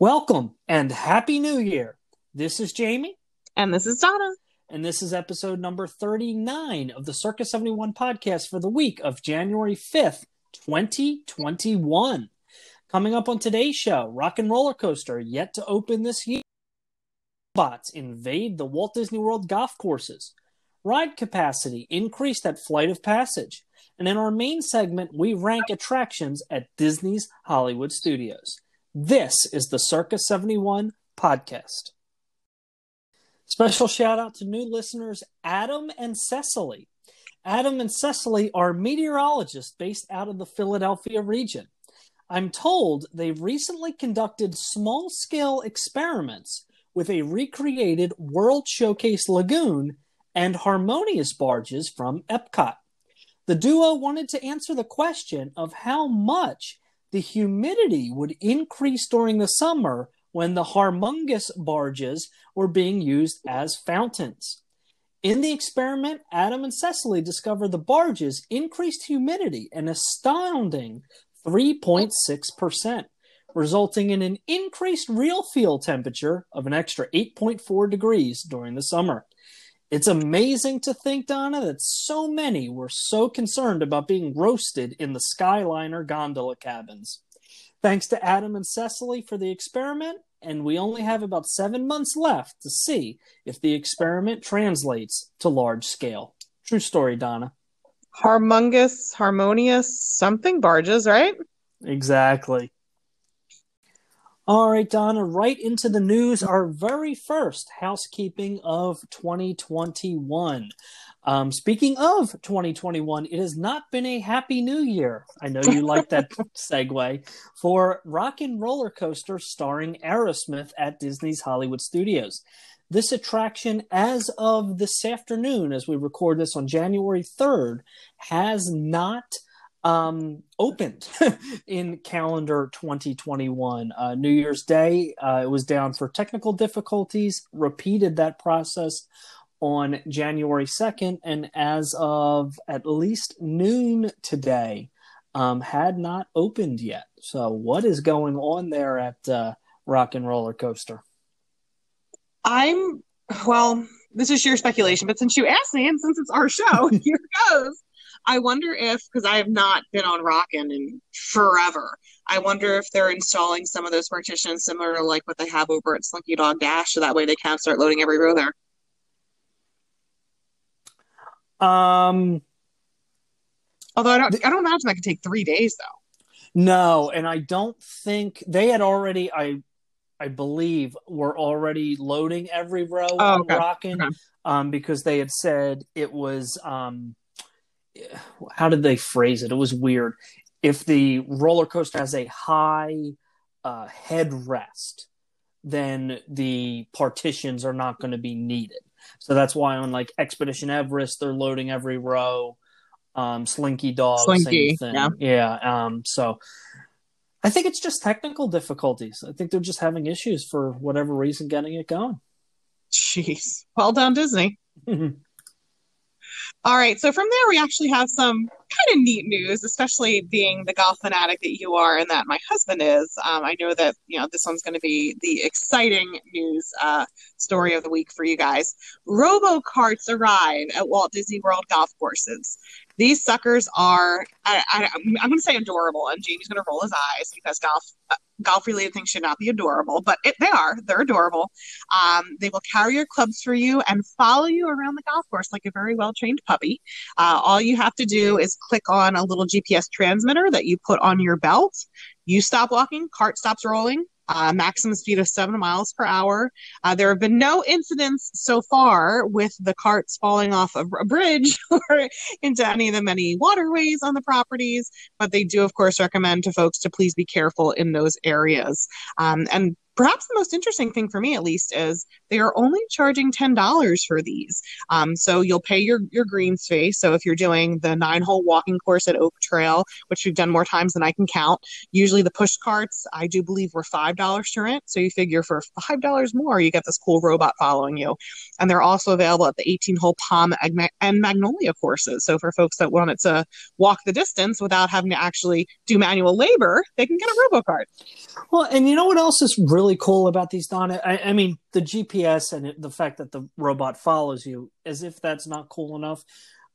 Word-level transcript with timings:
Welcome 0.00 0.54
and 0.68 0.92
Happy 0.92 1.40
New 1.40 1.58
Year. 1.58 1.98
This 2.32 2.60
is 2.60 2.72
Jamie. 2.72 3.16
And 3.56 3.74
this 3.74 3.84
is 3.84 3.98
Donna. 3.98 4.30
And 4.70 4.84
this 4.84 5.02
is 5.02 5.12
episode 5.12 5.58
number 5.58 5.88
39 5.88 6.92
of 6.92 7.04
the 7.04 7.12
Circa 7.12 7.44
71 7.44 7.94
podcast 7.94 8.48
for 8.48 8.60
the 8.60 8.68
week 8.68 9.00
of 9.02 9.24
January 9.24 9.74
5th, 9.74 10.22
2021. 10.52 12.28
Coming 12.88 13.12
up 13.12 13.28
on 13.28 13.40
today's 13.40 13.74
show, 13.74 14.06
Rock 14.06 14.38
and 14.38 14.48
Roller 14.48 14.72
Coaster 14.72 15.18
yet 15.18 15.52
to 15.54 15.64
open 15.64 16.04
this 16.04 16.28
year. 16.28 16.42
Bots 17.52 17.90
invade 17.90 18.56
the 18.56 18.66
Walt 18.66 18.94
Disney 18.94 19.18
World 19.18 19.48
golf 19.48 19.76
courses. 19.78 20.32
Ride 20.84 21.16
capacity 21.16 21.88
increased 21.90 22.46
at 22.46 22.60
Flight 22.60 22.88
of 22.88 23.02
Passage. 23.02 23.64
And 23.98 24.06
in 24.06 24.16
our 24.16 24.30
main 24.30 24.62
segment, 24.62 25.10
we 25.12 25.34
rank 25.34 25.64
attractions 25.68 26.40
at 26.48 26.68
Disney's 26.76 27.28
Hollywood 27.46 27.90
Studios. 27.90 28.60
This 29.00 29.46
is 29.52 29.68
the 29.68 29.78
Circa 29.78 30.18
71 30.18 30.92
podcast. 31.16 31.92
Special 33.46 33.86
shout 33.86 34.18
out 34.18 34.34
to 34.34 34.44
new 34.44 34.68
listeners 34.68 35.22
Adam 35.44 35.88
and 35.96 36.18
Cecily. 36.18 36.88
Adam 37.44 37.78
and 37.78 37.92
Cecily 37.92 38.50
are 38.54 38.72
meteorologists 38.72 39.72
based 39.78 40.04
out 40.10 40.26
of 40.26 40.38
the 40.38 40.46
Philadelphia 40.46 41.22
region. 41.22 41.68
I'm 42.28 42.50
told 42.50 43.06
they 43.14 43.30
recently 43.30 43.92
conducted 43.92 44.58
small 44.58 45.10
scale 45.10 45.60
experiments 45.60 46.64
with 46.92 47.08
a 47.08 47.22
recreated 47.22 48.14
World 48.18 48.66
Showcase 48.66 49.28
Lagoon 49.28 49.98
and 50.34 50.56
Harmonious 50.56 51.32
barges 51.32 51.88
from 51.88 52.24
Epcot. 52.28 52.74
The 53.46 53.54
duo 53.54 53.94
wanted 53.94 54.28
to 54.30 54.44
answer 54.44 54.74
the 54.74 54.82
question 54.82 55.52
of 55.56 55.72
how 55.72 56.08
much 56.08 56.80
the 57.12 57.20
humidity 57.20 58.10
would 58.12 58.36
increase 58.40 59.06
during 59.08 59.38
the 59.38 59.46
summer 59.46 60.08
when 60.32 60.54
the 60.54 60.64
Harmonious 60.64 61.50
barges 61.56 62.28
were 62.54 62.68
being 62.68 63.00
used 63.00 63.40
as 63.46 63.76
fountains. 63.76 64.62
In 65.22 65.40
the 65.40 65.52
experiment, 65.52 66.20
Adam 66.32 66.62
and 66.62 66.72
Cecily 66.72 67.20
discovered 67.20 67.72
the 67.72 67.78
barges 67.78 68.46
increased 68.50 69.06
humidity 69.06 69.68
an 69.72 69.88
astounding 69.88 71.02
3.6%, 71.46 73.04
resulting 73.54 74.10
in 74.10 74.22
an 74.22 74.38
increased 74.46 75.08
real 75.08 75.42
field 75.42 75.82
temperature 75.82 76.46
of 76.52 76.66
an 76.66 76.72
extra 76.72 77.08
8.4 77.10 77.90
degrees 77.90 78.42
during 78.42 78.74
the 78.74 78.82
summer. 78.82 79.26
It's 79.90 80.06
amazing 80.06 80.80
to 80.80 80.92
think, 80.92 81.26
Donna, 81.26 81.64
that 81.64 81.80
so 81.80 82.28
many 82.28 82.68
were 82.68 82.90
so 82.90 83.28
concerned 83.30 83.82
about 83.82 84.06
being 84.06 84.34
roasted 84.34 84.94
in 84.98 85.14
the 85.14 85.20
Skyliner 85.34 86.06
gondola 86.06 86.56
cabins. 86.56 87.22
Thanks 87.82 88.06
to 88.08 88.22
Adam 88.22 88.54
and 88.54 88.66
Cecily 88.66 89.22
for 89.22 89.38
the 89.38 89.50
experiment, 89.50 90.18
and 90.42 90.62
we 90.62 90.78
only 90.78 91.02
have 91.02 91.22
about 91.22 91.46
seven 91.46 91.86
months 91.86 92.16
left 92.16 92.60
to 92.62 92.70
see 92.70 93.18
if 93.46 93.60
the 93.60 93.72
experiment 93.72 94.42
translates 94.42 95.30
to 95.40 95.48
large 95.48 95.86
scale. 95.86 96.34
True 96.66 96.80
story, 96.80 97.16
Donna. 97.16 97.52
Harmonious, 98.10 99.14
harmonious, 99.14 100.02
something 100.02 100.60
barges, 100.60 101.06
right? 101.06 101.34
Exactly. 101.82 102.72
All 104.48 104.70
right, 104.70 104.88
Donna, 104.88 105.22
right 105.26 105.60
into 105.60 105.90
the 105.90 106.00
news. 106.00 106.42
Our 106.42 106.68
very 106.68 107.14
first 107.14 107.68
housekeeping 107.80 108.60
of 108.64 108.98
2021. 109.10 110.70
Um, 111.24 111.52
speaking 111.52 111.98
of 111.98 112.32
2021, 112.40 113.26
it 113.26 113.38
has 113.38 113.58
not 113.58 113.82
been 113.92 114.06
a 114.06 114.20
happy 114.20 114.62
new 114.62 114.78
year. 114.78 115.26
I 115.42 115.48
know 115.48 115.60
you 115.62 115.82
like 115.82 116.08
that 116.08 116.30
segue 116.56 117.28
for 117.60 118.00
Rock 118.06 118.40
and 118.40 118.58
Roller 118.58 118.88
Coaster 118.88 119.38
starring 119.38 119.98
Aerosmith 120.02 120.70
at 120.78 120.98
Disney's 120.98 121.42
Hollywood 121.42 121.82
Studios. 121.82 122.40
This 122.88 123.12
attraction, 123.12 123.82
as 123.90 124.30
of 124.38 124.78
this 124.78 125.04
afternoon, 125.04 125.74
as 125.74 125.86
we 125.86 125.96
record 125.96 126.38
this 126.38 126.56
on 126.56 126.66
January 126.66 127.22
3rd, 127.22 127.80
has 128.16 128.70
not 128.70 129.40
um, 129.84 130.42
opened 130.58 131.08
in 131.66 131.98
calendar 131.98 132.70
2021. 132.72 133.92
Uh, 133.96 134.14
New 134.14 134.30
Year's 134.30 134.64
Day, 134.64 135.14
uh, 135.22 135.40
it 135.44 135.50
was 135.50 135.64
down 135.64 135.92
for 135.92 136.08
technical 136.08 136.52
difficulties, 136.52 137.46
repeated 137.52 138.16
that 138.16 138.38
process 138.38 139.06
on 139.60 140.00
January 140.08 140.66
2nd, 140.66 141.18
and 141.24 141.50
as 141.54 141.94
of 141.98 142.58
at 142.68 142.86
least 142.86 143.34
noon 143.40 144.10
today, 144.22 144.90
um, 145.34 145.60
had 145.60 145.98
not 145.98 146.28
opened 146.34 146.80
yet. 146.80 147.04
So, 147.20 147.50
what 147.50 147.84
is 147.84 148.00
going 148.00 148.36
on 148.36 148.70
there 148.70 148.98
at 148.98 149.28
uh, 149.28 149.54
Rock 149.86 150.14
and 150.14 150.26
Roller 150.26 150.54
Coaster? 150.54 151.02
I'm, 152.44 153.02
well, 153.46 153.86
this 154.14 154.30
is 154.30 154.40
sheer 154.40 154.56
speculation, 154.56 155.06
but 155.06 155.18
since 155.18 155.36
you 155.36 155.46
asked 155.46 155.74
me, 155.74 155.88
and 155.88 156.00
since 156.00 156.18
it's 156.18 156.30
our 156.30 156.48
show, 156.48 156.88
here 156.92 157.20
goes. 157.50 157.82
I 158.26 158.38
wonder 158.38 158.72
if, 158.72 159.02
because 159.12 159.24
I 159.24 159.36
have 159.36 159.48
not 159.48 159.82
been 159.92 160.04
on 160.04 160.22
Rockin' 160.22 160.70
in 160.70 161.00
forever, 161.12 161.96
I 162.28 162.38
wonder 162.38 162.76
if 162.76 162.90
they're 162.92 163.10
installing 163.10 163.64
some 163.64 163.86
of 163.86 163.92
those 163.92 164.08
partitions 164.08 164.64
similar 164.64 164.96
to 164.96 165.02
like 165.02 165.26
what 165.26 165.38
they 165.38 165.48
have 165.48 165.70
over 165.70 165.94
at 165.94 166.04
Slinky 166.04 166.36
Dog 166.36 166.60
Dash, 166.60 166.92
so 166.92 167.00
that 167.00 167.14
way 167.14 167.24
they 167.24 167.36
can 167.36 167.58
start 167.58 167.78
loading 167.78 168.02
every 168.02 168.18
row 168.18 168.34
there. 168.34 168.52
Um, 171.66 172.42
although 173.96 174.10
I 174.10 174.18
don't, 174.18 174.46
I 174.46 174.50
don't 174.50 174.60
imagine 174.60 174.80
that 174.84 174.94
could 174.94 175.04
take 175.04 175.22
three 175.22 175.44
days 175.44 175.76
though. 175.78 175.98
No, 176.54 177.10
and 177.10 177.26
I 177.26 177.38
don't 177.38 177.80
think 177.82 178.42
they 178.46 178.68
had 178.68 178.80
already. 178.80 179.32
I, 179.32 179.62
I 180.20 180.28
believe 180.28 180.96
were 181.06 181.38
already 181.38 181.96
loading 181.96 182.50
every 182.50 182.84
row 182.84 183.06
oh, 183.10 183.18
on 183.18 183.40
okay. 183.42 183.56
Rockin', 183.56 184.02
okay. 184.02 184.14
um, 184.44 184.70
because 184.70 185.02
they 185.02 185.18
had 185.18 185.30
said 185.30 185.82
it 185.94 186.12
was 186.12 186.58
um 186.64 187.14
how 188.52 188.68
did 188.68 188.82
they 188.82 188.96
phrase 188.96 189.42
it? 189.42 189.52
It 189.52 189.56
was 189.56 189.74
weird. 189.74 190.14
If 190.62 190.84
the 190.84 191.20
roller 191.20 191.66
coaster 191.66 191.98
has 191.98 192.14
a 192.14 192.26
high 192.26 193.12
uh, 193.64 193.86
headrest, 193.86 195.06
then 195.64 196.18
the 196.28 196.86
partitions 196.92 197.64
are 197.64 197.72
not 197.72 198.00
going 198.00 198.12
to 198.12 198.18
be 198.18 198.34
needed. 198.34 198.78
So 199.18 199.34
that's 199.34 199.54
why 199.54 199.76
on 199.76 199.92
like 199.92 200.12
Expedition 200.18 200.70
Everest, 200.70 201.20
they're 201.20 201.32
loading 201.32 201.70
every 201.70 201.98
row. 201.98 202.56
Um, 203.14 203.46
Slinky 203.46 203.92
Dog, 203.92 204.20
Slinky, 204.20 204.76
yeah, 204.80 205.08
yeah. 205.18 205.58
Um, 205.86 206.02
so 206.04 206.38
I 207.42 207.50
think 207.50 207.66
it's 207.66 207.80
just 207.80 208.02
technical 208.02 208.46
difficulties. 208.46 209.24
I 209.26 209.32
think 209.32 209.50
they're 209.50 209.60
just 209.60 209.80
having 209.80 210.06
issues 210.06 210.46
for 210.46 210.70
whatever 210.72 211.14
reason 211.14 211.48
getting 211.48 211.74
it 211.74 211.88
going. 211.88 212.20
Jeez, 212.92 213.64
well 213.76 213.92
done, 213.92 214.14
Disney. 214.14 214.58
All 216.64 216.76
right. 216.76 217.00
So 217.00 217.12
from 217.12 217.26
there, 217.30 217.48
we 217.48 217.58
actually 217.58 217.88
have 217.88 218.08
some 218.08 218.48
kind 218.70 218.98
of 218.98 219.02
neat 219.02 219.26
news, 219.26 219.64
especially 219.64 220.22
being 220.22 220.64
the 220.64 220.72
golf 220.72 220.98
fanatic 221.00 221.40
that 221.40 221.58
you 221.58 221.74
are 221.74 221.98
and 221.98 222.08
that 222.10 222.26
my 222.26 222.38
husband 222.48 222.82
is. 222.82 223.12
Um, 223.24 223.44
I 223.44 223.56
know 223.60 223.74
that 223.74 223.96
you 224.06 224.18
know 224.18 224.28
this 224.30 224.46
one's 224.46 224.62
going 224.62 224.74
to 224.74 224.80
be 224.80 225.16
the 225.20 225.42
exciting 225.42 226.18
news 226.32 226.70
uh, 226.80 227.06
story 227.36 227.74
of 227.74 227.82
the 227.82 227.90
week 227.90 228.12
for 228.12 228.24
you 228.24 228.36
guys. 228.36 228.74
Robo 229.06 229.60
carts 229.60 230.08
arrive 230.08 230.68
at 230.76 230.88
Walt 230.88 231.12
Disney 231.12 231.40
World 231.40 231.64
golf 231.68 231.90
courses. 231.98 232.58
These 232.98 233.22
suckers 233.22 233.68
are, 233.76 234.26
I, 234.44 234.88
am 234.94 235.14
going 235.14 235.38
to 235.38 235.42
say 235.42 235.54
adorable, 235.54 236.08
and 236.08 236.22
Jamie's 236.22 236.48
going 236.48 236.56
to 236.56 236.64
roll 236.68 236.80
his 236.80 236.92
eyes 236.92 237.30
because 237.32 237.60
golf 237.60 237.84
uh, 238.10 238.16
golf 238.42 238.66
related 238.66 238.92
things 238.92 239.08
should 239.08 239.22
not 239.22 239.38
be 239.38 239.48
adorable, 239.48 240.00
but 240.00 240.18
it, 240.24 240.34
they 240.40 240.48
are. 240.48 240.76
They're 240.84 241.00
adorable. 241.00 241.50
Um, 241.94 242.36
they 242.40 242.48
will 242.48 242.62
carry 242.72 242.94
your 242.94 243.06
clubs 243.06 243.40
for 243.42 243.54
you 243.54 243.82
and 243.88 244.04
follow 244.06 244.46
you 244.46 244.68
around 244.68 244.96
the 244.96 245.02
golf 245.02 245.26
course 245.30 245.52
like 245.52 245.62
a 245.66 245.70
very 245.70 245.94
well 245.94 246.12
trained 246.12 246.40
puppy. 246.46 246.80
Uh, 247.16 247.40
all 247.44 247.60
you 247.60 247.76
have 247.76 247.94
to 247.96 248.04
do 248.04 248.38
is 248.38 248.56
click 248.68 248.88
on 248.88 249.16
a 249.16 249.24
little 249.24 249.46
GPS 249.46 249.84
transmitter 249.90 250.50
that 250.50 250.64
you 250.64 250.76
put 250.78 251.00
on 251.00 251.20
your 251.20 251.36
belt. 251.36 251.74
You 252.26 252.42
stop 252.42 252.70
walking, 252.70 253.08
cart 253.14 253.38
stops 253.38 253.64
rolling, 253.64 254.04
uh, 254.28 254.52
maximum 254.52 254.94
speed 254.94 255.18
of 255.18 255.26
seven 255.26 255.58
miles 255.58 255.92
per 255.92 256.04
hour. 256.04 256.50
Uh, 256.84 256.94
there 256.94 257.08
have 257.08 257.18
been 257.18 257.38
no 257.38 257.64
incidents 257.66 258.30
so 258.34 258.62
far 258.62 259.26
with 259.26 259.52
the 259.58 259.74
carts 259.74 260.16
falling 260.18 260.52
off 260.52 260.76
of 260.76 260.88
a 261.00 261.04
bridge 261.04 261.58
or 261.70 262.08
into 262.42 262.66
any 262.66 262.88
of 262.88 262.94
the 262.94 263.02
many 263.02 263.36
waterways 263.36 264.00
on 264.02 264.14
the 264.14 264.22
properties, 264.22 264.90
but 265.18 265.32
they 265.32 265.44
do, 265.44 265.62
of 265.62 265.74
course, 265.74 265.98
recommend 265.98 266.44
to 266.44 266.52
folks 266.52 266.78
to 266.80 266.90
please 266.90 267.14
be 267.14 267.24
careful 267.24 267.72
in 267.72 267.92
those 267.92 268.16
areas. 268.24 268.88
Um, 269.16 269.46
and 269.50 269.76
perhaps 269.98 270.26
the 270.28 270.34
most 270.36 270.54
interesting 270.54 270.92
thing 270.92 271.10
for 271.10 271.20
me 271.20 271.34
at 271.34 271.42
least 271.42 271.74
is 271.76 272.06
they 272.30 272.38
are 272.38 272.56
only 272.56 272.80
charging 272.88 273.32
$10 273.32 273.98
for 274.06 274.22
these. 274.22 274.62
Um, 274.88 275.16
so 275.16 275.42
you'll 275.42 275.60
pay 275.60 275.78
your, 275.78 276.00
your 276.10 276.24
greens 276.24 276.64
fee. 276.66 276.92
So 276.92 277.12
if 277.12 277.26
you're 277.26 277.34
doing 277.34 277.80
the 277.80 277.96
nine 277.96 278.22
hole 278.22 278.42
walking 278.44 278.78
course 278.78 279.08
at 279.08 279.16
oak 279.16 279.34
trail 279.42 279.84
which 280.06 280.24
we've 280.24 280.34
done 280.34 280.50
more 280.50 280.64
times 280.64 280.92
than 280.92 281.02
i 281.02 281.12
can 281.12 281.26
count 281.26 281.60
usually 281.92 282.22
the 282.22 282.30
push 282.30 282.56
carts 282.62 283.06
i 283.12 283.26
do 283.26 283.42
believe 283.42 283.70
were 283.74 283.82
$5 283.82 284.52
to 284.52 284.62
rent. 284.62 284.82
So 284.86 285.00
you 285.00 285.10
figure 285.10 285.42
for 285.42 285.62
$5 285.80 286.30
more 286.34 286.60
you 286.60 286.70
get 286.70 286.84
this 286.86 286.98
cool 286.98 287.20
robot 287.20 287.54
following 287.58 287.96
you. 287.96 288.16
And 288.58 288.70
they're 288.70 288.82
also 288.82 289.12
available 289.12 289.46
at 289.46 289.56
the 289.56 289.68
18 289.68 289.96
hole 289.96 290.16
palm 290.28 290.54
and 291.00 291.20
magnolia 291.20 291.74
courses. 291.74 292.24
So 292.24 292.38
for 292.38 292.52
folks 292.52 292.76
that 292.78 292.92
wanted 292.92 293.18
to 293.20 293.44
walk 293.78 294.00
the 294.06 294.12
distance 294.12 294.60
without 294.60 294.90
having 294.90 295.10
to 295.10 295.20
actually 295.20 295.66
do 295.86 295.98
manual 295.98 296.36
labor 296.36 296.84
they 296.96 297.06
can 297.06 297.16
get 297.16 297.28
a 297.28 297.48
robocart. 297.52 297.84
Well 298.50 298.68
and 298.70 298.88
you 298.88 298.94
know 298.94 299.06
what 299.06 299.18
else 299.18 299.42
is 299.42 299.58
really 299.68 299.87
really 299.88 299.98
cool 300.00 300.28
about 300.28 300.50
these 300.50 300.66
Don? 300.66 300.92
I, 300.92 301.20
I 301.24 301.32
mean, 301.32 301.56
the 301.72 301.80
GPS 301.80 302.52
and 302.52 302.74
the 302.78 302.90
fact 302.90 303.16
that 303.18 303.32
the 303.32 303.48
robot 303.56 303.96
follows 303.96 304.44
you, 304.44 304.70
as 304.84 305.02
if 305.02 305.20
that's 305.22 305.46
not 305.46 305.70
cool 305.70 305.96
enough. 305.96 306.22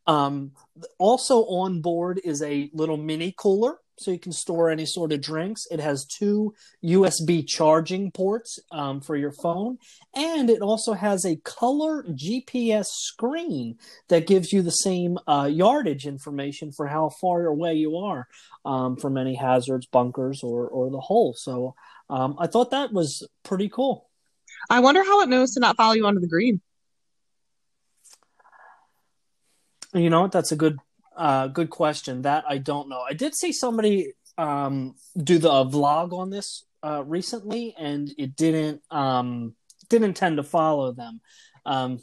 Um, 0.08 0.52
also 0.98 1.46
on 1.46 1.82
board 1.82 2.20
is 2.24 2.42
a 2.42 2.70
little 2.74 2.98
mini 2.98 3.34
cooler 3.38 3.78
so 4.00 4.10
you 4.10 4.20
can 4.20 4.32
store 4.32 4.72
any 4.72 4.86
sort 4.86 5.14
of 5.14 5.22
drinks. 5.22 5.66
It 5.70 5.80
has 5.80 6.06
two 6.06 6.56
USB 6.84 7.48
charging 7.48 8.12
ports 8.12 8.60
um, 8.72 9.00
for 9.00 9.16
your 9.16 9.32
phone, 9.32 9.78
and 10.16 10.50
it 10.50 10.62
also 10.62 10.94
has 10.94 11.24
a 11.26 11.38
color 11.38 12.04
GPS 12.04 12.88
screen 12.88 13.78
that 14.10 14.28
gives 14.28 14.52
you 14.52 14.64
the 14.64 14.72
same 14.72 15.20
uh, 15.28 15.48
yardage 15.50 16.08
information 16.08 16.72
for 16.72 16.88
how 16.88 17.12
far 17.22 17.46
away 17.46 17.76
you 17.76 17.98
are 17.98 18.28
um, 18.66 18.98
from 18.98 19.16
any 19.16 19.36
hazards, 19.36 19.86
bunkers, 19.86 20.42
or 20.44 20.68
or 20.68 20.90
the 20.90 21.00
hole. 21.00 21.36
So 21.38 21.76
um, 22.10 22.36
I 22.40 22.48
thought 22.48 22.72
that 22.72 22.92
was 22.92 23.28
pretty 23.44 23.70
cool. 23.70 24.10
I 24.70 24.80
wonder 24.80 25.04
how 25.04 25.22
it 25.22 25.30
knows 25.30 25.54
to 25.54 25.60
not 25.60 25.78
follow 25.78 25.94
you 25.94 26.06
onto 26.06 26.20
the 26.20 26.28
green. 26.28 26.62
You 29.94 30.10
know 30.10 30.22
what? 30.22 30.32
That's 30.32 30.52
a 30.52 30.56
good 30.56 30.80
uh, 31.16 31.48
good 31.48 31.70
question. 31.70 32.24
That 32.24 32.46
I 32.48 32.58
don't 32.58 32.90
know. 32.90 33.02
I 33.02 33.14
did 33.14 33.36
see 33.36 33.52
somebody 33.52 34.14
um, 34.38 34.96
do 35.16 35.38
the 35.38 35.50
vlog 35.50 36.14
on 36.14 36.30
this 36.30 36.66
uh, 36.84 37.04
recently, 37.06 37.76
and 37.78 38.12
it 38.18 38.36
didn't 38.36 38.82
um, 38.90 39.56
didn't 39.90 40.16
tend 40.16 40.38
to 40.38 40.44
follow 40.44 40.92
them. 40.92 41.22
Um, 41.66 42.00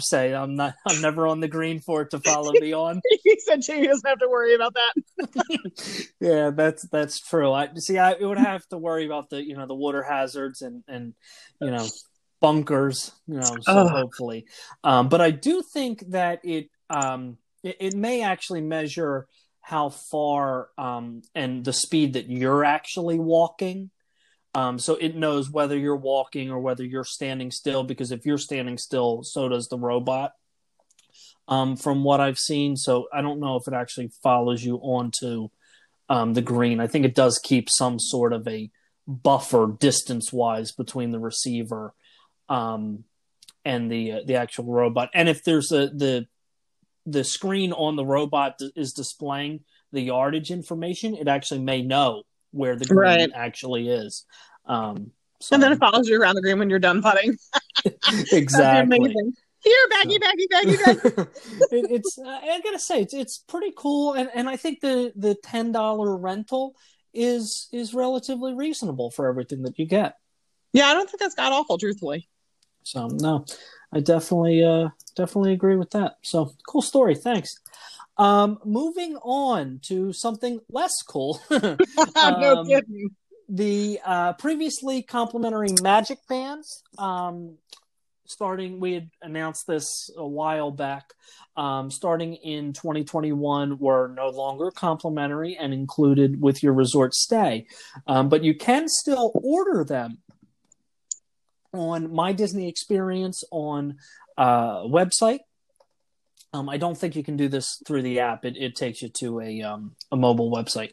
say 0.00 0.34
I'm 0.34 0.56
not. 0.56 0.74
I'm 0.86 1.00
never 1.00 1.26
on 1.26 1.40
the 1.40 1.48
green 1.48 1.80
for 1.80 2.02
it 2.02 2.10
to 2.10 2.20
follow 2.20 2.52
me 2.52 2.72
on. 2.72 3.00
he 3.24 3.38
said 3.40 3.62
Jamie 3.62 3.86
doesn't 3.86 4.08
have 4.08 4.18
to 4.18 4.28
worry 4.28 4.54
about 4.54 4.74
that. 4.74 6.08
yeah, 6.20 6.50
that's 6.50 6.86
that's 6.88 7.20
true. 7.20 7.52
I 7.52 7.68
see. 7.76 7.98
I 7.98 8.14
would 8.14 8.38
have 8.38 8.66
to 8.68 8.78
worry 8.78 9.06
about 9.06 9.30
the 9.30 9.42
you 9.42 9.56
know 9.56 9.66
the 9.66 9.74
water 9.74 10.02
hazards 10.02 10.62
and 10.62 10.82
and 10.88 11.14
you 11.60 11.70
know 11.70 11.86
bunkers. 12.40 13.12
You 13.26 13.36
know, 13.36 13.42
so 13.42 13.62
oh. 13.66 13.88
hopefully. 13.88 14.46
Um, 14.82 15.08
but 15.08 15.20
I 15.20 15.30
do 15.30 15.62
think 15.62 16.04
that 16.10 16.40
it 16.44 16.70
um 16.90 17.38
it, 17.62 17.76
it 17.80 17.94
may 17.94 18.22
actually 18.22 18.60
measure 18.60 19.26
how 19.64 19.88
far 19.88 20.68
um, 20.76 21.22
and 21.34 21.64
the 21.64 21.72
speed 21.72 22.12
that 22.12 22.28
you're 22.28 22.64
actually 22.64 23.18
walking. 23.18 23.90
Um, 24.54 24.78
so 24.78 24.94
it 24.94 25.16
knows 25.16 25.50
whether 25.50 25.76
you're 25.76 25.96
walking 25.96 26.50
or 26.50 26.60
whether 26.60 26.84
you're 26.84 27.04
standing 27.04 27.50
still, 27.50 27.82
because 27.82 28.12
if 28.12 28.24
you're 28.24 28.38
standing 28.38 28.78
still, 28.78 29.22
so 29.24 29.48
does 29.48 29.66
the 29.68 29.78
robot. 29.78 30.32
Um, 31.46 31.76
from 31.76 32.04
what 32.04 32.20
I've 32.20 32.38
seen, 32.38 32.76
so 32.76 33.06
I 33.12 33.20
don't 33.20 33.40
know 33.40 33.56
if 33.56 33.68
it 33.68 33.74
actually 33.74 34.10
follows 34.22 34.64
you 34.64 34.76
onto 34.76 35.50
um, 36.08 36.32
the 36.32 36.40
green. 36.40 36.80
I 36.80 36.86
think 36.86 37.04
it 37.04 37.14
does 37.14 37.38
keep 37.42 37.68
some 37.70 37.98
sort 37.98 38.32
of 38.32 38.48
a 38.48 38.70
buffer 39.06 39.74
distance 39.78 40.32
wise 40.32 40.72
between 40.72 41.12
the 41.12 41.18
receiver 41.18 41.92
um, 42.48 43.04
and 43.64 43.90
the 43.90 44.12
uh, 44.12 44.20
the 44.24 44.36
actual 44.36 44.64
robot. 44.64 45.10
And 45.12 45.28
if 45.28 45.44
there's 45.44 45.70
a 45.70 45.88
the 45.88 46.26
the 47.04 47.24
screen 47.24 47.72
on 47.72 47.96
the 47.96 48.06
robot 48.06 48.58
is 48.74 48.92
displaying 48.92 49.64
the 49.92 50.00
yardage 50.00 50.50
information, 50.50 51.14
it 51.14 51.28
actually 51.28 51.60
may 51.60 51.82
know 51.82 52.22
where 52.54 52.76
the 52.76 52.84
green 52.84 52.98
right. 52.98 53.30
actually 53.34 53.88
is. 53.88 54.24
Um, 54.66 55.10
so. 55.40 55.54
And 55.54 55.62
then 55.62 55.72
it 55.72 55.78
follows 55.78 56.08
you 56.08 56.20
around 56.20 56.36
the 56.36 56.42
green 56.42 56.58
when 56.58 56.70
you're 56.70 56.78
done 56.78 57.02
putting. 57.02 57.36
exactly. 58.32 59.14
Here, 59.64 59.88
baggy, 59.90 60.18
baggy, 60.18 60.46
baggy, 60.50 60.76
baggy. 60.76 61.00
it, 61.70 61.90
it's 61.90 62.18
uh, 62.18 62.28
I 62.28 62.60
gotta 62.62 62.78
say 62.78 63.00
it's 63.00 63.14
it's 63.14 63.38
pretty 63.38 63.72
cool, 63.74 64.12
and, 64.12 64.28
and 64.34 64.48
I 64.48 64.56
think 64.56 64.80
the 64.80 65.12
the 65.16 65.34
ten 65.34 65.72
dollar 65.72 66.16
rental 66.16 66.74
is 67.14 67.68
is 67.72 67.94
relatively 67.94 68.52
reasonable 68.52 69.10
for 69.10 69.26
everything 69.26 69.62
that 69.62 69.78
you 69.78 69.86
get. 69.86 70.16
Yeah, 70.74 70.86
I 70.86 70.94
don't 70.94 71.08
think 71.08 71.20
that's 71.20 71.34
god 71.34 71.52
awful, 71.52 71.78
truthfully. 71.78 72.28
So 72.82 73.08
no, 73.08 73.46
I 73.90 74.00
definitely 74.00 74.62
uh 74.62 74.90
definitely 75.16 75.54
agree 75.54 75.76
with 75.76 75.90
that. 75.90 76.16
So 76.22 76.52
cool 76.68 76.82
story. 76.82 77.14
Thanks. 77.14 77.58
Um, 78.16 78.58
moving 78.64 79.16
on 79.16 79.80
to 79.88 80.12
something 80.12 80.60
less 80.70 81.02
cool. 81.02 81.40
um, 81.50 81.76
no 82.16 82.64
kidding. 82.64 83.10
The 83.48 84.00
uh, 84.04 84.32
previously 84.34 85.02
complimentary 85.02 85.68
Magic 85.82 86.18
Bands. 86.28 86.82
Um, 86.96 87.58
starting, 88.26 88.80
we 88.80 88.94
had 88.94 89.10
announced 89.22 89.66
this 89.66 90.10
a 90.16 90.26
while 90.26 90.70
back. 90.70 91.12
Um, 91.56 91.90
starting 91.90 92.34
in 92.34 92.72
2021, 92.72 93.78
were 93.78 94.08
no 94.08 94.28
longer 94.28 94.70
complimentary 94.70 95.56
and 95.56 95.72
included 95.72 96.40
with 96.40 96.62
your 96.62 96.72
resort 96.72 97.14
stay, 97.14 97.66
um, 98.06 98.28
but 98.28 98.42
you 98.42 98.54
can 98.54 98.88
still 98.88 99.30
order 99.34 99.84
them 99.84 100.18
on 101.72 102.12
My 102.12 102.32
Disney 102.32 102.68
Experience 102.68 103.44
on 103.50 103.96
uh, 104.36 104.80
website. 104.82 105.40
Um, 106.54 106.68
I 106.68 106.76
don't 106.76 106.96
think 106.96 107.16
you 107.16 107.24
can 107.24 107.36
do 107.36 107.48
this 107.48 107.82
through 107.84 108.02
the 108.02 108.20
app. 108.20 108.44
It, 108.44 108.56
it 108.56 108.76
takes 108.76 109.02
you 109.02 109.08
to 109.08 109.40
a 109.40 109.62
um, 109.62 109.96
a 110.12 110.16
mobile 110.16 110.52
website. 110.52 110.92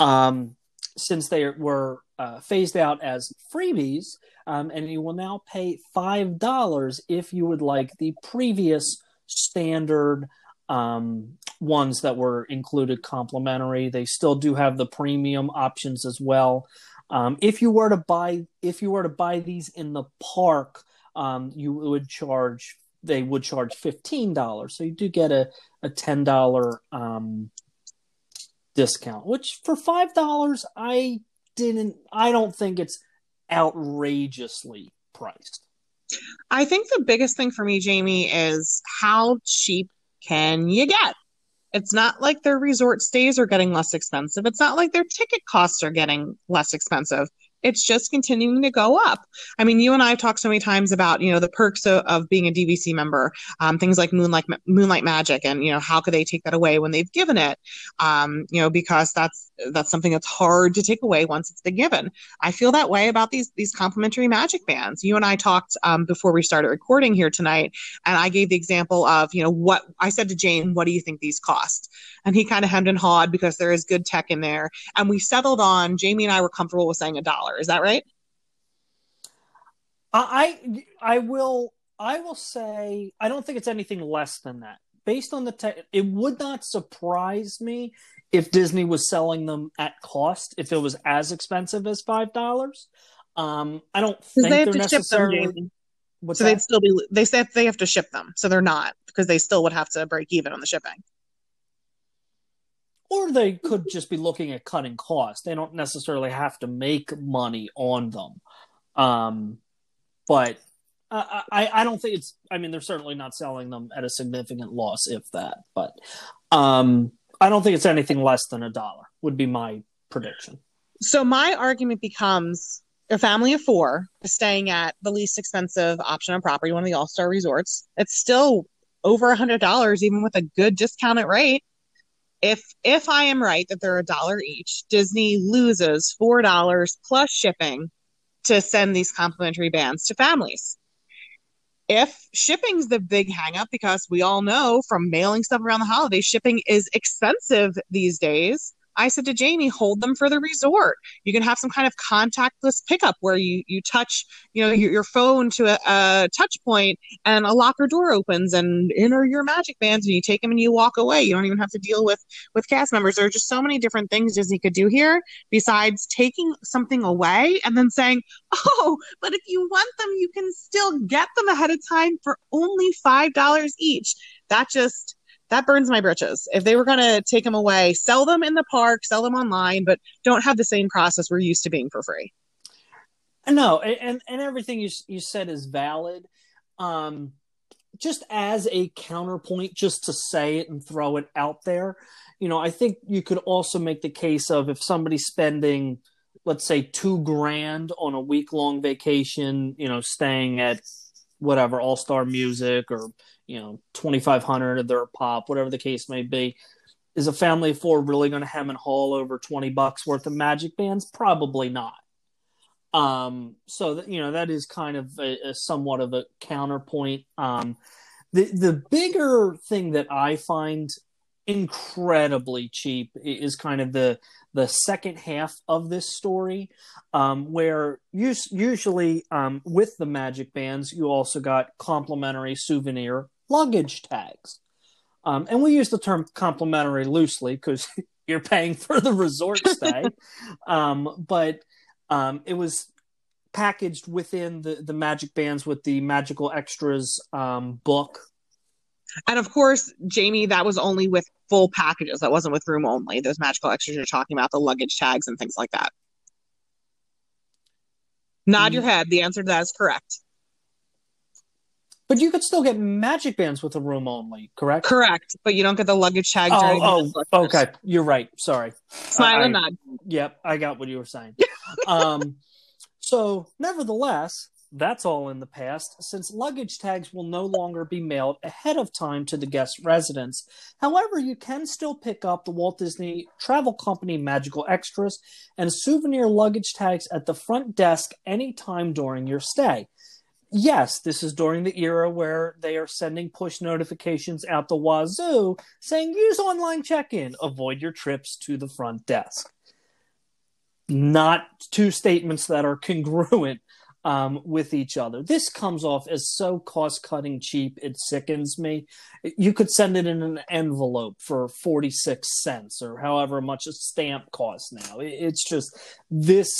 Um, 0.00 0.56
since 0.96 1.28
they 1.28 1.48
were 1.50 2.00
uh, 2.18 2.40
phased 2.40 2.76
out 2.76 3.02
as 3.02 3.32
freebies, 3.54 4.16
um, 4.46 4.70
and 4.74 4.90
you 4.90 5.02
will 5.02 5.12
now 5.12 5.42
pay 5.52 5.78
five 5.92 6.38
dollars 6.38 7.02
if 7.08 7.34
you 7.34 7.44
would 7.46 7.60
like 7.60 7.90
the 7.98 8.14
previous 8.22 9.02
standard 9.26 10.26
um, 10.70 11.36
ones 11.60 12.00
that 12.00 12.16
were 12.16 12.44
included 12.44 13.02
complimentary. 13.02 13.90
They 13.90 14.06
still 14.06 14.34
do 14.34 14.54
have 14.54 14.78
the 14.78 14.86
premium 14.86 15.50
options 15.50 16.06
as 16.06 16.18
well. 16.20 16.66
Um, 17.10 17.36
if 17.42 17.60
you 17.60 17.70
were 17.70 17.90
to 17.90 17.98
buy 17.98 18.46
if 18.62 18.80
you 18.80 18.90
were 18.90 19.02
to 19.02 19.10
buy 19.10 19.40
these 19.40 19.68
in 19.68 19.92
the 19.92 20.04
park, 20.22 20.84
you 21.54 21.74
would 21.74 22.08
charge 22.08 22.78
they 23.02 23.22
would 23.22 23.42
charge 23.42 23.74
fifteen 23.74 24.34
dollars. 24.34 24.76
So 24.76 24.84
you 24.84 24.92
do 24.92 25.08
get 25.08 25.32
a 25.32 25.50
a 25.82 25.90
ten 25.90 26.24
dollar 26.24 26.80
um, 26.92 27.50
discount, 28.74 29.26
which 29.26 29.60
for 29.64 29.76
five 29.76 30.14
dollars 30.14 30.64
I 30.76 31.20
didn't. 31.56 31.96
I 32.12 32.32
don't 32.32 32.54
think 32.54 32.78
it's 32.78 32.98
outrageously 33.50 34.92
priced. 35.14 35.60
I 36.50 36.64
think 36.64 36.88
the 36.88 37.04
biggest 37.04 37.36
thing 37.36 37.50
for 37.50 37.64
me, 37.64 37.80
Jamie, 37.80 38.30
is 38.30 38.82
how 39.00 39.38
cheap 39.44 39.88
can 40.26 40.68
you 40.68 40.86
get? 40.86 41.14
It's 41.72 41.92
not 41.92 42.20
like 42.20 42.42
their 42.42 42.58
resort 42.58 43.00
stays 43.00 43.38
are 43.38 43.46
getting 43.46 43.72
less 43.72 43.94
expensive. 43.94 44.44
It's 44.44 44.60
not 44.60 44.76
like 44.76 44.92
their 44.92 45.04
ticket 45.04 45.40
costs 45.48 45.82
are 45.82 45.90
getting 45.90 46.38
less 46.48 46.74
expensive 46.74 47.28
it's 47.62 47.84
just 47.84 48.10
continuing 48.10 48.62
to 48.62 48.70
go 48.70 48.98
up. 48.98 49.24
I 49.58 49.64
mean, 49.64 49.80
you 49.80 49.92
and 49.92 50.02
I 50.02 50.10
have 50.10 50.18
talked 50.18 50.40
so 50.40 50.48
many 50.48 50.60
times 50.60 50.92
about 50.92 51.20
you 51.20 51.30
know 51.32 51.38
the 51.40 51.48
perks 51.48 51.86
of, 51.86 52.04
of 52.06 52.28
being 52.28 52.46
a 52.46 52.52
DVC 52.52 52.94
member, 52.94 53.32
um, 53.60 53.78
things 53.78 53.98
like 53.98 54.12
Moonlight 54.12 54.46
Moonlight 54.66 55.04
Magic, 55.04 55.44
and 55.44 55.64
you 55.64 55.72
know 55.72 55.80
how 55.80 56.00
could 56.00 56.14
they 56.14 56.24
take 56.24 56.44
that 56.44 56.54
away 56.54 56.78
when 56.78 56.90
they've 56.90 57.10
given 57.12 57.38
it? 57.38 57.58
Um, 57.98 58.46
you 58.50 58.60
know 58.60 58.70
because 58.70 59.12
that's 59.12 59.51
that's 59.70 59.90
something 59.90 60.12
that's 60.12 60.26
hard 60.26 60.74
to 60.74 60.82
take 60.82 61.02
away 61.02 61.24
once 61.24 61.50
it's 61.50 61.60
been 61.60 61.76
given. 61.76 62.10
I 62.40 62.52
feel 62.52 62.72
that 62.72 62.90
way 62.90 63.08
about 63.08 63.30
these 63.30 63.52
these 63.56 63.72
complimentary 63.72 64.28
Magic 64.28 64.66
bands. 64.66 65.04
You 65.04 65.16
and 65.16 65.24
I 65.24 65.36
talked 65.36 65.76
um, 65.82 66.04
before 66.04 66.32
we 66.32 66.42
started 66.42 66.68
recording 66.68 67.14
here 67.14 67.30
tonight, 67.30 67.72
and 68.04 68.16
I 68.16 68.28
gave 68.28 68.48
the 68.48 68.56
example 68.56 69.04
of 69.04 69.34
you 69.34 69.42
know 69.42 69.50
what 69.50 69.84
I 70.00 70.08
said 70.08 70.28
to 70.30 70.36
Jane, 70.36 70.74
what 70.74 70.86
do 70.86 70.92
you 70.92 71.00
think 71.00 71.20
these 71.20 71.38
cost? 71.38 71.90
And 72.24 72.34
he 72.34 72.44
kind 72.44 72.64
of 72.64 72.70
hemmed 72.70 72.88
and 72.88 72.98
hawed 72.98 73.30
because 73.30 73.56
there 73.56 73.72
is 73.72 73.84
good 73.84 74.06
tech 74.06 74.30
in 74.30 74.40
there, 74.40 74.70
and 74.96 75.08
we 75.08 75.18
settled 75.18 75.60
on 75.60 75.96
Jamie 75.96 76.24
and 76.24 76.32
I 76.32 76.40
were 76.40 76.48
comfortable 76.48 76.86
with 76.86 76.96
saying 76.96 77.18
a 77.18 77.22
dollar. 77.22 77.58
Is 77.58 77.66
that 77.68 77.82
right? 77.82 78.04
I 80.12 80.84
I 81.00 81.18
will 81.18 81.72
I 81.98 82.20
will 82.20 82.34
say 82.34 83.12
I 83.20 83.28
don't 83.28 83.44
think 83.44 83.58
it's 83.58 83.68
anything 83.68 84.00
less 84.00 84.38
than 84.40 84.60
that. 84.60 84.78
Based 85.04 85.32
on 85.34 85.44
the 85.44 85.52
tech, 85.52 85.78
it 85.92 86.04
would 86.04 86.38
not 86.38 86.64
surprise 86.64 87.60
me 87.60 87.92
if 88.32 88.50
Disney 88.50 88.84
was 88.84 89.08
selling 89.08 89.46
them 89.46 89.70
at 89.78 90.00
cost 90.02 90.54
if 90.56 90.72
it 90.72 90.78
was 90.78 90.96
as 91.04 91.32
expensive 91.32 91.86
as 91.86 92.00
five 92.00 92.32
dollars. 92.32 92.88
Um, 93.36 93.82
I 93.94 94.00
don't 94.00 94.22
think 94.24 94.48
they 94.48 94.62
are 94.62 94.72
necessarily. 94.72 95.46
Them, 95.46 95.70
so 96.32 96.44
that? 96.44 96.50
they'd 96.50 96.60
still 96.60 96.80
be. 96.80 96.90
They 97.10 97.24
say 97.24 97.44
they 97.54 97.66
have 97.66 97.78
to 97.78 97.86
ship 97.86 98.10
them, 98.10 98.32
so 98.36 98.48
they're 98.48 98.60
not 98.60 98.94
because 99.06 99.26
they 99.26 99.38
still 99.38 99.62
would 99.62 99.72
have 99.72 99.88
to 99.90 100.06
break 100.06 100.28
even 100.30 100.52
on 100.52 100.60
the 100.60 100.66
shipping 100.66 101.02
or 103.12 103.30
they 103.30 103.52
could 103.52 103.84
just 103.90 104.08
be 104.08 104.16
looking 104.16 104.52
at 104.52 104.64
cutting 104.64 104.96
costs. 104.96 105.42
They 105.42 105.54
don't 105.54 105.74
necessarily 105.74 106.30
have 106.30 106.58
to 106.60 106.66
make 106.66 107.14
money 107.18 107.68
on 107.74 108.08
them. 108.08 108.40
Um, 108.96 109.58
but 110.26 110.56
I, 111.10 111.42
I, 111.52 111.70
I 111.72 111.84
don't 111.84 112.00
think 112.00 112.16
it's. 112.16 112.34
I 112.50 112.56
mean, 112.56 112.70
they're 112.70 112.80
certainly 112.80 113.14
not 113.14 113.34
selling 113.34 113.68
them 113.68 113.90
at 113.94 114.04
a 114.04 114.08
significant 114.08 114.72
loss, 114.72 115.08
if 115.08 115.30
that. 115.32 115.58
But 115.74 115.92
um, 116.50 117.12
I 117.42 117.48
don't 117.48 117.62
think 117.62 117.74
it's 117.74 117.86
anything 117.86 118.22
less 118.22 118.46
than 118.48 118.62
a 118.62 118.70
dollar. 118.70 119.04
Would 119.22 119.36
be 119.36 119.46
my 119.46 119.82
prediction. 120.10 120.58
So 121.00 121.24
my 121.24 121.54
argument 121.58 122.00
becomes: 122.00 122.82
a 123.10 123.18
family 123.18 123.52
of 123.52 123.60
four 123.60 124.06
staying 124.24 124.70
at 124.70 124.94
the 125.02 125.10
least 125.10 125.38
expensive 125.38 125.98
option 126.00 126.34
on 126.34 126.40
property, 126.40 126.72
one 126.72 126.82
of 126.82 126.86
the 126.86 126.94
All 126.94 127.08
Star 127.08 127.28
resorts. 127.28 127.88
It's 127.96 128.14
still 128.14 128.66
over 129.04 129.30
a 129.30 129.36
hundred 129.36 129.60
dollars, 129.60 130.02
even 130.02 130.22
with 130.22 130.36
a 130.36 130.42
good 130.42 130.76
discounted 130.76 131.26
rate 131.26 131.64
if 132.42 132.60
if 132.82 133.08
I 133.08 133.24
am 133.24 133.42
right 133.42 133.66
that 133.68 133.80
they're 133.80 133.98
a 133.98 134.04
dollar 134.04 134.40
each, 134.40 134.82
Disney 134.90 135.38
loses 135.40 136.14
four 136.18 136.42
dollars 136.42 136.98
plus 137.06 137.30
shipping 137.30 137.90
to 138.44 138.60
send 138.60 138.94
these 138.94 139.12
complimentary 139.12 139.70
bands 139.70 140.04
to 140.06 140.14
families. 140.14 140.76
If 141.94 142.26
shipping's 142.32 142.88
the 142.88 143.00
big 143.00 143.28
hangup, 143.28 143.66
because 143.70 144.06
we 144.08 144.22
all 144.22 144.40
know 144.40 144.80
from 144.88 145.10
mailing 145.10 145.42
stuff 145.42 145.60
around 145.60 145.80
the 145.80 145.86
holidays, 145.86 146.24
shipping 146.24 146.62
is 146.66 146.88
expensive 146.94 147.74
these 147.90 148.18
days. 148.18 148.72
I 148.96 149.08
said 149.08 149.24
to 149.26 149.34
Jamie, 149.34 149.68
hold 149.68 150.00
them 150.00 150.14
for 150.14 150.28
the 150.28 150.40
resort. 150.40 150.98
You 151.24 151.32
can 151.32 151.42
have 151.42 151.58
some 151.58 151.70
kind 151.70 151.86
of 151.86 151.94
contactless 151.96 152.86
pickup 152.86 153.16
where 153.20 153.36
you 153.36 153.62
you 153.66 153.80
touch, 153.80 154.26
you 154.52 154.62
know, 154.62 154.72
your, 154.72 154.90
your 154.90 155.04
phone 155.04 155.50
to 155.50 155.66
a, 155.66 155.78
a, 155.86 156.28
touch 156.36 156.56
point 156.64 156.98
and 157.24 157.46
a 157.46 157.52
locker 157.52 157.86
door 157.86 158.12
opens 158.12 158.52
and 158.52 158.92
enter 158.96 159.24
your 159.24 159.42
magic 159.44 159.78
bands 159.78 160.06
and 160.06 160.14
you 160.14 160.20
take 160.20 160.42
them 160.42 160.50
and 160.50 160.60
you 160.60 160.72
walk 160.72 160.96
away. 160.96 161.22
You 161.22 161.34
don't 161.34 161.46
even 161.46 161.58
have 161.58 161.70
to 161.70 161.78
deal 161.78 162.04
with 162.04 162.24
with 162.54 162.68
cast 162.68 162.92
members. 162.92 163.16
There 163.16 163.26
are 163.26 163.30
just 163.30 163.48
so 163.48 163.62
many 163.62 163.78
different 163.78 164.10
things 164.10 164.34
Disney 164.34 164.58
could 164.58 164.74
do 164.74 164.88
here 164.88 165.22
besides 165.50 166.06
taking 166.06 166.54
something 166.62 167.02
away 167.02 167.60
and 167.64 167.76
then 167.76 167.90
saying, 167.90 168.22
"Oh, 168.52 168.98
but 169.20 169.32
if 169.32 169.42
you 169.46 169.68
want 169.70 169.88
them, 169.98 170.08
you 170.18 170.28
can 170.34 170.52
still 170.52 170.98
get 171.00 171.28
them 171.36 171.48
ahead 171.48 171.70
of 171.70 171.80
time 171.88 172.18
for 172.22 172.38
only 172.52 172.92
$5 173.04 173.72
each." 173.78 174.14
That 174.48 174.68
just 174.70 175.16
that 175.52 175.66
burns 175.66 175.90
my 175.90 176.00
britches. 176.00 176.48
If 176.52 176.64
they 176.64 176.76
were 176.76 176.84
going 176.84 176.98
to 176.98 177.22
take 177.22 177.44
them 177.44 177.54
away, 177.54 177.92
sell 177.92 178.24
them 178.24 178.42
in 178.42 178.54
the 178.54 178.64
park, 178.64 179.04
sell 179.04 179.22
them 179.22 179.34
online, 179.34 179.84
but 179.84 180.00
don't 180.24 180.42
have 180.42 180.56
the 180.56 180.64
same 180.64 180.88
process 180.88 181.30
we're 181.30 181.40
used 181.40 181.62
to 181.64 181.70
being 181.70 181.90
for 181.90 182.02
free. 182.02 182.32
No, 183.46 183.78
and 183.80 184.22
and 184.26 184.40
everything 184.40 184.80
you 184.80 184.88
you 185.08 185.20
said 185.20 185.50
is 185.50 185.66
valid. 185.66 186.26
Um, 186.78 187.32
just 187.98 188.24
as 188.30 188.66
a 188.72 188.88
counterpoint, 188.96 189.74
just 189.74 190.04
to 190.04 190.14
say 190.14 190.56
it 190.56 190.70
and 190.70 190.82
throw 190.82 191.18
it 191.18 191.28
out 191.36 191.64
there, 191.64 191.96
you 192.40 192.48
know, 192.48 192.58
I 192.58 192.70
think 192.70 192.96
you 193.06 193.20
could 193.20 193.38
also 193.38 193.78
make 193.78 194.00
the 194.00 194.08
case 194.08 194.50
of 194.50 194.70
if 194.70 194.82
somebody's 194.82 195.26
spending, 195.26 195.98
let's 196.46 196.64
say, 196.64 196.80
two 196.80 197.18
grand 197.24 197.92
on 197.98 198.14
a 198.14 198.20
week 198.20 198.54
long 198.54 198.80
vacation, 198.80 199.74
you 199.76 199.88
know, 199.88 200.00
staying 200.00 200.60
at 200.60 200.80
whatever 201.40 201.78
All 201.78 201.96
Star 201.96 202.24
Music 202.24 202.90
or 202.90 203.10
you 203.52 203.60
know, 203.60 203.80
2500 203.94 204.88
they're 204.88 205.06
pop, 205.06 205.48
whatever 205.48 205.68
the 205.68 205.78
case 205.78 206.08
may 206.08 206.22
be. 206.22 206.56
Is 207.14 207.26
a 207.26 207.32
family 207.32 207.72
of 207.72 207.78
four 207.78 208.00
really 208.00 208.30
going 208.30 208.40
to 208.40 208.48
hem 208.48 208.70
and 208.70 208.78
haul 208.78 209.12
over 209.12 209.38
20 209.38 209.68
bucks 209.70 210.06
worth 210.06 210.26
of 210.26 210.32
magic 210.32 210.76
bands? 210.78 211.04
Probably 211.04 211.68
not. 211.68 211.94
Um, 212.94 213.56
so 213.66 213.96
that, 213.96 214.08
you 214.08 214.20
know, 214.20 214.32
that 214.32 214.48
is 214.48 214.64
kind 214.64 214.96
of 214.96 215.10
a, 215.18 215.50
a 215.50 215.54
somewhat 215.54 216.00
of 216.00 216.14
a 216.14 216.24
counterpoint. 216.40 217.24
Um, 217.36 217.76
the, 218.32 218.44
the 218.44 218.82
bigger 218.90 219.56
thing 219.68 219.90
that 219.90 220.10
I 220.10 220.36
find 220.36 220.88
incredibly 221.46 222.68
cheap 222.68 223.10
is 223.22 223.56
kind 223.56 223.80
of 223.80 223.92
the 223.92 224.18
the 224.54 224.68
second 224.68 225.18
half 225.18 225.56
of 225.66 225.88
this 225.88 226.08
story 226.08 226.70
um, 227.12 227.50
where 227.52 227.98
usually 228.12 229.24
um, 229.30 229.60
with 229.64 229.96
the 229.96 230.06
magic 230.06 230.52
bands 230.52 230.92
you 230.92 231.06
also 231.06 231.40
got 231.40 231.70
complimentary 231.78 232.54
souvenir 232.54 233.28
luggage 233.52 234.02
tags. 234.02 234.60
Um, 235.24 235.46
and 235.48 235.62
we 235.62 235.76
use 235.76 235.90
the 235.90 235.98
term 235.98 236.26
complimentary 236.34 237.04
loosely 237.04 237.54
because 237.54 237.86
you're 238.26 238.40
paying 238.40 238.74
for 238.74 239.00
the 239.00 239.12
resort 239.12 239.60
stay. 239.66 240.04
um, 240.66 241.24
but 241.28 241.60
um, 242.10 242.42
it 242.46 242.54
was 242.54 242.90
packaged 243.52 244.10
within 244.10 244.62
the, 244.62 244.76
the 244.76 244.92
Magic 244.92 245.34
Bands 245.34 245.66
with 245.66 245.84
the 245.84 246.00
Magical 246.00 246.50
Extras 246.50 247.20
um, 247.32 247.80
book. 247.84 248.18
And 249.28 249.38
of 249.38 249.50
course, 249.52 249.92
Jamie, 250.06 250.46
that 250.46 250.64
was 250.64 250.78
only 250.78 251.06
with 251.06 251.26
full 251.50 251.70
packages. 251.70 252.20
That 252.20 252.30
wasn't 252.30 252.52
with 252.52 252.66
room 252.66 252.86
only. 252.86 253.20
Those 253.20 253.38
magical 253.38 253.70
extras 253.70 253.94
you're 253.94 254.06
talking 254.06 254.38
about, 254.38 254.50
the 254.50 254.58
luggage 254.58 254.96
tags 254.96 255.28
and 255.28 255.38
things 255.38 255.54
like 255.58 255.70
that. 255.72 255.92
Nod 258.46 258.72
mm. 258.72 258.74
your 258.76 258.82
head. 258.82 259.10
The 259.10 259.20
answer 259.22 259.42
to 259.42 259.46
that 259.48 259.62
is 259.62 259.72
correct. 259.76 260.20
But 262.12 262.20
you 262.20 262.30
could 262.30 262.42
still 262.42 262.62
get 262.62 262.78
magic 262.78 263.38
bands 263.38 263.62
with 263.62 263.74
a 263.74 263.80
room 263.80 264.06
only, 264.06 264.50
correct? 264.54 264.84
Correct, 264.84 265.34
but 265.44 265.54
you 265.54 265.62
don't 265.62 265.76
get 265.76 265.86
the 265.86 265.96
luggage 265.96 266.30
tag. 266.30 266.52
Oh, 266.54 267.10
oh 267.32 267.44
okay. 267.44 267.68
You're 267.82 268.02
right. 268.02 268.28
Sorry. 268.36 268.74
Smile 268.90 269.40
uh, 269.40 269.44
and 269.44 269.52
nod. 269.54 269.78
Yep, 270.04 270.38
I 270.44 270.58
got 270.58 270.78
what 270.78 270.88
you 270.88 270.98
were 270.98 271.06
saying. 271.06 271.36
um, 271.86 272.36
so, 273.00 273.46
nevertheless, 273.58 274.50
that's 274.72 275.06
all 275.06 275.30
in 275.30 275.40
the 275.40 275.46
past, 275.46 276.02
since 276.02 276.30
luggage 276.30 276.76
tags 276.78 277.14
will 277.14 277.24
no 277.24 277.46
longer 277.46 277.86
be 277.86 278.02
mailed 278.02 278.36
ahead 278.42 278.76
of 278.76 278.92
time 278.92 279.24
to 279.26 279.38
the 279.38 279.46
guest 279.46 279.80
residence. 279.82 280.46
However, 280.82 281.18
you 281.18 281.34
can 281.34 281.64
still 281.64 281.94
pick 281.94 282.26
up 282.26 282.44
the 282.44 282.50
Walt 282.50 282.76
Disney 282.76 283.26
Travel 283.40 283.72
Company 283.72 284.18
magical 284.18 284.66
extras 284.68 285.18
and 285.56 285.72
souvenir 285.72 286.26
luggage 286.26 286.74
tags 286.74 287.08
at 287.10 287.24
the 287.24 287.34
front 287.34 287.74
desk 287.74 288.10
anytime 288.26 288.92
during 288.92 289.26
your 289.26 289.40
stay 289.40 289.88
yes, 290.52 291.00
this 291.00 291.22
is 291.22 291.32
during 291.32 291.64
the 291.64 291.78
era 291.78 292.08
where 292.08 292.56
they 292.60 292.76
are 292.76 292.86
sending 292.86 293.30
push 293.30 293.60
notifications 293.60 294.44
out 294.44 294.68
the 294.68 294.76
wazoo 294.76 295.56
saying 295.80 296.12
use 296.12 296.38
online 296.38 296.82
check 296.82 297.12
in, 297.12 297.34
avoid 297.40 297.80
your 297.80 297.92
trips 297.92 298.36
to 298.36 298.56
the 298.56 298.68
front 298.68 299.06
desk. 299.06 299.50
Not 300.88 301.46
two 301.70 301.90
statements 301.90 302.46
that 302.48 302.64
are 302.64 302.76
congruent 302.76 303.60
um, 304.04 304.40
with 304.44 304.74
each 304.74 304.96
other. 304.96 305.22
This 305.22 305.48
comes 305.48 305.84
off 305.84 306.08
as 306.08 306.28
so 306.28 306.58
cost 306.58 307.02
cutting 307.02 307.40
cheap, 307.40 307.78
it 307.80 307.98
sickens 307.98 308.58
me. 308.58 308.86
You 309.22 309.52
could 309.52 309.70
send 309.70 309.96
it 309.96 310.06
in 310.06 310.22
an 310.22 310.40
envelope 310.50 311.16
for 311.20 311.48
46 311.62 312.42
cents 312.42 312.82
or 312.82 312.98
however 312.98 313.40
much 313.40 313.66
a 313.66 313.72
stamp 313.72 314.30
costs 314.32 314.72
now. 314.72 314.98
It's 314.98 315.48
just, 315.48 315.78
this 316.10 316.50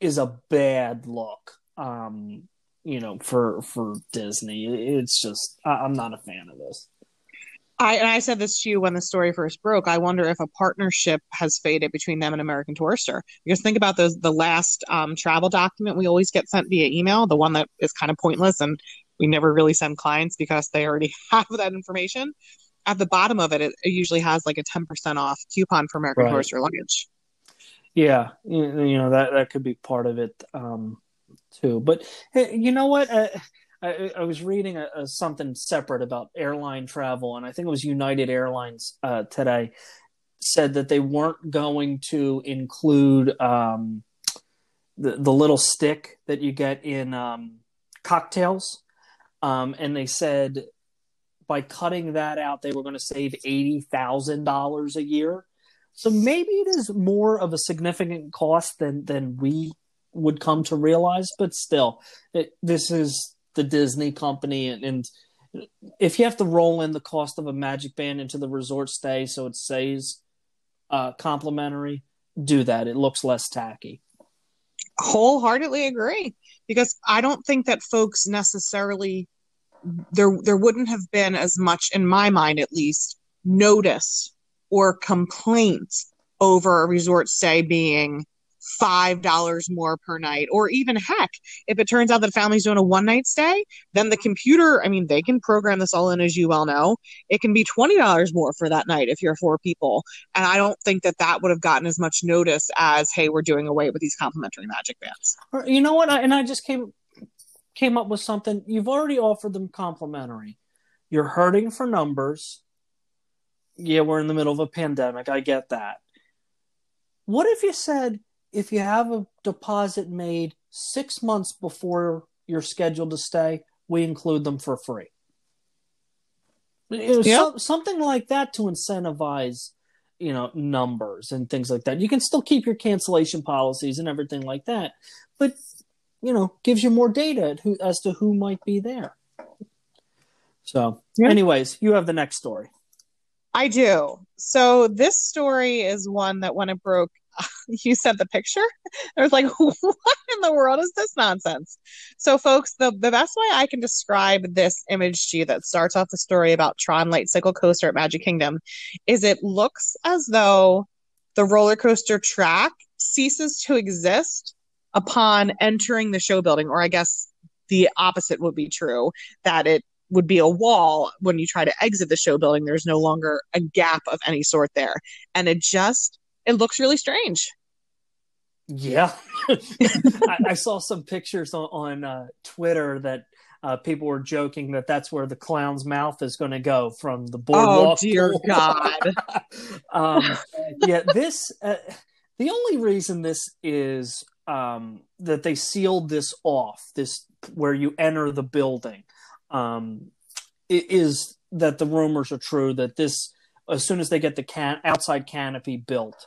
is 0.00 0.18
a 0.18 0.38
bad 0.50 1.06
look. 1.06 1.58
Um, 1.76 2.48
you 2.84 3.00
know, 3.00 3.18
for 3.20 3.62
for 3.62 3.94
Disney. 4.12 4.66
It's 4.96 5.20
just 5.20 5.58
I'm 5.64 5.92
not 5.92 6.14
a 6.14 6.18
fan 6.18 6.48
of 6.50 6.58
this. 6.58 6.88
I 7.78 7.94
and 7.94 8.08
I 8.08 8.20
said 8.20 8.38
this 8.38 8.62
to 8.62 8.70
you 8.70 8.80
when 8.80 8.94
the 8.94 9.00
story 9.00 9.32
first 9.32 9.62
broke. 9.62 9.88
I 9.88 9.98
wonder 9.98 10.24
if 10.24 10.38
a 10.40 10.46
partnership 10.46 11.20
has 11.32 11.58
faded 11.58 11.90
between 11.90 12.20
them 12.20 12.32
and 12.32 12.40
American 12.40 12.74
Tourister. 12.74 13.22
Because 13.44 13.60
think 13.60 13.76
about 13.76 13.96
those 13.96 14.16
the 14.18 14.32
last 14.32 14.84
um, 14.88 15.16
travel 15.16 15.48
document 15.48 15.96
we 15.96 16.06
always 16.06 16.30
get 16.30 16.48
sent 16.48 16.68
via 16.68 16.88
email, 16.88 17.26
the 17.26 17.36
one 17.36 17.54
that 17.54 17.68
is 17.80 17.92
kind 17.92 18.10
of 18.10 18.18
pointless 18.18 18.60
and 18.60 18.78
we 19.18 19.26
never 19.26 19.52
really 19.52 19.74
send 19.74 19.98
clients 19.98 20.36
because 20.36 20.68
they 20.68 20.86
already 20.86 21.12
have 21.30 21.46
that 21.50 21.72
information. 21.72 22.32
At 22.86 22.98
the 22.98 23.06
bottom 23.06 23.38
of 23.38 23.52
it, 23.52 23.60
it, 23.60 23.72
it 23.82 23.90
usually 23.90 24.20
has 24.20 24.44
like 24.44 24.58
a 24.58 24.64
ten 24.64 24.86
percent 24.86 25.18
off 25.18 25.40
coupon 25.54 25.86
for 25.90 25.98
American 25.98 26.24
right. 26.24 26.34
Tourister 26.34 26.60
luggage. 26.60 27.08
Yeah, 27.94 28.30
you 28.44 28.98
know 28.98 29.10
that 29.10 29.32
that 29.32 29.50
could 29.50 29.62
be 29.62 29.74
part 29.74 30.06
of 30.06 30.18
it. 30.18 30.42
Um, 30.54 30.98
too. 31.60 31.80
But 31.80 32.04
you 32.34 32.72
know 32.72 32.86
what? 32.86 33.10
Uh, 33.10 33.28
I, 33.82 34.12
I, 34.16 34.22
was 34.22 34.42
reading 34.42 34.76
a, 34.76 34.88
a, 34.94 35.06
something 35.06 35.54
separate 35.56 36.02
about 36.02 36.28
airline 36.36 36.86
travel, 36.86 37.36
and 37.36 37.44
I 37.44 37.52
think 37.52 37.66
it 37.66 37.70
was 37.70 37.82
United 37.82 38.30
Airlines 38.30 38.96
uh, 39.02 39.24
today 39.24 39.72
said 40.40 40.74
that 40.74 40.88
they 40.88 41.00
weren't 41.00 41.50
going 41.50 42.00
to 42.10 42.42
include 42.44 43.40
um, 43.40 44.02
the 44.98 45.16
the 45.16 45.32
little 45.32 45.56
stick 45.56 46.18
that 46.26 46.40
you 46.40 46.52
get 46.52 46.84
in 46.84 47.14
um, 47.14 47.58
cocktails, 48.02 48.82
um, 49.42 49.74
and 49.78 49.96
they 49.96 50.06
said 50.06 50.64
by 51.46 51.60
cutting 51.60 52.14
that 52.14 52.38
out, 52.38 52.62
they 52.62 52.72
were 52.72 52.82
going 52.82 52.94
to 52.94 53.00
save 53.00 53.34
eighty 53.44 53.80
thousand 53.90 54.44
dollars 54.44 54.96
a 54.96 55.02
year. 55.02 55.44
So 55.94 56.08
maybe 56.08 56.50
it 56.50 56.68
is 56.76 56.90
more 56.90 57.38
of 57.38 57.52
a 57.52 57.58
significant 57.58 58.32
cost 58.32 58.78
than 58.78 59.04
than 59.04 59.36
we 59.36 59.72
would 60.12 60.40
come 60.40 60.64
to 60.64 60.76
realize. 60.76 61.28
But 61.38 61.54
still, 61.54 62.00
it, 62.34 62.52
this 62.62 62.90
is 62.90 63.34
the 63.54 63.64
Disney 63.64 64.12
company, 64.12 64.68
and, 64.68 64.84
and, 64.84 65.04
if 66.00 66.18
you 66.18 66.24
have 66.24 66.38
to 66.38 66.46
roll 66.46 66.80
in 66.80 66.92
the 66.92 67.00
cost 67.00 67.38
of 67.38 67.46
a 67.46 67.52
Magic 67.52 67.94
Band 67.94 68.22
into 68.22 68.38
the 68.38 68.48
resort 68.48 68.88
stay, 68.88 69.26
so 69.26 69.44
it 69.44 69.54
stays 69.54 70.22
uh, 70.88 71.12
complimentary, 71.12 72.02
do 72.42 72.64
that. 72.64 72.88
It 72.88 72.96
looks 72.96 73.22
less 73.22 73.50
tacky. 73.50 74.00
Wholeheartedly 74.98 75.86
agree, 75.86 76.34
because 76.66 76.96
I 77.06 77.20
don't 77.20 77.44
think 77.44 77.66
that 77.66 77.82
folks 77.82 78.26
necessarily 78.26 79.28
there 80.12 80.36
there 80.42 80.56
wouldn't 80.56 80.88
have 80.88 81.10
been 81.10 81.34
as 81.34 81.58
much 81.58 81.90
in 81.92 82.06
my 82.06 82.30
mind 82.30 82.60
at 82.60 82.72
least 82.72 83.18
notice 83.44 84.32
or 84.70 84.96
complaints 84.96 86.12
over 86.40 86.82
a 86.82 86.86
resort 86.86 87.28
stay 87.28 87.62
being 87.62 88.24
five 88.62 89.20
dollars 89.22 89.68
more 89.70 89.96
per 89.96 90.18
night 90.18 90.48
or 90.50 90.68
even 90.68 90.96
heck 90.96 91.30
if 91.66 91.78
it 91.78 91.88
turns 91.88 92.10
out 92.10 92.20
that 92.20 92.28
a 92.28 92.32
family's 92.32 92.64
doing 92.64 92.78
a 92.78 92.82
one 92.82 93.04
night 93.04 93.26
stay 93.26 93.64
then 93.92 94.08
the 94.08 94.16
computer 94.16 94.82
i 94.84 94.88
mean 94.88 95.06
they 95.06 95.22
can 95.22 95.40
program 95.40 95.78
this 95.78 95.92
all 95.92 96.10
in 96.10 96.20
as 96.20 96.36
you 96.36 96.48
well 96.48 96.66
know. 96.66 96.96
It 97.28 97.40
can 97.40 97.52
be 97.52 97.64
twenty 97.64 97.96
dollars 97.96 98.32
more 98.32 98.52
for 98.52 98.68
that 98.68 98.86
night 98.86 99.08
if 99.08 99.22
you're 99.22 99.36
four 99.36 99.58
people. 99.58 100.04
And 100.34 100.44
i 100.44 100.56
don't 100.56 100.78
think 100.84 101.02
that 101.02 101.18
that 101.18 101.42
would 101.42 101.50
have 101.50 101.60
gotten 101.60 101.86
as 101.86 101.98
much 101.98 102.20
notice 102.22 102.70
as 102.76 103.10
hey 103.12 103.28
we're 103.28 103.42
doing 103.42 103.66
away 103.66 103.90
with 103.90 104.00
these 104.00 104.16
complimentary 104.16 104.66
magic 104.66 104.98
bands. 105.00 105.36
You 105.66 105.80
know 105.80 105.94
what? 105.94 106.10
I, 106.10 106.20
and 106.22 106.32
i 106.32 106.42
just 106.42 106.64
came 106.64 106.92
came 107.74 107.96
up 107.96 108.08
with 108.08 108.20
something. 108.20 108.62
You've 108.66 108.88
already 108.88 109.18
offered 109.18 109.54
them 109.54 109.68
complimentary. 109.68 110.58
You're 111.08 111.28
hurting 111.28 111.70
for 111.70 111.86
numbers. 111.86 112.62
Yeah 113.76 114.02
we're 114.02 114.20
in 114.20 114.26
the 114.26 114.34
middle 114.34 114.52
of 114.52 114.58
a 114.58 114.66
pandemic. 114.66 115.28
I 115.28 115.40
get 115.40 115.70
that. 115.70 115.96
What 117.24 117.46
if 117.46 117.62
you 117.62 117.72
said 117.72 118.20
if 118.52 118.72
you 118.72 118.80
have 118.80 119.10
a 119.10 119.26
deposit 119.42 120.08
made 120.08 120.54
six 120.70 121.22
months 121.22 121.52
before 121.52 122.24
you're 122.46 122.62
scheduled 122.62 123.10
to 123.10 123.18
stay, 123.18 123.64
we 123.88 124.04
include 124.04 124.44
them 124.44 124.58
for 124.58 124.76
free. 124.76 125.08
It 126.90 127.16
was 127.16 127.26
Yep. 127.26 127.38
some- 127.38 127.58
something 127.58 128.00
like 128.00 128.28
that 128.28 128.52
to 128.54 128.62
incentivize, 128.62 129.70
you 130.18 130.32
know, 130.32 130.50
numbers 130.54 131.32
and 131.32 131.48
things 131.48 131.70
like 131.70 131.84
that. 131.84 132.00
You 132.00 132.08
can 132.08 132.20
still 132.20 132.42
keep 132.42 132.66
your 132.66 132.74
cancellation 132.74 133.42
policies 133.42 133.98
and 133.98 134.06
everything 134.06 134.42
like 134.42 134.66
that, 134.66 134.92
but 135.38 135.54
you 136.24 136.32
know, 136.32 136.54
gives 136.62 136.84
you 136.84 136.90
more 136.90 137.08
data 137.08 137.56
who, 137.64 137.76
as 137.80 137.98
to 137.98 138.12
who 138.12 138.32
might 138.32 138.64
be 138.64 138.78
there. 138.78 139.16
So, 140.62 141.02
Yeah. 141.16 141.30
anyways, 141.30 141.78
you 141.80 141.94
have 141.94 142.06
the 142.06 142.12
next 142.12 142.36
story. 142.36 142.70
I 143.52 143.66
do. 143.66 144.24
So 144.36 144.86
this 144.86 145.20
story 145.20 145.80
is 145.80 146.08
one 146.08 146.40
that 146.40 146.54
when 146.54 146.68
it 146.68 146.80
broke, 146.80 147.10
you 147.68 147.94
sent 147.94 148.18
the 148.18 148.26
picture. 148.26 148.64
I 149.16 149.22
was 149.22 149.32
like, 149.32 149.46
what 149.58 150.16
in 150.34 150.40
the 150.40 150.52
world 150.52 150.80
is 150.80 150.92
this 150.96 151.16
nonsense? 151.16 151.78
So, 152.18 152.38
folks, 152.38 152.74
the, 152.78 152.90
the 152.90 153.10
best 153.10 153.32
way 153.36 153.46
I 153.52 153.66
can 153.66 153.80
describe 153.80 154.54
this 154.54 154.84
image 154.90 155.30
to 155.30 155.38
you 155.38 155.44
that 155.46 155.64
starts 155.64 155.96
off 155.96 156.08
the 156.10 156.18
story 156.18 156.52
about 156.52 156.78
Tron 156.78 157.10
Light 157.10 157.28
Cycle 157.28 157.52
Coaster 157.52 157.88
at 157.88 157.94
Magic 157.94 158.22
Kingdom 158.22 158.60
is 159.06 159.24
it 159.24 159.42
looks 159.42 159.96
as 160.04 160.26
though 160.26 160.86
the 161.34 161.44
roller 161.44 161.76
coaster 161.76 162.18
track 162.18 162.72
ceases 162.98 163.58
to 163.66 163.76
exist 163.76 164.54
upon 164.94 165.52
entering 165.60 166.10
the 166.10 166.20
show 166.20 166.42
building, 166.42 166.68
or 166.68 166.82
I 166.82 166.88
guess 166.88 167.28
the 167.68 167.88
opposite 167.96 168.40
would 168.40 168.54
be 168.54 168.68
true, 168.68 169.10
that 169.44 169.66
it 169.66 169.82
would 170.10 170.26
be 170.26 170.38
a 170.38 170.48
wall 170.48 171.10
when 171.20 171.38
you 171.38 171.46
try 171.46 171.64
to 171.64 171.72
exit 171.82 172.10
the 172.10 172.16
show 172.16 172.36
building 172.36 172.66
there's 172.66 172.84
no 172.84 172.98
longer 172.98 173.40
a 173.54 173.60
gap 173.60 174.02
of 174.12 174.20
any 174.26 174.42
sort 174.42 174.70
there 174.74 174.94
and 175.34 175.48
it 175.48 175.58
just 175.58 176.18
it 176.46 176.54
looks 176.54 176.78
really 176.80 176.96
strange 176.96 177.50
Yeah, 178.68 179.12
I, 179.48 180.36
I 180.48 180.54
saw 180.54 180.78
some 180.78 181.02
pictures 181.02 181.52
on, 181.54 181.68
on 181.72 182.04
uh, 182.04 182.26
Twitter 182.44 182.98
that 183.00 183.24
uh, 183.62 183.76
people 183.76 184.06
were 184.08 184.20
joking 184.20 184.72
that 184.72 184.86
that's 184.86 185.12
where 185.12 185.26
the 185.26 185.36
clown's 185.36 185.84
mouth 185.84 186.20
is 186.22 186.36
going 186.36 186.50
to 186.50 186.58
go 186.58 186.90
from 187.00 187.26
the 187.28 187.38
boardwalk. 187.38 187.98
oh 187.98 188.00
dear 188.00 188.30
pool. 188.32 188.40
god 188.46 189.14
um, 189.92 190.24
yeah, 190.86 191.02
this 191.14 191.52
uh, 191.62 191.76
the 192.38 192.50
only 192.50 192.76
reason 192.78 193.22
this 193.22 193.40
is 193.62 194.24
um, 194.48 195.02
that 195.20 195.42
they 195.44 195.54
sealed 195.54 196.08
this 196.08 196.32
off 196.42 196.80
this 196.96 197.24
where 197.54 197.74
you 197.74 197.94
enter 197.98 198.32
the 198.32 198.42
building 198.42 199.04
um, 199.50 200.10
i- 200.70 200.86
is 200.88 201.36
that 201.52 201.78
the 201.78 201.86
rumors 201.86 202.32
are 202.32 202.38
true 202.38 202.72
that 202.74 202.96
this 202.96 203.32
as 203.68 203.86
soon 203.86 204.00
as 204.00 204.08
they 204.08 204.18
get 204.18 204.34
the 204.34 204.42
can- 204.42 204.80
outside 204.84 205.26
canopy 205.26 205.76
built 205.76 206.26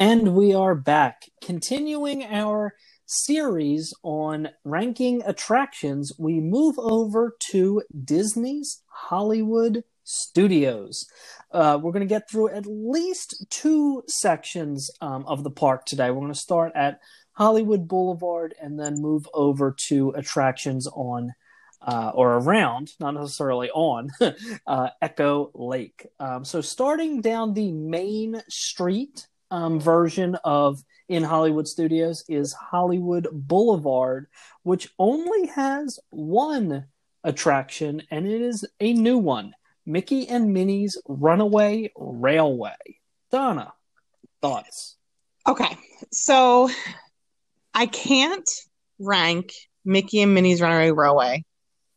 And 0.00 0.34
we 0.34 0.54
are 0.54 0.74
back, 0.74 1.22
continuing 1.40 2.24
our 2.24 2.74
series 3.06 3.94
on 4.02 4.48
ranking 4.64 5.22
attractions. 5.24 6.12
We 6.18 6.40
move 6.40 6.78
over 6.78 7.36
to 7.50 7.82
Disney's 8.04 8.82
Hollywood 8.88 9.84
Studios. 10.04 11.06
Uh, 11.50 11.78
we're 11.80 11.92
going 11.92 12.00
to 12.00 12.06
get 12.06 12.30
through 12.30 12.50
at 12.50 12.66
least 12.66 13.46
two 13.50 14.02
sections 14.06 14.90
um, 15.00 15.24
of 15.26 15.42
the 15.42 15.50
park 15.50 15.84
today. 15.84 16.10
We're 16.10 16.20
going 16.20 16.32
to 16.32 16.38
start 16.38 16.72
at 16.74 17.00
Hollywood 17.32 17.88
Boulevard 17.88 18.54
and 18.60 18.78
then 18.78 19.00
move 19.00 19.26
over 19.34 19.74
to 19.88 20.10
attractions 20.10 20.86
on 20.86 21.32
uh, 21.86 22.12
or 22.14 22.34
around, 22.38 22.92
not 22.98 23.14
necessarily 23.14 23.70
on, 23.70 24.10
uh, 24.66 24.88
Echo 25.02 25.50
Lake. 25.54 26.06
Um, 26.18 26.44
so, 26.44 26.60
starting 26.60 27.20
down 27.20 27.52
the 27.52 27.72
main 27.72 28.42
street 28.48 29.26
um, 29.50 29.78
version 29.80 30.36
of 30.44 30.82
in 31.08 31.22
Hollywood 31.22 31.68
Studios 31.68 32.24
is 32.28 32.54
Hollywood 32.54 33.28
Boulevard, 33.32 34.26
which 34.62 34.88
only 34.98 35.46
has 35.48 35.98
one 36.10 36.86
attraction, 37.22 38.02
and 38.10 38.26
it 38.26 38.40
is 38.40 38.64
a 38.80 38.92
new 38.94 39.18
one. 39.18 39.54
Mickey 39.86 40.28
and 40.28 40.52
Minnie's 40.52 41.00
Runaway 41.06 41.92
Railway. 41.96 42.76
Donna, 43.30 43.72
thoughts? 44.40 44.96
Okay, 45.46 45.76
so 46.10 46.70
I 47.74 47.86
can't 47.86 48.48
rank 48.98 49.52
Mickey 49.84 50.22
and 50.22 50.34
Minnie's 50.34 50.60
Runaway 50.60 50.90
Railway 50.90 51.44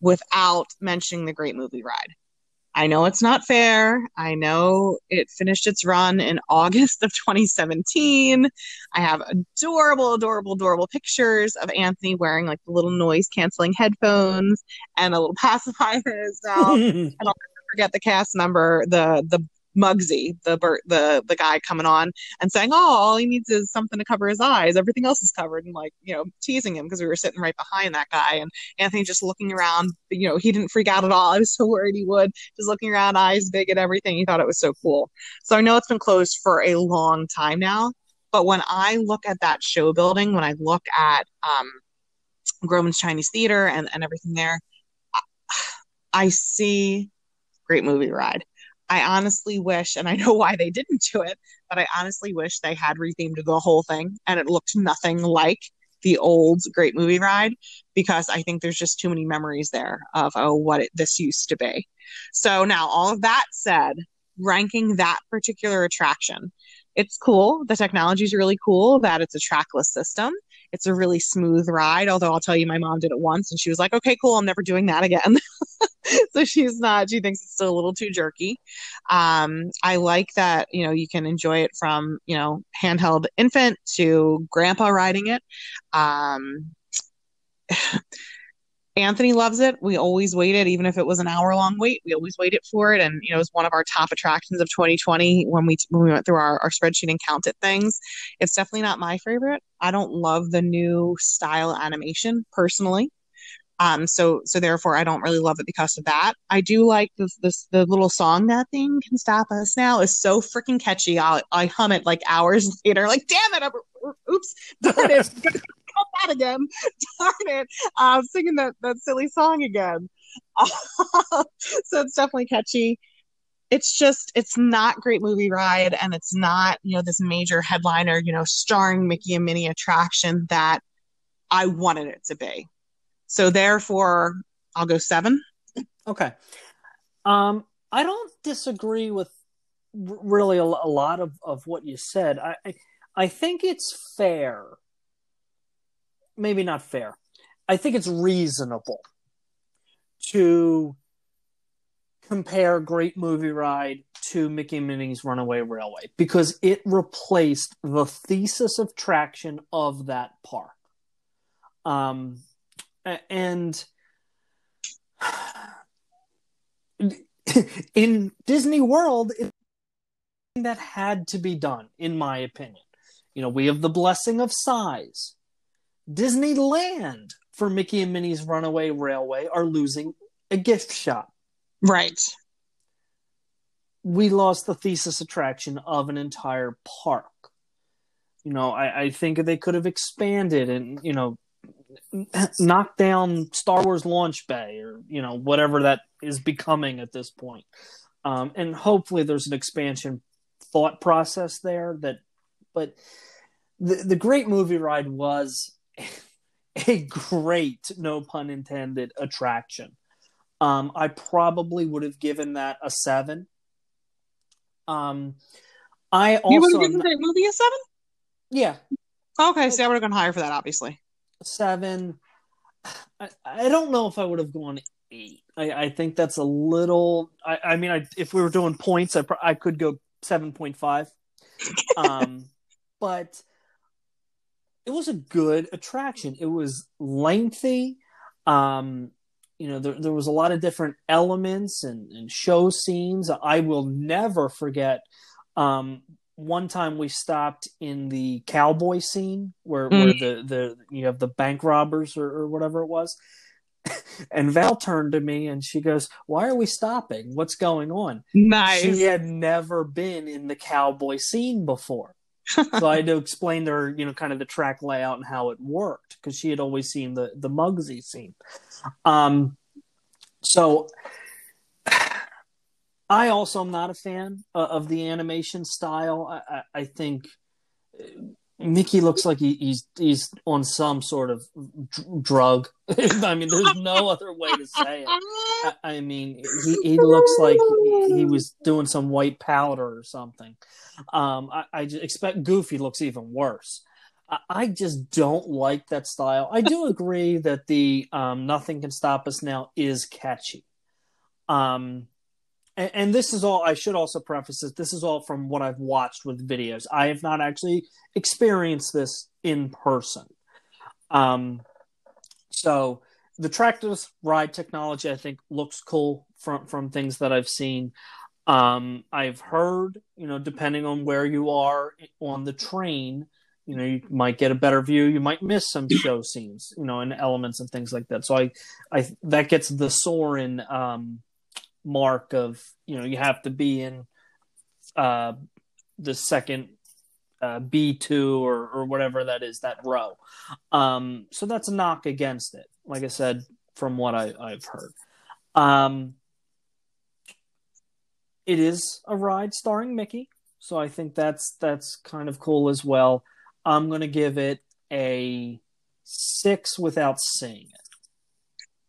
without 0.01 0.67
mentioning 0.81 1.25
the 1.25 1.33
Great 1.33 1.55
Movie 1.55 1.83
Ride. 1.83 2.13
I 2.77 2.85
know 2.85 3.05
it's 3.05 3.23
not 3.23 3.43
fair. 3.43 4.07
I 4.15 4.35
know 4.35 4.99
it 5.09 5.31
finished 5.31 5.65
its 5.65 5.83
run 5.83 6.19
in 6.19 6.39
August 6.49 7.01
of 7.01 7.11
2017. 7.11 8.47
I 8.93 9.01
have 9.01 9.21
adorable, 9.21 10.13
adorable, 10.13 10.53
adorable 10.53 10.87
pictures 10.87 11.55
of 11.55 11.71
Anthony 11.75 12.13
wearing 12.13 12.45
like 12.45 12.59
the 12.67 12.71
little 12.73 12.91
noise 12.91 13.27
canceling 13.29 13.73
headphones 13.75 14.63
and 14.95 15.15
a 15.15 15.19
little 15.19 15.35
pacifier 15.41 16.01
in 16.05 16.19
his 16.19 16.39
mouth. 16.45 16.79
and 16.79 17.15
I'll 17.25 17.33
forget 17.71 17.91
the 17.91 17.99
cast 17.99 18.35
member, 18.35 18.85
the 18.87 19.23
the 19.27 19.45
Mugsy, 19.77 20.35
the 20.43 20.57
the 20.85 21.23
the 21.25 21.35
guy 21.35 21.59
coming 21.59 21.85
on 21.85 22.11
and 22.41 22.51
saying, 22.51 22.71
"Oh, 22.73 22.75
all 22.75 23.17
he 23.17 23.25
needs 23.27 23.49
is 23.49 23.71
something 23.71 23.99
to 23.99 24.05
cover 24.05 24.27
his 24.27 24.39
eyes. 24.39 24.75
Everything 24.75 25.05
else 25.05 25.21
is 25.21 25.31
covered." 25.31 25.65
And 25.65 25.73
like, 25.73 25.93
you 26.01 26.13
know, 26.15 26.25
teasing 26.41 26.75
him 26.75 26.85
because 26.85 26.99
we 26.99 27.07
were 27.07 27.15
sitting 27.15 27.39
right 27.39 27.55
behind 27.55 27.93
that 27.95 28.09
guy, 28.11 28.35
and 28.35 28.49
Anthony 28.79 29.03
just 29.03 29.23
looking 29.23 29.53
around. 29.53 29.91
You 30.09 30.29
know, 30.29 30.37
he 30.37 30.51
didn't 30.51 30.69
freak 30.69 30.87
out 30.87 31.03
at 31.03 31.11
all. 31.11 31.31
I 31.33 31.39
was 31.39 31.53
so 31.53 31.65
worried 31.67 31.95
he 31.95 32.05
would. 32.05 32.31
Just 32.57 32.67
looking 32.67 32.91
around, 32.91 33.17
eyes 33.17 33.49
big 33.49 33.69
and 33.69 33.79
everything. 33.79 34.17
He 34.17 34.25
thought 34.25 34.39
it 34.39 34.47
was 34.47 34.59
so 34.59 34.73
cool. 34.81 35.09
So 35.43 35.55
I 35.57 35.61
know 35.61 35.77
it's 35.77 35.87
been 35.87 35.99
closed 35.99 36.39
for 36.41 36.63
a 36.63 36.75
long 36.75 37.27
time 37.27 37.59
now, 37.59 37.93
but 38.31 38.45
when 38.45 38.61
I 38.67 38.97
look 38.97 39.25
at 39.27 39.39
that 39.41 39.63
show 39.63 39.93
building, 39.93 40.33
when 40.33 40.43
I 40.43 40.55
look 40.59 40.83
at 40.97 41.25
um, 41.43 41.69
Grauman's 42.65 42.97
Chinese 42.97 43.29
Theater 43.31 43.67
and 43.67 43.89
and 43.93 44.03
everything 44.03 44.33
there, 44.33 44.59
I 46.13 46.29
see 46.29 47.09
great 47.67 47.83
movie 47.83 48.11
ride. 48.11 48.43
I 48.89 49.03
honestly 49.03 49.59
wish, 49.59 49.95
and 49.95 50.07
I 50.07 50.15
know 50.15 50.33
why 50.33 50.55
they 50.55 50.69
didn't 50.69 51.03
do 51.11 51.21
it, 51.21 51.37
but 51.69 51.79
I 51.79 51.87
honestly 51.97 52.33
wish 52.33 52.59
they 52.59 52.73
had 52.73 52.97
rethemed 52.97 53.43
the 53.43 53.59
whole 53.59 53.83
thing 53.83 54.17
and 54.27 54.39
it 54.39 54.47
looked 54.47 54.71
nothing 54.75 55.21
like 55.21 55.59
the 56.03 56.17
old 56.17 56.61
Great 56.73 56.95
Movie 56.95 57.19
Ride 57.19 57.53
because 57.95 58.29
I 58.29 58.41
think 58.43 58.61
there's 58.61 58.77
just 58.77 58.99
too 58.99 59.09
many 59.09 59.25
memories 59.25 59.71
there 59.71 59.99
of 60.13 60.31
oh 60.35 60.55
what 60.55 60.81
it, 60.81 60.89
this 60.93 61.19
used 61.19 61.49
to 61.49 61.57
be. 61.57 61.87
So 62.31 62.65
now 62.65 62.87
all 62.87 63.11
of 63.11 63.21
that 63.21 63.45
said, 63.51 63.97
ranking 64.39 64.97
that 64.97 65.17
particular 65.29 65.83
attraction, 65.83 66.51
it's 66.95 67.17
cool. 67.17 67.63
The 67.67 67.75
technology 67.75 68.23
is 68.23 68.33
really 68.33 68.57
cool 68.63 68.99
that 68.99 69.21
it's 69.21 69.35
a 69.35 69.39
trackless 69.39 69.91
system. 69.91 70.33
It's 70.71 70.85
a 70.85 70.93
really 70.93 71.19
smooth 71.19 71.67
ride. 71.69 72.09
Although 72.09 72.33
I'll 72.33 72.39
tell 72.39 72.55
you, 72.55 72.67
my 72.67 72.77
mom 72.77 72.99
did 72.99 73.11
it 73.11 73.19
once 73.19 73.51
and 73.51 73.59
she 73.59 73.69
was 73.69 73.79
like, 73.79 73.93
okay, 73.93 74.17
cool. 74.21 74.35
I'm 74.35 74.45
never 74.45 74.61
doing 74.61 74.85
that 74.87 75.03
again. 75.03 75.37
so 76.31 76.45
she's 76.45 76.79
not, 76.79 77.09
she 77.09 77.19
thinks 77.19 77.41
it's 77.41 77.53
still 77.53 77.69
a 77.69 77.75
little 77.75 77.93
too 77.93 78.09
jerky. 78.11 78.59
Um, 79.09 79.71
I 79.83 79.97
like 79.97 80.29
that, 80.35 80.67
you 80.71 80.85
know, 80.85 80.91
you 80.91 81.07
can 81.07 81.25
enjoy 81.25 81.59
it 81.59 81.71
from, 81.77 82.19
you 82.25 82.35
know, 82.35 82.63
handheld 82.81 83.25
infant 83.37 83.77
to 83.95 84.47
grandpa 84.51 84.87
riding 84.89 85.27
it. 85.27 85.43
Um, 85.93 86.71
Anthony 88.97 89.31
loves 89.31 89.59
it. 89.59 89.77
We 89.81 89.95
always 89.95 90.35
waited, 90.35 90.67
even 90.67 90.87
if 90.87 90.97
it 90.97 91.05
was 91.05 91.19
an 91.19 91.27
hour 91.27 91.53
long 91.53 91.77
wait. 91.77 92.01
We 92.03 92.13
always 92.13 92.35
waited 92.39 92.61
for 92.69 92.93
it, 92.93 93.01
and 93.01 93.19
you 93.21 93.29
know, 93.31 93.37
it 93.37 93.39
was 93.39 93.49
one 93.53 93.65
of 93.65 93.73
our 93.73 93.83
top 93.83 94.11
attractions 94.11 94.59
of 94.59 94.67
2020 94.69 95.45
when 95.47 95.65
we 95.67 95.77
when 95.89 96.03
we 96.03 96.11
went 96.11 96.25
through 96.25 96.37
our, 96.37 96.59
our 96.63 96.69
spreadsheet 96.69 97.09
and 97.09 97.19
counted 97.25 97.53
things. 97.61 97.99
It's 98.39 98.55
definitely 98.55 98.81
not 98.81 98.99
my 98.99 99.19
favorite. 99.19 99.61
I 99.79 99.91
don't 99.91 100.11
love 100.11 100.49
the 100.51 100.63
new 100.63 101.15
style 101.19 101.75
animation 101.75 102.43
personally. 102.51 103.11
Um, 103.79 104.07
so 104.07 104.41
so 104.45 104.59
therefore 104.59 104.97
I 104.97 105.03
don't 105.03 105.21
really 105.21 105.39
love 105.39 105.59
it 105.59 105.67
because 105.67 105.97
of 105.99 106.05
that. 106.05 106.33
I 106.49 106.61
do 106.61 106.87
like 106.87 107.11
this 107.17 107.37
this 107.37 107.67
the 107.71 107.85
little 107.85 108.09
song 108.09 108.47
that 108.47 108.67
thing 108.71 108.99
Can 109.07 109.17
Stop 109.19 109.47
Us 109.51 109.77
Now" 109.77 109.99
is 109.99 110.19
so 110.19 110.41
freaking 110.41 110.79
catchy. 110.79 111.19
I 111.19 111.41
I 111.51 111.67
hum 111.67 111.91
it 111.91 112.05
like 112.05 112.21
hours 112.27 112.81
later. 112.85 113.07
Like 113.07 113.27
damn 113.27 113.61
it! 113.61 113.63
I'm, 113.63 113.71
oops, 114.33 114.55
darn 114.81 115.11
it. 115.11 115.29
that 116.21 116.33
again. 116.33 116.67
Darn 117.19 117.33
it. 117.47 117.67
Uh, 117.97 118.21
singing 118.23 118.55
that, 118.55 118.73
that 118.81 118.97
silly 118.97 119.27
song 119.27 119.63
again. 119.63 120.09
so 121.85 122.01
it's 122.01 122.15
definitely 122.15 122.45
catchy. 122.45 122.99
It's 123.69 123.97
just, 123.97 124.31
it's 124.33 124.57
not 124.57 125.01
great 125.01 125.21
movie 125.21 125.51
ride 125.51 125.93
and 126.01 126.13
it's 126.13 126.33
not, 126.33 126.79
you 126.83 126.95
know, 126.95 127.01
this 127.01 127.19
major 127.19 127.61
headliner, 127.61 128.21
you 128.23 128.31
know, 128.31 128.45
starring 128.45 129.07
Mickey 129.07 129.35
and 129.35 129.43
Minnie 129.43 129.67
attraction 129.67 130.47
that 130.49 130.79
I 131.51 131.65
wanted 131.65 132.07
it 132.07 132.23
to 132.27 132.35
be. 132.35 132.67
So 133.27 133.49
therefore, 133.49 134.35
I'll 134.75 134.85
go 134.85 134.97
seven. 134.97 135.41
Okay. 136.07 136.31
Um, 137.25 137.65
I 137.91 138.03
don't 138.03 138.31
disagree 138.41 139.11
with 139.11 139.29
really 139.93 140.59
a, 140.59 140.63
a 140.63 140.87
lot 140.87 141.19
of, 141.19 141.33
of 141.43 141.67
what 141.67 141.85
you 141.85 141.97
said. 141.97 142.39
I, 142.39 142.55
I, 142.65 142.73
I 143.17 143.27
think 143.27 143.65
it's 143.65 144.13
fair 144.15 144.77
maybe 146.37 146.63
not 146.63 146.81
fair. 146.81 147.17
I 147.67 147.77
think 147.77 147.95
it's 147.95 148.07
reasonable 148.07 149.01
to 150.31 150.95
compare 152.27 152.79
Great 152.79 153.17
Movie 153.17 153.51
Ride 153.51 154.03
to 154.29 154.49
Mickey 154.49 154.79
Minnie's 154.79 155.23
Runaway 155.23 155.61
Railway 155.61 156.11
because 156.17 156.59
it 156.61 156.81
replaced 156.85 157.75
the 157.83 158.05
thesis 158.05 158.79
of 158.79 158.95
traction 158.95 159.59
of 159.71 160.07
that 160.07 160.31
park. 160.45 160.71
Um, 161.85 162.39
and 163.29 163.83
in 167.95 168.31
Disney 168.45 168.81
World, 168.81 169.31
that 170.55 170.77
had 170.77 171.27
to 171.27 171.37
be 171.37 171.55
done, 171.55 171.87
in 171.97 172.17
my 172.17 172.39
opinion. 172.39 172.83
You 173.33 173.41
know, 173.41 173.49
we 173.49 173.67
have 173.67 173.81
the 173.81 173.89
blessing 173.89 174.41
of 174.41 174.51
size. 174.51 175.35
Disneyland 176.09 177.31
for 177.53 177.69
Mickey 177.69 178.01
and 178.01 178.13
Minnie's 178.13 178.43
Runaway 178.43 178.91
Railway 178.91 179.47
are 179.51 179.65
losing 179.65 180.13
a 180.49 180.57
gift 180.57 180.91
shop. 180.91 181.31
Right. 181.81 182.19
We 184.03 184.29
lost 184.29 184.65
the 184.65 184.75
thesis 184.75 185.21
attraction 185.21 185.79
of 185.79 186.09
an 186.09 186.17
entire 186.17 186.77
park. 187.03 187.25
You 188.43 188.53
know, 188.53 188.71
I, 188.71 189.01
I 189.01 189.09
think 189.09 189.43
they 189.43 189.57
could 189.57 189.75
have 189.75 189.85
expanded 189.85 190.69
and, 190.69 190.99
you 191.03 191.13
know, 191.13 191.37
knock 192.59 192.97
down 192.97 193.51
Star 193.53 193.83
Wars 193.83 194.05
launch 194.05 194.47
bay 194.47 194.79
or 194.79 195.01
you 195.07 195.21
know 195.21 195.33
whatever 195.33 195.83
that 195.83 196.01
is 196.21 196.39
becoming 196.39 196.99
at 196.99 197.11
this 197.11 197.29
point. 197.29 197.65
Um, 198.25 198.51
and 198.55 198.75
hopefully 198.75 199.23
there's 199.23 199.47
an 199.47 199.53
expansion 199.53 200.21
thought 200.73 200.99
process 201.01 201.59
there 201.59 201.97
that 202.01 202.17
but 202.73 202.95
the 203.79 203.95
the 203.95 204.15
great 204.15 204.47
movie 204.47 204.77
ride 204.77 205.09
was 205.09 205.76
a 206.87 207.01
great 207.01 207.91
no 207.97 208.21
pun 208.21 208.49
intended 208.49 209.11
attraction. 209.17 209.95
Um, 210.59 210.91
I 210.95 211.07
probably 211.07 211.85
would 211.85 212.03
have 212.03 212.19
given 212.19 212.53
that 212.53 212.77
a 212.81 212.89
seven. 212.89 213.47
Um, 214.87 215.35
I 216.11 216.37
also 216.37 216.53
you 216.53 216.61
would 216.61 216.71
have 216.73 216.81
given 216.81 216.99
that 216.99 217.17
movie 217.19 217.45
a 217.45 217.51
seven. 217.51 217.77
Yeah. 218.49 218.75
Okay, 219.39 219.69
so 219.69 219.83
I 219.83 219.87
would 219.87 219.95
have 219.95 220.01
gone 220.01 220.11
higher 220.11 220.33
for 220.33 220.39
that, 220.39 220.51
obviously. 220.51 220.99
Seven. 221.43 222.19
I, 223.19 223.29
I 223.45 223.69
don't 223.69 223.91
know 223.91 224.07
if 224.07 224.17
I 224.17 224.23
would 224.23 224.39
have 224.39 224.53
gone 224.53 224.79
eight. 225.11 225.41
I, 225.55 225.71
I 225.71 225.89
think 225.89 226.15
that's 226.15 226.37
a 226.37 226.43
little. 226.43 227.31
I, 227.45 227.59
I 227.63 227.75
mean, 227.75 227.91
I, 227.91 228.05
if 228.17 228.33
we 228.33 228.41
were 228.41 228.49
doing 228.49 228.75
points, 228.75 229.15
I, 229.15 229.23
I 229.41 229.53
could 229.53 229.77
go 229.77 229.99
seven 230.21 230.53
point 230.53 230.77
five. 230.77 231.09
um, 231.97 232.45
but 232.99 233.41
it 234.87 234.91
was 234.91 235.09
a 235.09 235.13
good 235.13 235.67
attraction. 235.73 236.37
It 236.39 236.45
was 236.45 236.87
lengthy. 236.97 237.97
Um, 238.47 239.11
you 239.59 239.67
know, 239.67 239.79
there, 239.79 239.99
there 239.99 240.13
was 240.13 240.27
a 240.27 240.31
lot 240.31 240.53
of 240.53 240.61
different 240.61 240.95
elements 241.09 241.83
and, 241.83 242.09
and 242.13 242.31
show 242.31 242.69
scenes. 242.69 243.29
I 243.29 243.59
will 243.59 243.85
never 243.85 244.47
forget 244.47 245.01
um, 245.57 246.03
one 246.35 246.69
time 246.69 246.97
we 246.97 247.09
stopped 247.09 247.67
in 247.81 248.07
the 248.07 248.43
cowboy 248.47 248.99
scene 248.99 249.53
where, 249.63 249.89
mm. 249.89 250.03
where 250.05 250.13
the, 250.13 250.43
the 250.43 250.77
you 250.89 251.07
have 251.07 251.19
the 251.19 251.27
bank 251.27 251.65
robbers 251.65 252.15
or, 252.15 252.25
or 252.25 252.47
whatever 252.47 252.81
it 252.81 252.87
was. 252.87 253.17
and 254.31 254.51
Val 254.51 254.77
turned 254.77 255.11
to 255.11 255.19
me 255.19 255.47
and 255.47 255.61
she 255.63 255.81
goes, 255.81 256.07
Why 256.27 256.47
are 256.47 256.55
we 256.55 256.65
stopping? 256.65 257.35
What's 257.35 257.55
going 257.55 257.91
on? 257.91 258.23
Nice. 258.33 258.81
She 258.83 259.01
had 259.01 259.25
never 259.25 259.83
been 259.83 260.29
in 260.29 260.47
the 260.47 260.55
cowboy 260.55 261.17
scene 261.17 261.65
before. 261.65 262.15
So 262.47 262.87
I 262.87 262.97
had 262.97 263.07
to 263.07 263.17
explain 263.17 263.65
to 263.65 263.71
her, 263.71 263.89
you 263.89 264.05
know, 264.05 264.13
kind 264.13 264.33
of 264.33 264.39
the 264.39 264.45
track 264.45 264.81
layout 264.81 265.17
and 265.17 265.25
how 265.25 265.51
it 265.51 265.59
worked 265.59 266.17
because 266.17 266.37
she 266.37 266.49
had 266.49 266.59
always 266.59 266.89
seen 266.89 267.13
the 267.13 267.31
the 267.35 267.49
Mugsy 267.49 268.03
scene. 268.03 268.35
Um, 269.05 269.57
so 270.43 270.87
I 273.09 273.29
also 273.29 273.61
am 273.61 273.71
not 273.71 273.89
a 273.89 273.93
fan 273.93 274.43
of 274.53 274.87
the 274.87 275.07
animation 275.07 275.65
style. 275.65 276.27
I, 276.29 276.55
I, 276.55 276.63
I 276.81 276.83
think 276.85 277.27
Mickey 278.59 279.01
looks 279.01 279.23
like 279.23 279.37
he, 279.37 279.53
he's 279.53 279.87
he's 279.97 280.31
on 280.45 280.63
some 280.63 281.01
sort 281.01 281.29
of 281.29 281.45
drug. 282.21 282.67
I 282.89 283.35
mean, 283.35 283.49
there's 283.49 283.75
no 283.75 284.09
other 284.09 284.33
way 284.33 284.51
to 284.51 284.65
say 284.65 285.03
it. 285.03 285.07
I, 285.07 285.73
I 285.83 285.99
mean, 286.01 286.43
he, 286.65 286.77
he 286.83 286.99
looks 286.99 287.31
like 287.39 287.57
he, 287.83 288.15
he, 288.15 288.25
was 288.25 288.55
doing 288.63 288.87
some 288.87 289.09
white 289.09 289.39
powder 289.39 289.97
or 289.97 290.03
something. 290.03 290.55
Um, 291.13 291.49
I, 291.51 291.65
I 291.71 291.81
expect 291.81 292.43
Goofy 292.43 292.79
looks 292.79 293.01
even 293.01 293.31
worse. 293.31 293.83
I, 294.27 294.39
I, 294.49 294.67
just 294.67 295.11
don't 295.11 295.47
like 295.47 295.87
that 295.89 296.07
style. 296.07 296.49
I 296.51 296.61
do 296.61 296.85
agree 296.87 297.37
that 297.37 297.67
the 297.67 298.07
um, 298.11 298.47
"Nothing 298.47 298.81
Can 298.81 298.91
Stop 298.91 299.27
Us 299.27 299.43
Now" 299.43 299.69
is 299.75 300.05
catchy. 300.05 300.65
Um, 301.47 302.07
and, 302.77 302.91
and, 302.93 303.15
this 303.15 303.33
is 303.33 303.43
all. 303.43 303.63
I 303.63 303.73
should 303.73 303.95
also 303.95 304.19
preface 304.19 304.61
this. 304.61 304.71
This 304.71 304.93
is 304.93 305.03
all 305.03 305.21
from 305.21 305.49
what 305.49 305.61
I've 305.61 305.79
watched 305.79 306.25
with 306.25 306.47
videos. 306.47 306.85
I 306.91 307.07
have 307.07 307.23
not 307.23 307.41
actually 307.41 307.85
experienced 308.15 308.93
this 308.93 309.29
in 309.43 309.69
person. 309.69 310.27
Um, 311.11 311.61
so 312.51 313.01
the 313.37 313.49
trackless 313.49 314.09
ride 314.23 314.53
technology, 314.53 315.09
I 315.09 315.15
think, 315.15 315.39
looks 315.49 315.81
cool 315.81 316.27
from 316.37 316.67
from 316.67 316.89
things 316.89 317.17
that 317.17 317.33
I've 317.33 317.49
seen. 317.49 317.91
Um, 318.45 319.03
I've 319.11 319.41
heard, 319.41 320.01
you 320.15 320.27
know, 320.27 320.39
depending 320.39 320.85
on 320.85 321.03
where 321.03 321.25
you 321.25 321.49
are 321.49 321.93
on 322.21 322.45
the 322.45 322.53
train, 322.53 323.25
you 323.65 323.75
know, 323.75 323.83
you 323.83 324.01
might 324.09 324.37
get 324.37 324.51
a 324.51 324.55
better 324.55 324.81
view. 324.81 325.03
You 325.03 325.19
might 325.19 325.41
miss 325.43 325.69
some 325.69 325.89
show 325.89 326.21
scenes, 326.21 326.73
you 326.77 326.85
know, 326.85 327.01
and 327.01 327.13
elements 327.13 327.59
and 327.59 327.69
things 327.69 327.91
like 327.91 328.07
that. 328.07 328.25
So 328.25 328.37
I, 328.37 328.51
I 328.91 329.07
that 329.23 329.49
gets 329.49 329.67
the 329.67 329.89
Soarin' 329.89 330.61
um, 330.69 331.19
mark 331.87 332.33
of 332.33 332.61
you 332.85 332.97
know 332.97 333.05
you 333.05 333.17
have 333.17 333.41
to 333.43 333.49
be 333.49 333.81
in 333.81 334.05
uh, 334.95 335.33
the 335.97 336.13
second 336.13 336.69
uh, 337.41 337.59
B 337.59 337.95
two 337.95 338.45
or 338.45 338.67
or 338.67 338.85
whatever 338.85 339.23
that 339.23 339.41
is 339.41 339.59
that 339.59 339.79
row. 339.83 340.17
Um, 340.71 341.27
so 341.31 341.45
that's 341.45 341.69
a 341.69 341.73
knock 341.73 342.05
against 342.05 342.53
it. 342.55 342.67
Like 342.85 343.03
I 343.03 343.07
said, 343.07 343.43
from 343.75 343.97
what 343.97 344.15
I, 344.15 344.33
I've 344.39 344.65
heard, 344.65 344.93
um, 345.55 346.15
it 348.45 348.59
is 348.59 349.01
a 349.07 349.15
ride 349.15 349.53
starring 349.53 349.95
Mickey. 349.95 350.29
So 350.59 350.77
I 350.77 350.89
think 350.89 351.15
that's 351.15 351.55
that's 351.59 351.95
kind 351.95 352.27
of 352.27 352.39
cool 352.39 352.69
as 352.69 352.83
well. 352.83 353.23
I'm 353.65 353.89
gonna 353.89 354.07
give 354.07 354.37
it 354.37 354.59
a 354.91 355.59
six 356.03 356.77
without 356.77 357.19
seeing 357.19 357.67
it. 357.67 357.81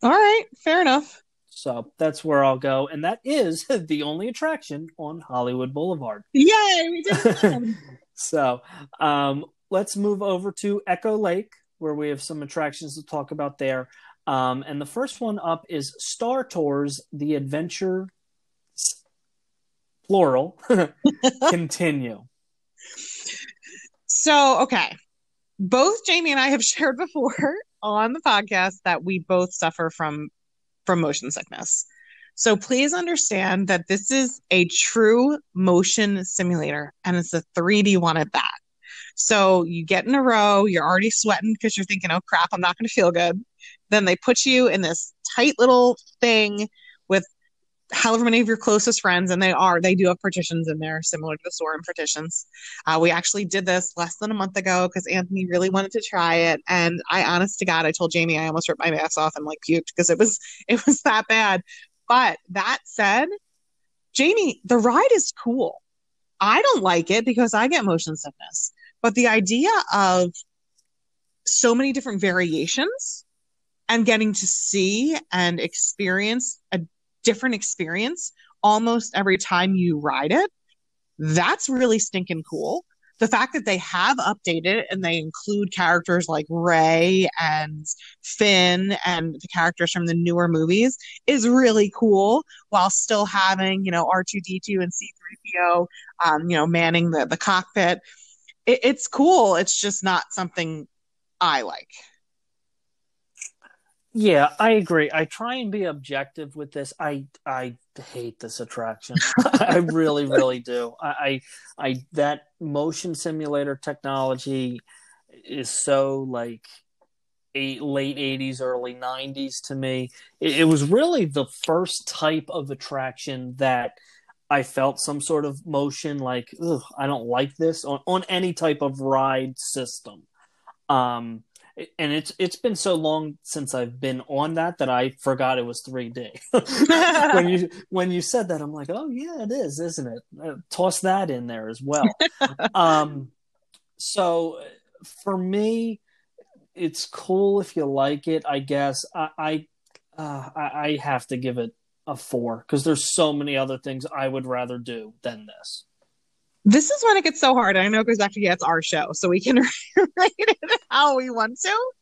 All 0.02 0.10
right, 0.10 0.44
fair 0.56 0.80
enough. 0.80 1.22
So 1.58 1.90
that's 1.98 2.24
where 2.24 2.44
I'll 2.44 2.58
go, 2.58 2.86
and 2.86 3.02
that 3.02 3.18
is 3.24 3.66
the 3.68 4.04
only 4.04 4.28
attraction 4.28 4.90
on 4.96 5.20
Hollywood 5.20 5.74
Boulevard. 5.74 6.22
Yay! 6.32 6.88
We 6.88 7.02
did 7.02 7.76
so 8.14 8.62
um, 9.00 9.44
let's 9.68 9.96
move 9.96 10.22
over 10.22 10.52
to 10.60 10.80
Echo 10.86 11.16
Lake, 11.16 11.52
where 11.78 11.94
we 11.94 12.10
have 12.10 12.22
some 12.22 12.44
attractions 12.44 12.94
to 12.94 13.04
talk 13.04 13.32
about 13.32 13.58
there. 13.58 13.88
Um, 14.28 14.62
and 14.68 14.80
the 14.80 14.86
first 14.86 15.20
one 15.20 15.40
up 15.40 15.64
is 15.68 15.96
Star 15.98 16.44
Tours: 16.44 17.00
The 17.12 17.34
Adventure, 17.34 18.06
plural, 20.06 20.60
continue. 21.50 22.22
So, 24.06 24.60
okay, 24.60 24.96
both 25.58 26.04
Jamie 26.06 26.30
and 26.30 26.40
I 26.40 26.50
have 26.50 26.62
shared 26.62 26.98
before 26.98 27.56
on 27.82 28.12
the 28.12 28.20
podcast 28.20 28.76
that 28.84 29.02
we 29.02 29.18
both 29.18 29.52
suffer 29.52 29.90
from 29.90 30.28
from 30.88 31.02
motion 31.02 31.30
sickness. 31.30 31.84
So 32.34 32.56
please 32.56 32.94
understand 32.94 33.68
that 33.68 33.88
this 33.88 34.10
is 34.10 34.40
a 34.50 34.64
true 34.68 35.38
motion 35.52 36.24
simulator 36.24 36.94
and 37.04 37.14
it's 37.14 37.34
a 37.34 37.42
3D 37.54 37.98
one 37.98 38.16
at 38.16 38.32
that. 38.32 38.54
So 39.14 39.64
you 39.64 39.84
get 39.84 40.06
in 40.06 40.14
a 40.14 40.22
row, 40.22 40.64
you're 40.64 40.86
already 40.86 41.10
sweating 41.10 41.52
because 41.52 41.76
you're 41.76 41.84
thinking, 41.84 42.10
oh 42.10 42.20
crap, 42.26 42.48
I'm 42.54 42.62
not 42.62 42.78
going 42.78 42.86
to 42.86 42.94
feel 42.94 43.10
good. 43.10 43.44
Then 43.90 44.06
they 44.06 44.16
put 44.16 44.46
you 44.46 44.68
in 44.68 44.80
this 44.80 45.12
tight 45.36 45.56
little 45.58 45.98
thing 46.22 46.70
however 47.92 48.24
many 48.24 48.40
of 48.40 48.46
your 48.46 48.56
closest 48.56 49.00
friends, 49.00 49.30
and 49.30 49.42
they 49.42 49.52
are, 49.52 49.80
they 49.80 49.94
do 49.94 50.06
have 50.08 50.20
partitions 50.20 50.68
in 50.68 50.78
there 50.78 51.02
similar 51.02 51.36
to 51.36 51.42
the 51.44 51.50
Soarin' 51.50 51.82
partitions. 51.82 52.46
Uh, 52.86 52.98
we 53.00 53.10
actually 53.10 53.44
did 53.44 53.66
this 53.66 53.92
less 53.96 54.16
than 54.16 54.30
a 54.30 54.34
month 54.34 54.56
ago 54.56 54.88
because 54.88 55.06
Anthony 55.06 55.46
really 55.46 55.70
wanted 55.70 55.92
to 55.92 56.02
try 56.02 56.34
it. 56.34 56.60
And 56.68 57.00
I, 57.10 57.24
honest 57.24 57.58
to 57.60 57.64
God, 57.64 57.86
I 57.86 57.92
told 57.92 58.12
Jamie 58.12 58.38
I 58.38 58.46
almost 58.46 58.68
ripped 58.68 58.80
my 58.80 58.90
mask 58.90 59.18
off 59.18 59.36
and 59.36 59.44
like 59.44 59.58
puked 59.68 59.86
because 59.94 60.10
it 60.10 60.18
was, 60.18 60.38
it 60.68 60.84
was 60.86 61.02
that 61.02 61.26
bad. 61.28 61.62
But 62.08 62.38
that 62.50 62.78
said, 62.84 63.28
Jamie, 64.12 64.60
the 64.64 64.78
ride 64.78 65.12
is 65.12 65.32
cool. 65.32 65.82
I 66.40 66.62
don't 66.62 66.82
like 66.82 67.10
it 67.10 67.24
because 67.24 67.54
I 67.54 67.68
get 67.68 67.84
motion 67.84 68.16
sickness. 68.16 68.72
But 69.02 69.14
the 69.14 69.28
idea 69.28 69.70
of 69.94 70.32
so 71.46 71.74
many 71.74 71.92
different 71.92 72.20
variations 72.20 73.24
and 73.88 74.04
getting 74.04 74.32
to 74.34 74.46
see 74.46 75.16
and 75.32 75.58
experience 75.58 76.60
a 76.72 76.80
different 77.28 77.54
experience 77.54 78.32
almost 78.62 79.14
every 79.14 79.36
time 79.36 79.74
you 79.74 80.00
ride 80.00 80.32
it. 80.32 80.50
That's 81.18 81.68
really 81.68 81.98
stinking 81.98 82.42
cool. 82.48 82.86
The 83.18 83.28
fact 83.28 83.52
that 83.52 83.66
they 83.66 83.76
have 83.76 84.16
updated 84.16 84.84
and 84.90 85.04
they 85.04 85.18
include 85.18 85.74
characters 85.74 86.26
like 86.26 86.46
Rey 86.48 87.28
and 87.38 87.84
Finn 88.22 88.96
and 89.04 89.34
the 89.34 89.48
characters 89.52 89.92
from 89.92 90.06
the 90.06 90.14
newer 90.14 90.48
movies 90.48 90.96
is 91.26 91.46
really 91.46 91.92
cool 91.94 92.44
while 92.70 92.88
still 92.88 93.26
having, 93.26 93.84
you 93.84 93.90
know, 93.90 94.06
R2D2 94.06 94.82
and 94.82 94.90
C3PO, 94.90 95.86
um, 96.24 96.48
you 96.48 96.56
know, 96.56 96.66
manning 96.66 97.10
the, 97.10 97.26
the 97.26 97.36
cockpit. 97.36 97.98
It, 98.64 98.80
it's 98.82 99.06
cool. 99.06 99.56
It's 99.56 99.78
just 99.78 100.02
not 100.02 100.24
something 100.30 100.88
I 101.42 101.60
like. 101.62 101.90
Yeah, 104.14 104.48
I 104.58 104.72
agree. 104.72 105.10
I 105.12 105.26
try 105.26 105.56
and 105.56 105.70
be 105.70 105.84
objective 105.84 106.56
with 106.56 106.72
this. 106.72 106.94
I 106.98 107.26
I 107.44 107.76
hate 108.12 108.40
this 108.40 108.58
attraction. 108.60 109.16
I 109.60 109.76
really, 109.76 110.24
really 110.24 110.60
do. 110.60 110.94
I, 111.00 111.40
I 111.78 111.86
I 111.90 111.96
that 112.12 112.42
motion 112.58 113.14
simulator 113.14 113.76
technology 113.76 114.80
is 115.44 115.70
so 115.70 116.20
like 116.22 116.64
eight, 117.54 117.82
late 117.82 118.16
80s 118.16 118.60
early 118.60 118.94
90s 118.94 119.66
to 119.68 119.74
me 119.74 120.10
it, 120.40 120.60
it, 120.60 120.64
was 120.64 120.84
really 120.84 121.24
the 121.24 121.46
first 121.64 122.06
type 122.06 122.44
of 122.48 122.70
attraction 122.70 123.54
that 123.56 123.92
i 124.50 124.62
felt 124.62 125.00
some 125.00 125.20
sort 125.20 125.44
of 125.44 125.66
motion 125.66 126.18
like 126.18 126.48
i 126.98 127.06
don't 127.06 127.26
like 127.26 127.56
this 127.56 127.84
on, 127.84 128.00
on 128.06 128.24
any 128.28 128.52
type 128.52 128.82
of 128.82 129.00
ride 129.00 129.58
system 129.58 130.22
um 130.88 131.42
and 131.98 132.12
it's 132.12 132.32
it's 132.38 132.56
been 132.56 132.76
so 132.76 132.94
long 132.94 133.38
since 133.42 133.74
I've 133.74 134.00
been 134.00 134.22
on 134.28 134.54
that 134.54 134.78
that 134.78 134.88
I 134.88 135.10
forgot 135.20 135.58
it 135.58 135.66
was 135.66 135.82
3D. 135.82 136.30
when 137.34 137.48
you 137.48 137.68
when 137.88 138.10
you 138.10 138.20
said 138.20 138.48
that, 138.48 138.60
I'm 138.60 138.72
like, 138.72 138.90
oh 138.90 139.08
yeah, 139.08 139.42
it 139.42 139.52
is, 139.52 139.78
isn't 139.78 140.06
it? 140.06 140.22
Uh, 140.42 140.54
toss 140.70 141.00
that 141.00 141.30
in 141.30 141.46
there 141.46 141.68
as 141.68 141.80
well. 141.82 142.08
um, 142.74 143.28
so 143.96 144.60
for 145.22 145.36
me, 145.36 146.00
it's 146.74 147.06
cool 147.06 147.60
if 147.60 147.76
you 147.76 147.84
like 147.84 148.26
it. 148.26 148.44
I 148.48 148.58
guess 148.58 149.04
I 149.14 149.28
I, 149.38 149.66
uh, 150.16 150.50
I, 150.54 150.70
I 150.74 150.98
have 151.02 151.26
to 151.28 151.36
give 151.36 151.58
it 151.58 151.72
a 152.06 152.16
four 152.16 152.64
because 152.66 152.84
there's 152.84 153.14
so 153.14 153.32
many 153.32 153.56
other 153.56 153.78
things 153.78 154.06
I 154.06 154.26
would 154.26 154.46
rather 154.46 154.78
do 154.78 155.14
than 155.22 155.46
this. 155.46 155.84
This 156.68 156.90
is 156.90 157.02
when 157.02 157.16
it 157.16 157.24
gets 157.24 157.40
so 157.40 157.54
hard. 157.54 157.78
I 157.78 157.88
know 157.88 158.00
it 158.00 158.06
goes 158.06 158.18
back 158.18 158.32
to 158.32 158.42
yeah, 158.42 158.52
it's 158.52 158.62
our 158.62 158.82
show, 158.82 159.08
so 159.14 159.30
we 159.30 159.40
can 159.40 159.56
rate 159.96 160.32
it 160.36 160.80
how 160.90 161.16
we 161.16 161.30
want 161.30 161.58
to. 161.60 161.92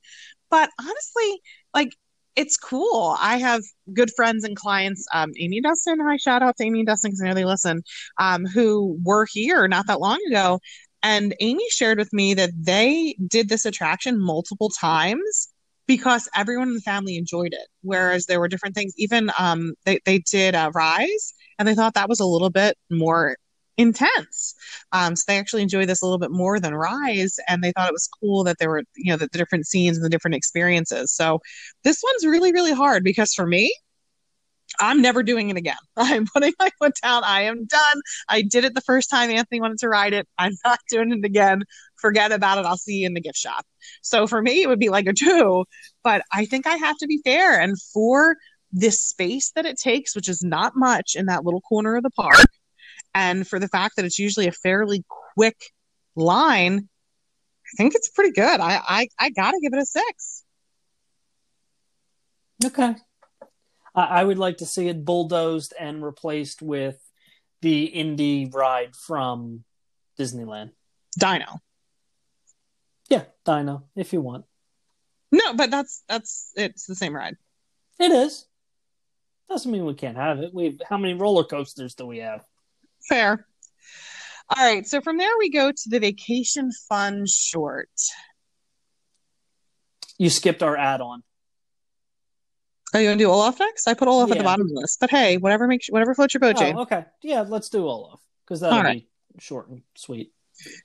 But 0.51 0.71
honestly, 0.81 1.41
like 1.73 1.93
it's 2.35 2.57
cool. 2.57 3.17
I 3.21 3.37
have 3.37 3.63
good 3.93 4.11
friends 4.17 4.43
and 4.43 4.57
clients, 4.57 5.07
um, 5.15 5.31
Amy 5.39 5.61
Dustin. 5.61 6.01
Hi, 6.01 6.17
shout 6.17 6.43
out 6.43 6.57
to 6.57 6.65
Amy 6.65 6.85
Dustin 6.85 7.13
because 7.13 7.23
I 7.23 7.29
know 7.29 7.35
they 7.35 7.45
listen, 7.45 7.85
um, 8.19 8.45
who 8.45 8.99
were 9.05 9.29
here 9.31 9.69
not 9.69 9.87
that 9.87 10.01
long 10.01 10.19
ago. 10.29 10.59
And 11.01 11.37
Amy 11.39 11.71
shared 11.71 11.99
with 11.99 12.13
me 12.13 12.35
that 12.35 12.51
they 12.59 13.15
did 13.25 13.49
this 13.49 13.67
attraction 13.67 14.19
multiple 14.21 14.71
times 14.71 15.49
because 15.87 16.29
everyone 16.35 16.67
in 16.67 16.75
the 16.75 16.81
family 16.81 17.17
enjoyed 17.17 17.53
it. 17.53 17.69
Whereas 17.83 18.27
there 18.27 18.41
were 18.41 18.49
different 18.49 18.75
things, 18.75 18.95
even 18.97 19.31
um, 19.39 19.75
they, 19.85 20.01
they 20.05 20.19
did 20.19 20.57
uh, 20.57 20.73
Rise, 20.75 21.35
and 21.57 21.69
they 21.69 21.77
thought 21.77 21.95
that 21.95 22.09
was 22.09 22.19
a 22.19 22.27
little 22.27 22.51
bit 22.51 22.77
more 22.91 23.37
intense. 23.77 24.55
Um, 24.93 25.17
so 25.17 25.25
they 25.27 25.39
actually 25.39 25.63
enjoyed 25.63 25.89
this 25.89 26.03
a 26.03 26.07
little 26.07 26.19
bit 26.19 26.31
more 26.31 26.59
than 26.61 26.75
Rise, 26.75 27.37
and 27.49 27.63
they 27.63 27.73
thought 27.73 27.89
it 27.89 27.93
was 27.93 28.09
cool 28.21 28.45
that 28.45 28.59
there 28.59 28.71
were, 28.71 28.83
you 28.97 29.13
know, 29.13 29.17
the, 29.17 29.29
the 29.31 29.39
different 29.39 29.67
scenes 29.67 29.97
and 29.97 30.05
the 30.05 30.11
different 30.11 30.35
experiences. 30.35 31.13
So 31.13 31.41
this 31.85 32.03
one's 32.03 32.27
really, 32.27 32.53
really 32.53 32.73
hard 32.73 33.05
because 33.05 33.35
for 33.35 33.47
me, 33.47 33.73
I'm 34.79 35.01
never 35.01 35.23
doing 35.23 35.51
it 35.51 35.57
again. 35.57 35.77
I'm 35.97 36.27
putting 36.27 36.53
my 36.59 36.71
foot 36.79 36.93
down. 37.03 37.25
I 37.25 37.43
am 37.43 37.67
done. 37.67 38.01
I 38.29 38.43
did 38.43 38.65
it 38.65 38.75
the 38.75 38.81
first 38.81 39.11
time 39.11 39.31
Anthony 39.31 39.61
wanted 39.61 39.79
to 39.79 39.89
ride 39.89 40.13
it. 40.13 40.27
I'm 40.39 40.53
not 40.65 40.81
doing 40.89 41.13
it 41.13 41.25
again. 41.25 41.63
Forget 41.97 42.33
about 42.33 42.59
it. 42.59 42.67
I'll 42.67 42.77
see 42.77 42.99
you 42.99 43.07
in 43.07 43.15
the 43.15 43.21
gift 43.21 43.39
shop. 43.39 43.65
So 44.03 44.27
for 44.27 44.43
me, 44.43 44.63
it 44.63 44.69
would 44.69 44.79
be 44.79 44.89
like 44.89 45.07
a 45.07 45.13
two, 45.13 45.65
but 46.03 46.23
I 46.33 46.45
think 46.45 46.67
I 46.67 46.77
have 46.77 46.97
to 46.99 47.07
be 47.07 47.21
fair. 47.25 47.61
And 47.61 47.81
for 47.81 48.37
this 48.73 49.01
space 49.01 49.53
that 49.55 49.65
it 49.65 49.79
takes, 49.79 50.15
which 50.15 50.29
is 50.29 50.43
not 50.43 50.73
much 50.77 51.15
in 51.15 51.27
that 51.27 51.45
little 51.45 51.61
corner 51.63 51.97
of 51.97 52.03
the 52.03 52.11
park, 52.11 52.47
and 53.17 53.49
for 53.49 53.59
the 53.59 53.69
fact 53.69 53.97
that 53.97 54.05
it's 54.05 54.19
usually 54.19 54.47
a 54.47 54.53
fairly 54.53 55.03
quick 55.35 55.57
line, 56.15 56.89
I 57.67 57.77
think 57.77 57.95
it's 57.95 58.11
pretty 58.11 58.33
good. 58.33 58.61
I 58.61 58.81
I, 58.87 59.09
I 59.19 59.31
gotta 59.31 59.59
give 59.63 59.73
it 59.73 59.81
a 59.81 59.87
six. 59.87 60.45
Okay. 62.65 62.95
I 63.95 64.23
would 64.23 64.37
like 64.37 64.59
to 64.59 64.67
see 64.67 64.89
it 64.89 65.07
bulldozed 65.07 65.73
and 65.81 66.05
replaced 66.05 66.61
with 66.61 66.99
the 67.63 67.85
Indy 67.85 68.51
ride 68.53 68.95
from 68.95 69.65
Disneyland. 70.19 70.73
Dino. 71.19 71.61
Yeah, 73.09 73.25
Dino, 73.47 73.85
if 73.97 74.13
you 74.13 74.21
want. 74.21 74.45
No, 75.33 75.55
but 75.55 75.71
that's 75.71 76.03
that's 76.09 76.53
it's 76.57 76.85
the 76.87 76.95
same 76.95 77.17
ride. 77.17 77.37
It 77.99 78.13
is. 78.13 78.45
Doesn't 79.49 79.73
mean 79.73 79.87
we 79.87 79.95
can't 79.95 80.19
have 80.19 80.41
it. 80.41 80.53
We 80.53 80.79
how 80.87 80.99
many 80.99 81.15
roller 81.15 81.45
coasters 81.45 81.95
do 81.95 82.05
we 82.05 82.19
have? 82.19 82.45
Fair. 83.09 83.47
All 84.55 84.65
right. 84.65 84.87
So 84.87 85.01
from 85.01 85.19
there, 85.19 85.37
we 85.39 85.51
go 85.51 85.71
to 85.71 85.89
the 85.89 85.99
vacation 85.99 86.71
fun 86.89 87.25
short. 87.27 87.91
You 90.19 90.31
skipped 90.31 90.63
our 90.63 90.77
add 90.77 91.01
on. 91.01 91.23
Are 92.95 92.99
oh, 92.99 93.01
you 93.01 93.09
going 93.09 93.19
to 93.19 93.25
do 93.25 93.31
Olaf 93.31 93.59
next? 93.59 93.89
I 93.89 93.95
put 93.95 94.09
Olaf 94.09 94.29
yeah. 94.29 94.37
at 94.37 94.39
the 94.39 94.45
bottom 94.45 94.63
of 94.63 94.69
the 94.69 94.81
list. 94.81 95.01
But 95.01 95.11
hey, 95.11 95.37
whatever 95.37 95.67
makes 95.67 95.89
whatever 95.89 96.15
floats 96.15 96.35
your 96.35 96.41
boat, 96.41 96.55
oh, 96.57 96.61
Jane. 96.61 96.77
Oh, 96.77 96.83
okay. 96.83 97.05
Yeah, 97.23 97.45
let's 97.47 97.69
do 97.69 97.87
Olaf 97.87 98.21
because 98.45 98.61
that'll 98.61 98.83
right. 98.83 99.05
be 99.35 99.41
short 99.41 99.69
and 99.69 99.83
sweet. 99.97 100.33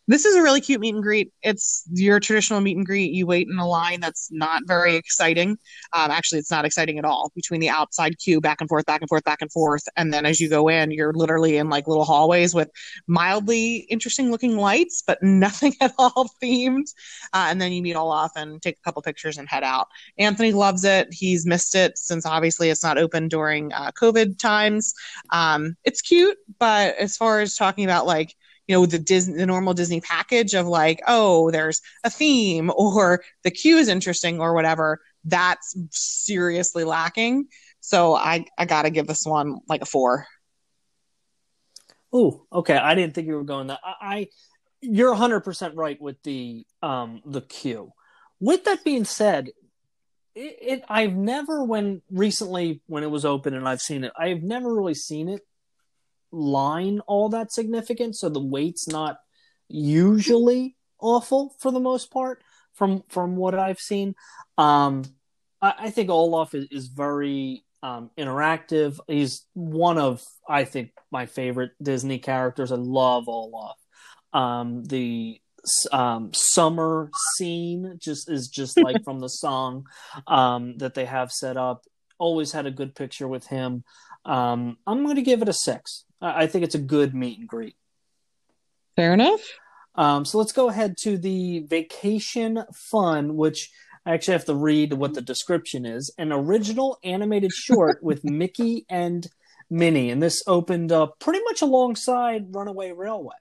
This 0.08 0.26
is 0.26 0.36
a 0.36 0.42
really 0.42 0.62
cute 0.62 0.82
meet 0.82 0.94
and 0.94 1.04
greet. 1.04 1.32
It's 1.42 1.84
your 1.92 2.20
traditional 2.20 2.62
meet 2.62 2.78
and 2.78 2.86
greet. 2.86 3.12
You 3.12 3.26
wait 3.26 3.48
in 3.48 3.58
a 3.58 3.68
line 3.68 4.00
that's 4.00 4.30
not 4.32 4.64
very 4.66 4.96
exciting. 4.96 5.58
Um, 5.94 6.12
actually, 6.12 6.40
it's 6.40 6.52
not 6.52 6.66
exciting 6.66 7.00
at 7.00 7.06
all 7.06 7.32
between 7.36 7.62
the 7.62 7.70
outside 7.70 8.18
queue, 8.20 8.42
back 8.42 8.62
and 8.62 8.70
forth, 8.70 8.86
back 8.86 9.02
and 9.02 9.10
forth, 9.10 9.24
back 9.24 9.42
and 9.42 9.52
forth. 9.52 9.84
And 9.96 10.14
then 10.14 10.26
as 10.26 10.40
you 10.40 10.50
go 10.50 10.68
in, 10.68 10.92
you're 10.92 11.14
literally 11.14 11.58
in 11.58 11.70
like 11.70 11.88
little 11.88 12.04
hallways 12.04 12.54
with 12.54 12.70
mildly 13.08 13.88
interesting 13.90 14.32
looking 14.32 14.58
lights, 14.58 15.04
but 15.06 15.22
nothing 15.24 15.74
at 15.82 15.94
all 15.98 16.30
themed. 16.42 16.94
Uh, 17.34 17.48
and 17.50 17.62
then 17.62 17.72
you 17.72 17.82
meet 17.82 17.96
Olaf 17.96 18.32
and 18.36 18.62
take 18.62 18.78
a 18.78 18.82
couple 18.84 19.02
pictures 19.02 19.38
and 19.38 19.48
head 19.48 19.64
out. 19.64 19.88
Anthony 20.18 20.52
loves 20.52 20.84
it. 20.84 21.08
He's 21.12 21.46
missed 21.46 21.76
it 21.76 21.98
since 21.98 22.26
obviously 22.26 22.70
it's 22.70 22.84
not 22.84 22.98
open 22.98 23.28
during 23.28 23.72
uh, 23.74 23.92
COVID 23.92 24.40
times. 24.40 24.94
Um, 25.32 25.76
it's 25.84 26.02
cute, 26.02 26.38
but 26.60 26.96
as 26.98 27.18
far 27.18 27.42
as 27.42 27.56
talking 27.56 27.84
about 27.86 28.06
like, 28.06 28.36
you 28.72 28.78
know 28.78 28.86
the 28.86 29.00
Disney 29.00 29.38
the 29.38 29.46
normal 29.46 29.74
Disney 29.74 30.00
package 30.00 30.54
of 30.54 30.66
like 30.66 31.02
oh 31.06 31.52
there's 31.52 31.82
a 32.06 32.10
theme 32.10 32.72
or 32.76 33.22
the 33.44 33.52
queue 33.52 33.78
is 33.78 33.90
interesting 33.90 34.40
or 34.40 34.54
whatever 34.54 35.02
that's 35.26 35.76
seriously 35.92 36.86
lacking 36.86 37.48
so 37.82 38.16
I 38.16 38.46
I 38.58 38.64
got 38.66 38.84
to 38.84 38.90
give 38.90 39.08
this 39.08 39.26
one 39.26 39.60
like 39.68 39.82
a 39.82 39.86
4 39.86 40.26
Oh, 42.14 42.46
okay. 42.52 42.76
I 42.76 42.94
didn't 42.94 43.14
think 43.14 43.28
you 43.28 43.36
were 43.36 43.44
going 43.46 43.68
that. 43.68 43.80
I, 43.84 43.94
I 44.02 44.28
you're 44.82 45.16
100% 45.16 45.72
right 45.76 46.02
with 46.02 46.22
the 46.24 46.66
um 46.82 47.22
the 47.26 47.42
queue. 47.42 47.94
With 48.40 48.66
that 48.66 48.84
being 48.84 49.06
said, 49.06 49.50
it, 50.36 50.58
it, 50.62 50.84
I've 50.90 51.14
never 51.14 51.64
when 51.64 52.02
recently 52.12 52.82
when 52.88 53.04
it 53.04 53.12
was 53.12 53.24
open 53.24 53.54
and 53.54 53.68
I've 53.68 53.82
seen 53.82 54.04
it, 54.04 54.12
I've 54.18 54.44
never 54.44 54.74
really 54.74 54.94
seen 54.94 55.30
it 55.30 55.42
line 56.32 57.00
all 57.08 57.30
that 57.30 57.52
significant, 57.52 58.16
so 58.16 58.30
the 58.30 58.40
wait's 58.40 58.88
not 58.88 59.18
usually 59.68 60.76
awful 61.00 61.56
for 61.60 61.72
the 61.72 61.80
most 61.80 62.12
part 62.12 62.44
from 62.74 63.04
from 63.10 63.36
what 63.36 63.56
I've 63.56 63.80
seen. 63.80 64.16
Um, 64.58 65.04
I, 65.62 65.74
I 65.80 65.90
think 65.90 66.10
Olaf 66.10 66.54
is, 66.54 66.68
is 66.72 66.88
very 66.88 67.64
um, 67.84 68.12
interactive. 68.18 69.00
He's 69.08 69.46
one 69.54 69.98
of 69.98 70.24
I 70.48 70.66
think 70.66 70.92
my 71.12 71.26
favorite 71.26 71.72
Disney 71.82 72.20
characters. 72.20 72.72
I 72.72 72.76
love 72.76 73.28
Olaf. 73.28 73.78
Um, 74.34 74.84
the 74.86 75.40
um, 75.92 76.32
summer 76.34 77.12
scene 77.36 77.98
just 78.00 78.30
is 78.30 78.48
just 78.48 78.82
like 78.82 79.04
from 79.04 79.20
the 79.20 79.30
song 79.30 79.86
um, 80.28 80.78
that 80.78 80.94
they 80.94 81.06
have 81.06 81.32
set 81.32 81.58
up. 81.58 81.84
Always 82.22 82.52
had 82.52 82.68
a 82.68 82.72
good 82.72 82.94
picture 82.94 83.28
with 83.28 83.48
him. 83.48 83.84
Um, 84.26 84.78
I'm 84.86 85.04
going 85.04 85.16
to 85.16 85.24
give 85.24 85.42
it 85.42 85.50
a 85.50 85.54
six. 85.54 86.06
I 86.22 86.46
think 86.46 86.64
it's 86.64 86.76
a 86.76 86.80
good 86.80 87.16
meet 87.16 87.40
and 87.40 87.48
greet. 87.48 87.76
Fair 88.96 89.14
enough. 89.14 89.42
Um, 89.96 90.24
so 90.24 90.38
let's 90.38 90.52
go 90.52 90.70
ahead 90.70 90.98
to 91.02 91.18
the 91.18 91.62
vacation 91.62 92.64
fun, 92.92 93.36
which 93.36 93.72
I 94.06 94.14
actually 94.14 94.34
have 94.34 94.46
to 94.46 94.56
read 94.56 94.94
what 94.94 95.16
the 95.16 95.22
description 95.22 95.86
is. 95.86 96.14
An 96.20 96.32
original 96.32 97.00
animated 97.04 97.52
short 97.52 97.98
with 98.04 98.24
Mickey 98.24 98.86
and 98.88 99.28
Minnie, 99.70 100.12
and 100.12 100.22
this 100.22 100.44
opened 100.46 100.92
up 100.92 101.20
pretty 101.20 101.42
much 101.44 101.64
alongside 101.64 102.54
Runaway 102.54 102.92
Railway. 102.92 103.36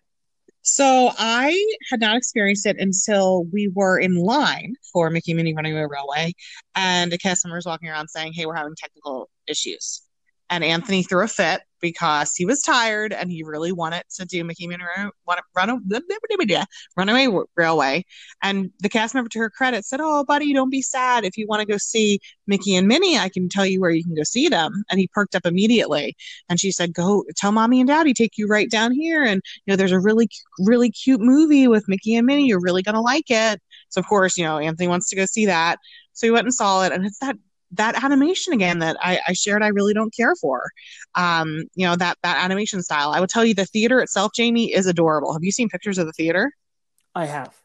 So 0.62 1.10
I 1.18 1.76
had 1.90 2.00
not 2.00 2.16
experienced 2.16 2.66
it 2.66 2.76
until 2.78 3.44
we 3.44 3.68
were 3.74 3.98
in 3.98 4.14
line 4.16 4.74
for 4.92 5.10
Mickey 5.10 5.32
Minnie 5.34 5.54
Runaway 5.54 5.86
Railway, 5.88 6.34
and 6.74 7.12
a 7.12 7.18
cast 7.18 7.44
member 7.44 7.56
was 7.56 7.66
walking 7.66 7.88
around 7.88 8.08
saying, 8.08 8.34
"Hey, 8.34 8.46
we're 8.46 8.54
having 8.54 8.74
technical 8.76 9.30
issues." 9.46 10.02
And 10.50 10.64
Anthony 10.64 11.02
threw 11.04 11.24
a 11.24 11.28
fit 11.28 11.62
because 11.80 12.34
he 12.34 12.44
was 12.44 12.60
tired 12.60 13.12
and 13.12 13.30
he 13.30 13.42
really 13.42 13.72
wanted 13.72 14.02
to 14.16 14.26
do 14.26 14.44
Mickey 14.44 14.66
Minnie 14.66 14.84
Run, 14.96 15.10
Runaway 16.96 17.28
Railway. 17.56 18.04
And 18.42 18.70
the 18.80 18.88
cast 18.88 19.14
member, 19.14 19.30
to 19.30 19.38
her 19.38 19.48
credit, 19.48 19.84
said, 19.84 20.00
"Oh, 20.02 20.24
buddy, 20.24 20.52
don't 20.52 20.70
be 20.70 20.82
sad. 20.82 21.24
If 21.24 21.38
you 21.38 21.46
want 21.46 21.60
to 21.60 21.66
go 21.66 21.78
see 21.78 22.20
Mickey 22.46 22.74
and 22.76 22.88
Minnie, 22.88 23.16
I 23.16 23.28
can 23.28 23.48
tell 23.48 23.64
you 23.64 23.80
where 23.80 23.90
you 23.90 24.04
can 24.04 24.14
go 24.14 24.24
see 24.24 24.48
them." 24.48 24.84
And 24.90 25.00
he 25.00 25.08
perked 25.08 25.34
up 25.34 25.46
immediately. 25.46 26.16
And 26.48 26.60
she 26.60 26.72
said, 26.72 26.92
"Go 26.92 27.24
tell 27.36 27.52
mommy 27.52 27.80
and 27.80 27.88
daddy 27.88 28.12
take 28.12 28.36
you 28.36 28.46
right 28.46 28.70
down 28.70 28.92
here. 28.92 29.22
And 29.22 29.40
you 29.64 29.72
know, 29.72 29.76
there's 29.76 29.92
a 29.92 30.00
really, 30.00 30.28
really 30.58 30.90
cute 30.90 31.20
movie 31.20 31.68
with 31.68 31.88
Mickey 31.88 32.16
and 32.16 32.26
Minnie. 32.26 32.46
You're 32.46 32.60
really 32.60 32.82
gonna 32.82 33.00
like 33.00 33.30
it." 33.30 33.60
So 33.88 34.00
of 34.00 34.06
course, 34.06 34.36
you 34.36 34.44
know, 34.44 34.58
Anthony 34.58 34.88
wants 34.88 35.08
to 35.10 35.16
go 35.16 35.24
see 35.26 35.46
that. 35.46 35.78
So 36.12 36.26
he 36.26 36.30
went 36.32 36.44
and 36.46 36.54
saw 36.54 36.82
it, 36.84 36.92
and 36.92 37.06
it's 37.06 37.18
that 37.20 37.36
that 37.72 38.02
animation 38.02 38.52
again 38.52 38.80
that 38.80 38.96
I, 39.00 39.20
I, 39.28 39.32
shared 39.32 39.62
I 39.62 39.68
really 39.68 39.94
don't 39.94 40.14
care 40.14 40.34
for. 40.36 40.70
Um, 41.14 41.64
you 41.74 41.86
know, 41.86 41.96
that 41.96 42.18
that 42.22 42.42
animation 42.42 42.82
style. 42.82 43.10
I 43.10 43.20
would 43.20 43.30
tell 43.30 43.44
you 43.44 43.54
the 43.54 43.66
theater 43.66 44.00
itself, 44.00 44.32
Jamie, 44.34 44.72
is 44.72 44.86
adorable. 44.86 45.32
Have 45.32 45.44
you 45.44 45.52
seen 45.52 45.68
pictures 45.68 45.98
of 45.98 46.06
the 46.06 46.12
theater? 46.12 46.52
I 47.14 47.26
have. 47.26 47.59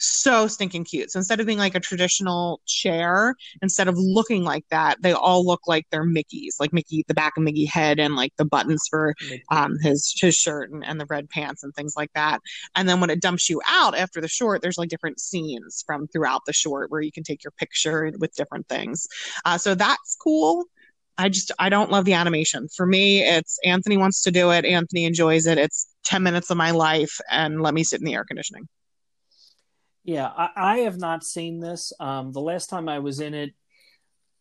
So 0.00 0.46
stinking 0.46 0.84
cute. 0.84 1.10
So 1.10 1.18
instead 1.18 1.40
of 1.40 1.46
being 1.46 1.58
like 1.58 1.74
a 1.74 1.80
traditional 1.80 2.60
chair, 2.66 3.34
instead 3.62 3.88
of 3.88 3.96
looking 3.98 4.44
like 4.44 4.64
that, 4.70 5.00
they 5.02 5.12
all 5.12 5.44
look 5.44 5.60
like 5.66 5.86
they're 5.90 6.04
Mickey's, 6.04 6.56
like 6.58 6.72
Mickey, 6.72 7.04
the 7.06 7.14
back 7.14 7.36
of 7.36 7.42
Mickey 7.42 7.66
head 7.66 8.00
and 8.00 8.16
like 8.16 8.32
the 8.36 8.44
buttons 8.44 8.86
for 8.88 9.14
um, 9.50 9.76
his 9.82 10.14
his 10.18 10.34
shirt 10.34 10.70
and, 10.70 10.84
and 10.84 11.00
the 11.00 11.06
red 11.06 11.28
pants 11.28 11.62
and 11.62 11.74
things 11.74 11.94
like 11.96 12.10
that. 12.14 12.40
And 12.74 12.88
then 12.88 13.00
when 13.00 13.10
it 13.10 13.20
dumps 13.20 13.48
you 13.48 13.60
out 13.66 13.96
after 13.96 14.20
the 14.20 14.28
short, 14.28 14.62
there's 14.62 14.78
like 14.78 14.88
different 14.88 15.20
scenes 15.20 15.84
from 15.86 16.08
throughout 16.08 16.42
the 16.46 16.52
short 16.52 16.90
where 16.90 17.00
you 17.02 17.12
can 17.12 17.22
take 17.22 17.44
your 17.44 17.52
picture 17.52 18.10
with 18.18 18.34
different 18.34 18.68
things. 18.68 19.06
Uh, 19.44 19.58
so 19.58 19.74
that's 19.74 20.16
cool. 20.22 20.64
I 21.18 21.28
just 21.28 21.52
I 21.58 21.68
don't 21.68 21.90
love 21.90 22.06
the 22.06 22.14
animation. 22.14 22.68
For 22.74 22.86
me, 22.86 23.22
it's 23.22 23.58
Anthony 23.64 23.98
wants 23.98 24.22
to 24.22 24.30
do 24.30 24.50
it. 24.52 24.64
Anthony 24.64 25.04
enjoys 25.04 25.46
it. 25.46 25.58
It's 25.58 25.86
10 26.04 26.22
minutes 26.22 26.50
of 26.50 26.56
my 26.56 26.70
life 26.70 27.20
and 27.30 27.60
let 27.60 27.74
me 27.74 27.84
sit 27.84 28.00
in 28.00 28.06
the 28.06 28.14
air 28.14 28.24
conditioning. 28.24 28.66
Yeah, 30.04 30.26
I, 30.26 30.48
I 30.56 30.78
have 30.78 30.98
not 30.98 31.24
seen 31.24 31.60
this. 31.60 31.92
Um, 32.00 32.32
the 32.32 32.40
last 32.40 32.70
time 32.70 32.88
I 32.88 33.00
was 33.00 33.20
in 33.20 33.34
it, 33.34 33.54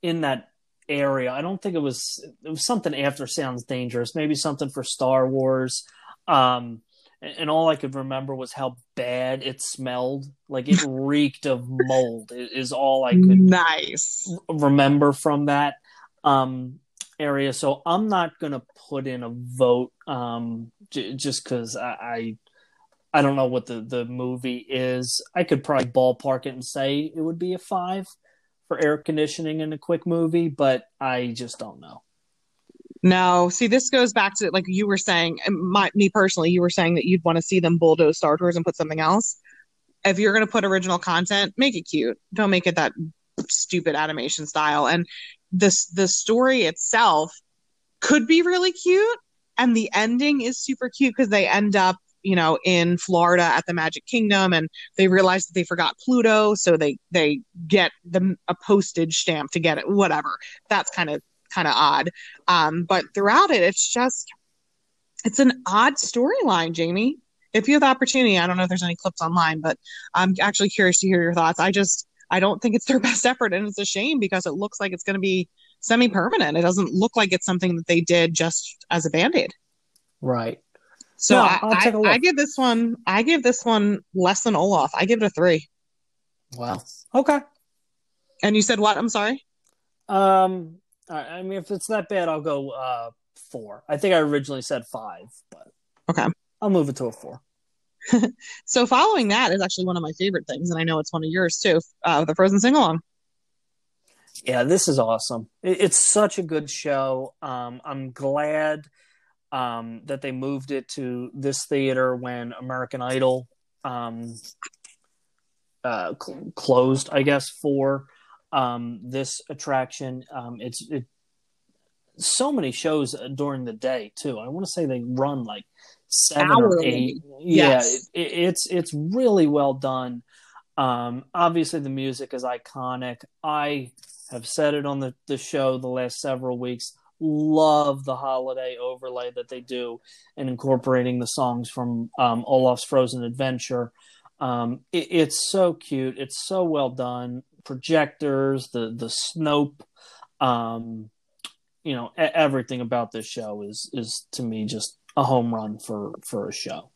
in 0.02 0.22
that 0.22 0.50
area, 0.88 1.32
I 1.32 1.42
don't 1.42 1.62
think 1.62 1.76
it 1.76 1.80
was. 1.80 2.24
It 2.44 2.50
was 2.50 2.66
something 2.66 2.96
after 2.96 3.28
Sounds 3.28 3.64
Dangerous, 3.64 4.16
maybe 4.16 4.36
something 4.36 4.70
for 4.70 4.84
Star 4.84 5.28
Wars. 5.28 5.84
Um, 6.28 6.82
and, 7.22 7.50
all 7.50 7.68
I 7.68 7.76
could 7.76 7.96
remember 7.96 8.34
was 8.34 8.54
how 8.54 8.78
bad 8.96 9.44
it 9.44 9.62
smelled. 9.62 10.26
Like 10.48 10.70
it 10.70 10.84
reeked 10.88 11.46
of 11.46 11.66
mold. 11.68 12.32
Is 12.32 12.72
all 12.72 13.04
I 13.04 13.12
could 13.12 13.40
nice 13.40 14.34
remember 14.48 15.12
from 15.12 15.48
that 15.48 15.76
um, 16.24 16.80
area. 17.20 17.52
So 17.54 17.82
I'm 17.86 18.08
not 18.08 18.40
gonna 18.40 18.62
put 18.90 19.08
in 19.08 19.24
a 19.24 19.30
vote 19.30 19.92
um, 20.08 20.72
j- 20.92 21.14
just 21.14 21.44
because 21.44 21.76
I, 21.76 21.92
I 21.92 22.38
I 23.14 23.22
don't 23.22 23.36
know 23.36 23.48
what 23.48 23.66
the, 23.66 23.82
the 23.82 24.06
movie 24.06 24.58
is. 24.58 25.22
I 25.36 25.44
could 25.44 25.64
probably 25.64 25.88
ballpark 25.88 26.46
it 26.46 26.54
and 26.54 26.64
say 26.64 27.12
it 27.14 27.20
would 27.20 27.40
be 27.40 27.54
a 27.54 27.58
five 27.58 28.08
for 28.68 28.80
air 28.84 28.98
conditioning 28.98 29.62
in 29.62 29.74
a 29.74 29.78
quick 29.78 30.06
movie, 30.06 30.48
but 30.48 30.84
I 31.02 31.28
just 31.28 31.58
don't 31.58 31.80
know. 31.80 32.04
No, 33.02 33.50
see, 33.50 33.68
this 33.68 33.90
goes 33.90 34.14
back 34.14 34.36
to 34.36 34.52
like 34.52 34.66
you 34.68 34.86
were 34.86 34.98
saying, 34.98 35.40
my, 35.50 35.90
me 35.96 36.10
personally, 36.10 36.52
you 36.52 36.62
were 36.62 36.70
saying 36.70 36.96
that 36.96 37.06
you'd 37.06 37.24
want 37.24 37.38
to 37.38 37.42
see 37.42 37.60
them 37.60 37.78
bulldoze 37.78 38.18
Star 38.18 38.38
Tours 38.38 38.56
and 38.56 38.66
put 38.66 38.76
something 38.76 39.00
else. 39.00 39.38
If 40.06 40.20
you're 40.20 40.34
going 40.34 40.46
to 40.46 40.52
put 40.52 40.66
original 40.66 41.00
content, 41.00 41.54
make 41.58 41.76
it 41.76 41.84
cute. 41.84 42.18
Don't 42.34 42.50
make 42.50 42.68
it 42.68 42.76
that 42.76 42.92
stupid 43.48 43.96
animation 43.96 44.46
style. 44.46 44.88
And 44.88 45.08
this 45.52 45.88
the 45.88 46.08
story 46.08 46.64
itself 46.64 47.32
could 48.02 48.28
be 48.28 48.42
really 48.42 48.72
cute, 48.72 49.20
and 49.58 49.76
the 49.76 49.90
ending 49.94 50.42
is 50.42 50.60
super 50.60 50.90
cute 50.90 51.16
because 51.16 51.30
they 51.30 51.48
end 51.48 51.76
up 51.76 51.98
you 52.24 52.36
know 52.36 52.58
in 52.66 52.98
Florida 52.98 53.44
at 53.44 53.66
the 53.66 53.74
Magic 53.74 54.06
Kingdom 54.06 54.54
and 54.54 54.70
they 54.98 55.08
realize 55.08 55.46
that 55.46 55.54
they 55.54 55.64
forgot 55.64 55.98
Pluto 56.04 56.56
so 56.56 56.78
they 56.78 56.98
they 57.12 57.42
get 57.68 57.92
the 58.06 58.36
a 58.48 58.56
postage 58.66 59.18
stamp 59.18 59.52
to 59.52 59.60
get 59.60 59.78
it 59.78 59.90
whatever. 59.90 60.38
That's 60.70 60.92
kind 60.92 61.10
of 61.10 61.22
kind 61.54 61.68
of 61.68 61.74
odd. 61.76 62.10
Um 62.48 62.84
but 62.84 63.06
throughout 63.14 63.52
it 63.52 63.62
it's 63.62 63.88
just 63.88 64.28
it's 65.26 65.40
an 65.40 65.64
odd 65.68 65.96
storyline 65.96 66.74
Jamie. 66.74 67.18
If 67.54 67.68
you 67.68 67.76
have 67.76 67.82
the 67.82 67.88
opportunity 67.88 68.38
I 68.38 68.48
don't 68.48 68.58
know 68.58 68.64
if 68.64 68.70
there's 68.70 68.84
any 68.84 68.96
clips 68.96 69.22
online 69.22 69.62
but 69.62 69.78
I'm 70.14 70.36
actually 70.42 70.70
curious 70.70 71.00
to 71.00 71.08
hear 71.08 71.22
your 71.22 71.34
thoughts. 71.34 71.60
I 71.60 71.72
just 71.72 72.08
I 72.32 72.40
don't 72.40 72.62
think 72.62 72.76
it's 72.76 72.86
their 72.86 73.00
best 73.10 73.26
effort 73.26 73.54
and 73.54 73.68
it's 73.68 73.80
a 73.80 73.86
shame 73.86 74.20
because 74.20 74.46
it 74.46 74.54
looks 74.54 74.80
like 74.80 74.94
it's 74.94 75.04
going 75.04 75.16
to 75.16 75.20
be 75.20 75.50
semi 75.82 76.10
permanent 76.10 76.58
it 76.58 76.62
doesn't 76.62 76.92
look 76.92 77.16
like 77.16 77.32
it's 77.32 77.46
something 77.46 77.78
that 77.78 77.88
they 77.88 78.02
did 78.02 78.34
just 78.34 78.86
as 78.90 79.06
a 79.06 79.10
band-aid. 79.10 79.54
Right 80.22 80.60
so 81.20 81.36
no, 81.36 81.42
I, 81.42 81.60
I, 81.62 82.12
I, 82.14 82.18
give 82.18 82.38
this 82.38 82.58
one, 82.58 82.96
I 83.06 83.24
give 83.24 83.44
this 83.44 83.66
one 83.66 84.00
less 84.16 84.44
than 84.44 84.56
Olaf. 84.56 84.92
I 84.96 85.04
give 85.04 85.22
it 85.22 85.26
a 85.26 85.30
three. 85.30 85.68
Wow. 86.56 86.82
Okay. 87.14 87.40
And 88.42 88.56
you 88.56 88.62
said 88.62 88.80
what? 88.80 88.98
I'm 88.98 89.10
sorry. 89.10 89.44
Um, 90.08 90.78
I 91.10 91.42
mean, 91.42 91.60
if 91.60 91.72
it's 91.72 91.88
that 91.88 92.08
bad, 92.08 92.30
I'll 92.30 92.40
go 92.40 92.70
uh 92.70 93.10
four. 93.52 93.84
I 93.90 93.98
think 93.98 94.16
I 94.16 94.20
originally 94.20 94.62
said 94.62 94.86
five, 94.86 95.26
but 95.52 95.68
okay, 96.10 96.26
I'll 96.62 96.70
move 96.70 96.88
it 96.88 96.96
to 96.98 97.06
a 97.06 97.12
four. 97.12 97.42
so 98.66 98.88
following 98.88 99.28
that 99.28 99.52
is 99.52 99.62
actually 99.62 99.88
one 99.88 99.98
of 99.98 100.04
my 100.04 100.14
favorite 100.14 100.48
things, 100.48 100.70
and 100.70 100.80
I 100.80 100.86
know 100.86 101.00
it's 101.00 101.12
one 101.12 101.24
of 101.24 101.30
yours 101.30 101.58
too. 101.58 101.82
Uh, 102.04 102.24
the 102.24 102.34
Frozen 102.34 102.62
sing 102.62 102.76
along. 102.76 103.02
Yeah, 104.44 104.64
this 104.64 104.88
is 104.88 105.00
awesome. 105.00 105.50
It's 105.62 106.12
such 106.12 106.40
a 106.40 106.44
good 106.44 106.70
show. 106.70 107.34
Um, 107.42 107.82
I'm 107.84 108.12
glad 108.12 108.88
um, 109.52 110.02
that 110.06 110.22
they 110.22 110.32
moved 110.32 110.72
it 110.72 110.88
to 110.90 111.32
this 111.34 111.66
theater 111.66 112.16
when 112.16 112.54
American 112.54 113.02
Idol 113.02 113.48
um, 113.84 114.36
uh, 115.84 116.14
cl- 116.22 116.52
closed, 116.56 117.10
I 117.12 117.24
guess, 117.24 117.50
for 117.50 118.06
um, 118.52 119.00
this 119.04 119.42
attraction. 119.50 120.24
Um, 120.34 120.58
it's 120.60 120.88
it, 120.90 121.06
so 122.18 122.52
many 122.52 122.72
shows 122.72 123.16
during 123.36 123.66
the 123.66 123.74
day 123.74 124.12
too. 124.16 124.40
I 124.40 124.50
want 124.50 124.66
to 124.66 124.72
say 124.72 124.86
they 124.86 125.02
run 125.04 125.44
like 125.44 125.64
seven 126.08 126.52
Hourly. 126.52 126.78
or 126.78 126.82
eight. 126.84 127.16
Yes. 127.40 128.10
Yeah, 128.14 128.22
it, 128.22 128.28
it, 128.28 128.40
it's 128.40 128.68
it's 128.70 128.94
really 128.94 129.48
well 129.48 129.74
done. 129.74 130.24
Um, 130.78 131.26
obviously, 131.34 131.80
the 131.80 131.90
music 131.90 132.34
is 132.34 132.44
iconic. 132.44 133.18
I 133.44 133.92
have 134.32 134.46
said 134.46 134.74
it 134.74 134.86
on 134.86 135.00
the, 135.00 135.14
the 135.28 135.38
show 135.38 135.78
the 135.78 135.88
last 135.88 136.20
several 136.20 136.60
weeks 136.60 136.94
love 137.20 138.06
the 138.06 138.16
holiday 138.16 138.78
overlay 138.78 139.32
that 139.32 139.50
they 139.50 139.62
do 139.62 140.00
and 140.38 140.50
incorporating 140.50 141.20
the 141.20 141.26
songs 141.26 141.70
from 141.70 142.10
um, 142.18 142.44
Olaf's 142.48 142.84
Frozen 142.84 143.24
Adventure. 143.24 143.92
Um, 144.40 144.82
it, 144.92 145.08
it's 145.10 145.50
so 145.50 145.74
cute. 145.74 146.18
It's 146.18 146.46
so 146.48 146.64
well 146.64 146.90
done. 146.90 147.44
Projectors, 147.66 148.70
the 148.70 148.94
the 148.96 149.08
Snope, 149.08 149.82
um, 150.40 151.10
you 151.84 151.94
know, 151.94 152.12
everything 152.18 152.82
about 152.82 153.12
this 153.12 153.28
show 153.28 153.64
is 153.64 153.90
is 153.94 154.28
to 154.32 154.44
me 154.44 154.66
just 154.66 154.98
a 155.18 155.24
home 155.24 155.54
run 155.54 155.78
for 155.80 156.14
for 156.26 156.48
a 156.48 156.54
show. 156.54 156.90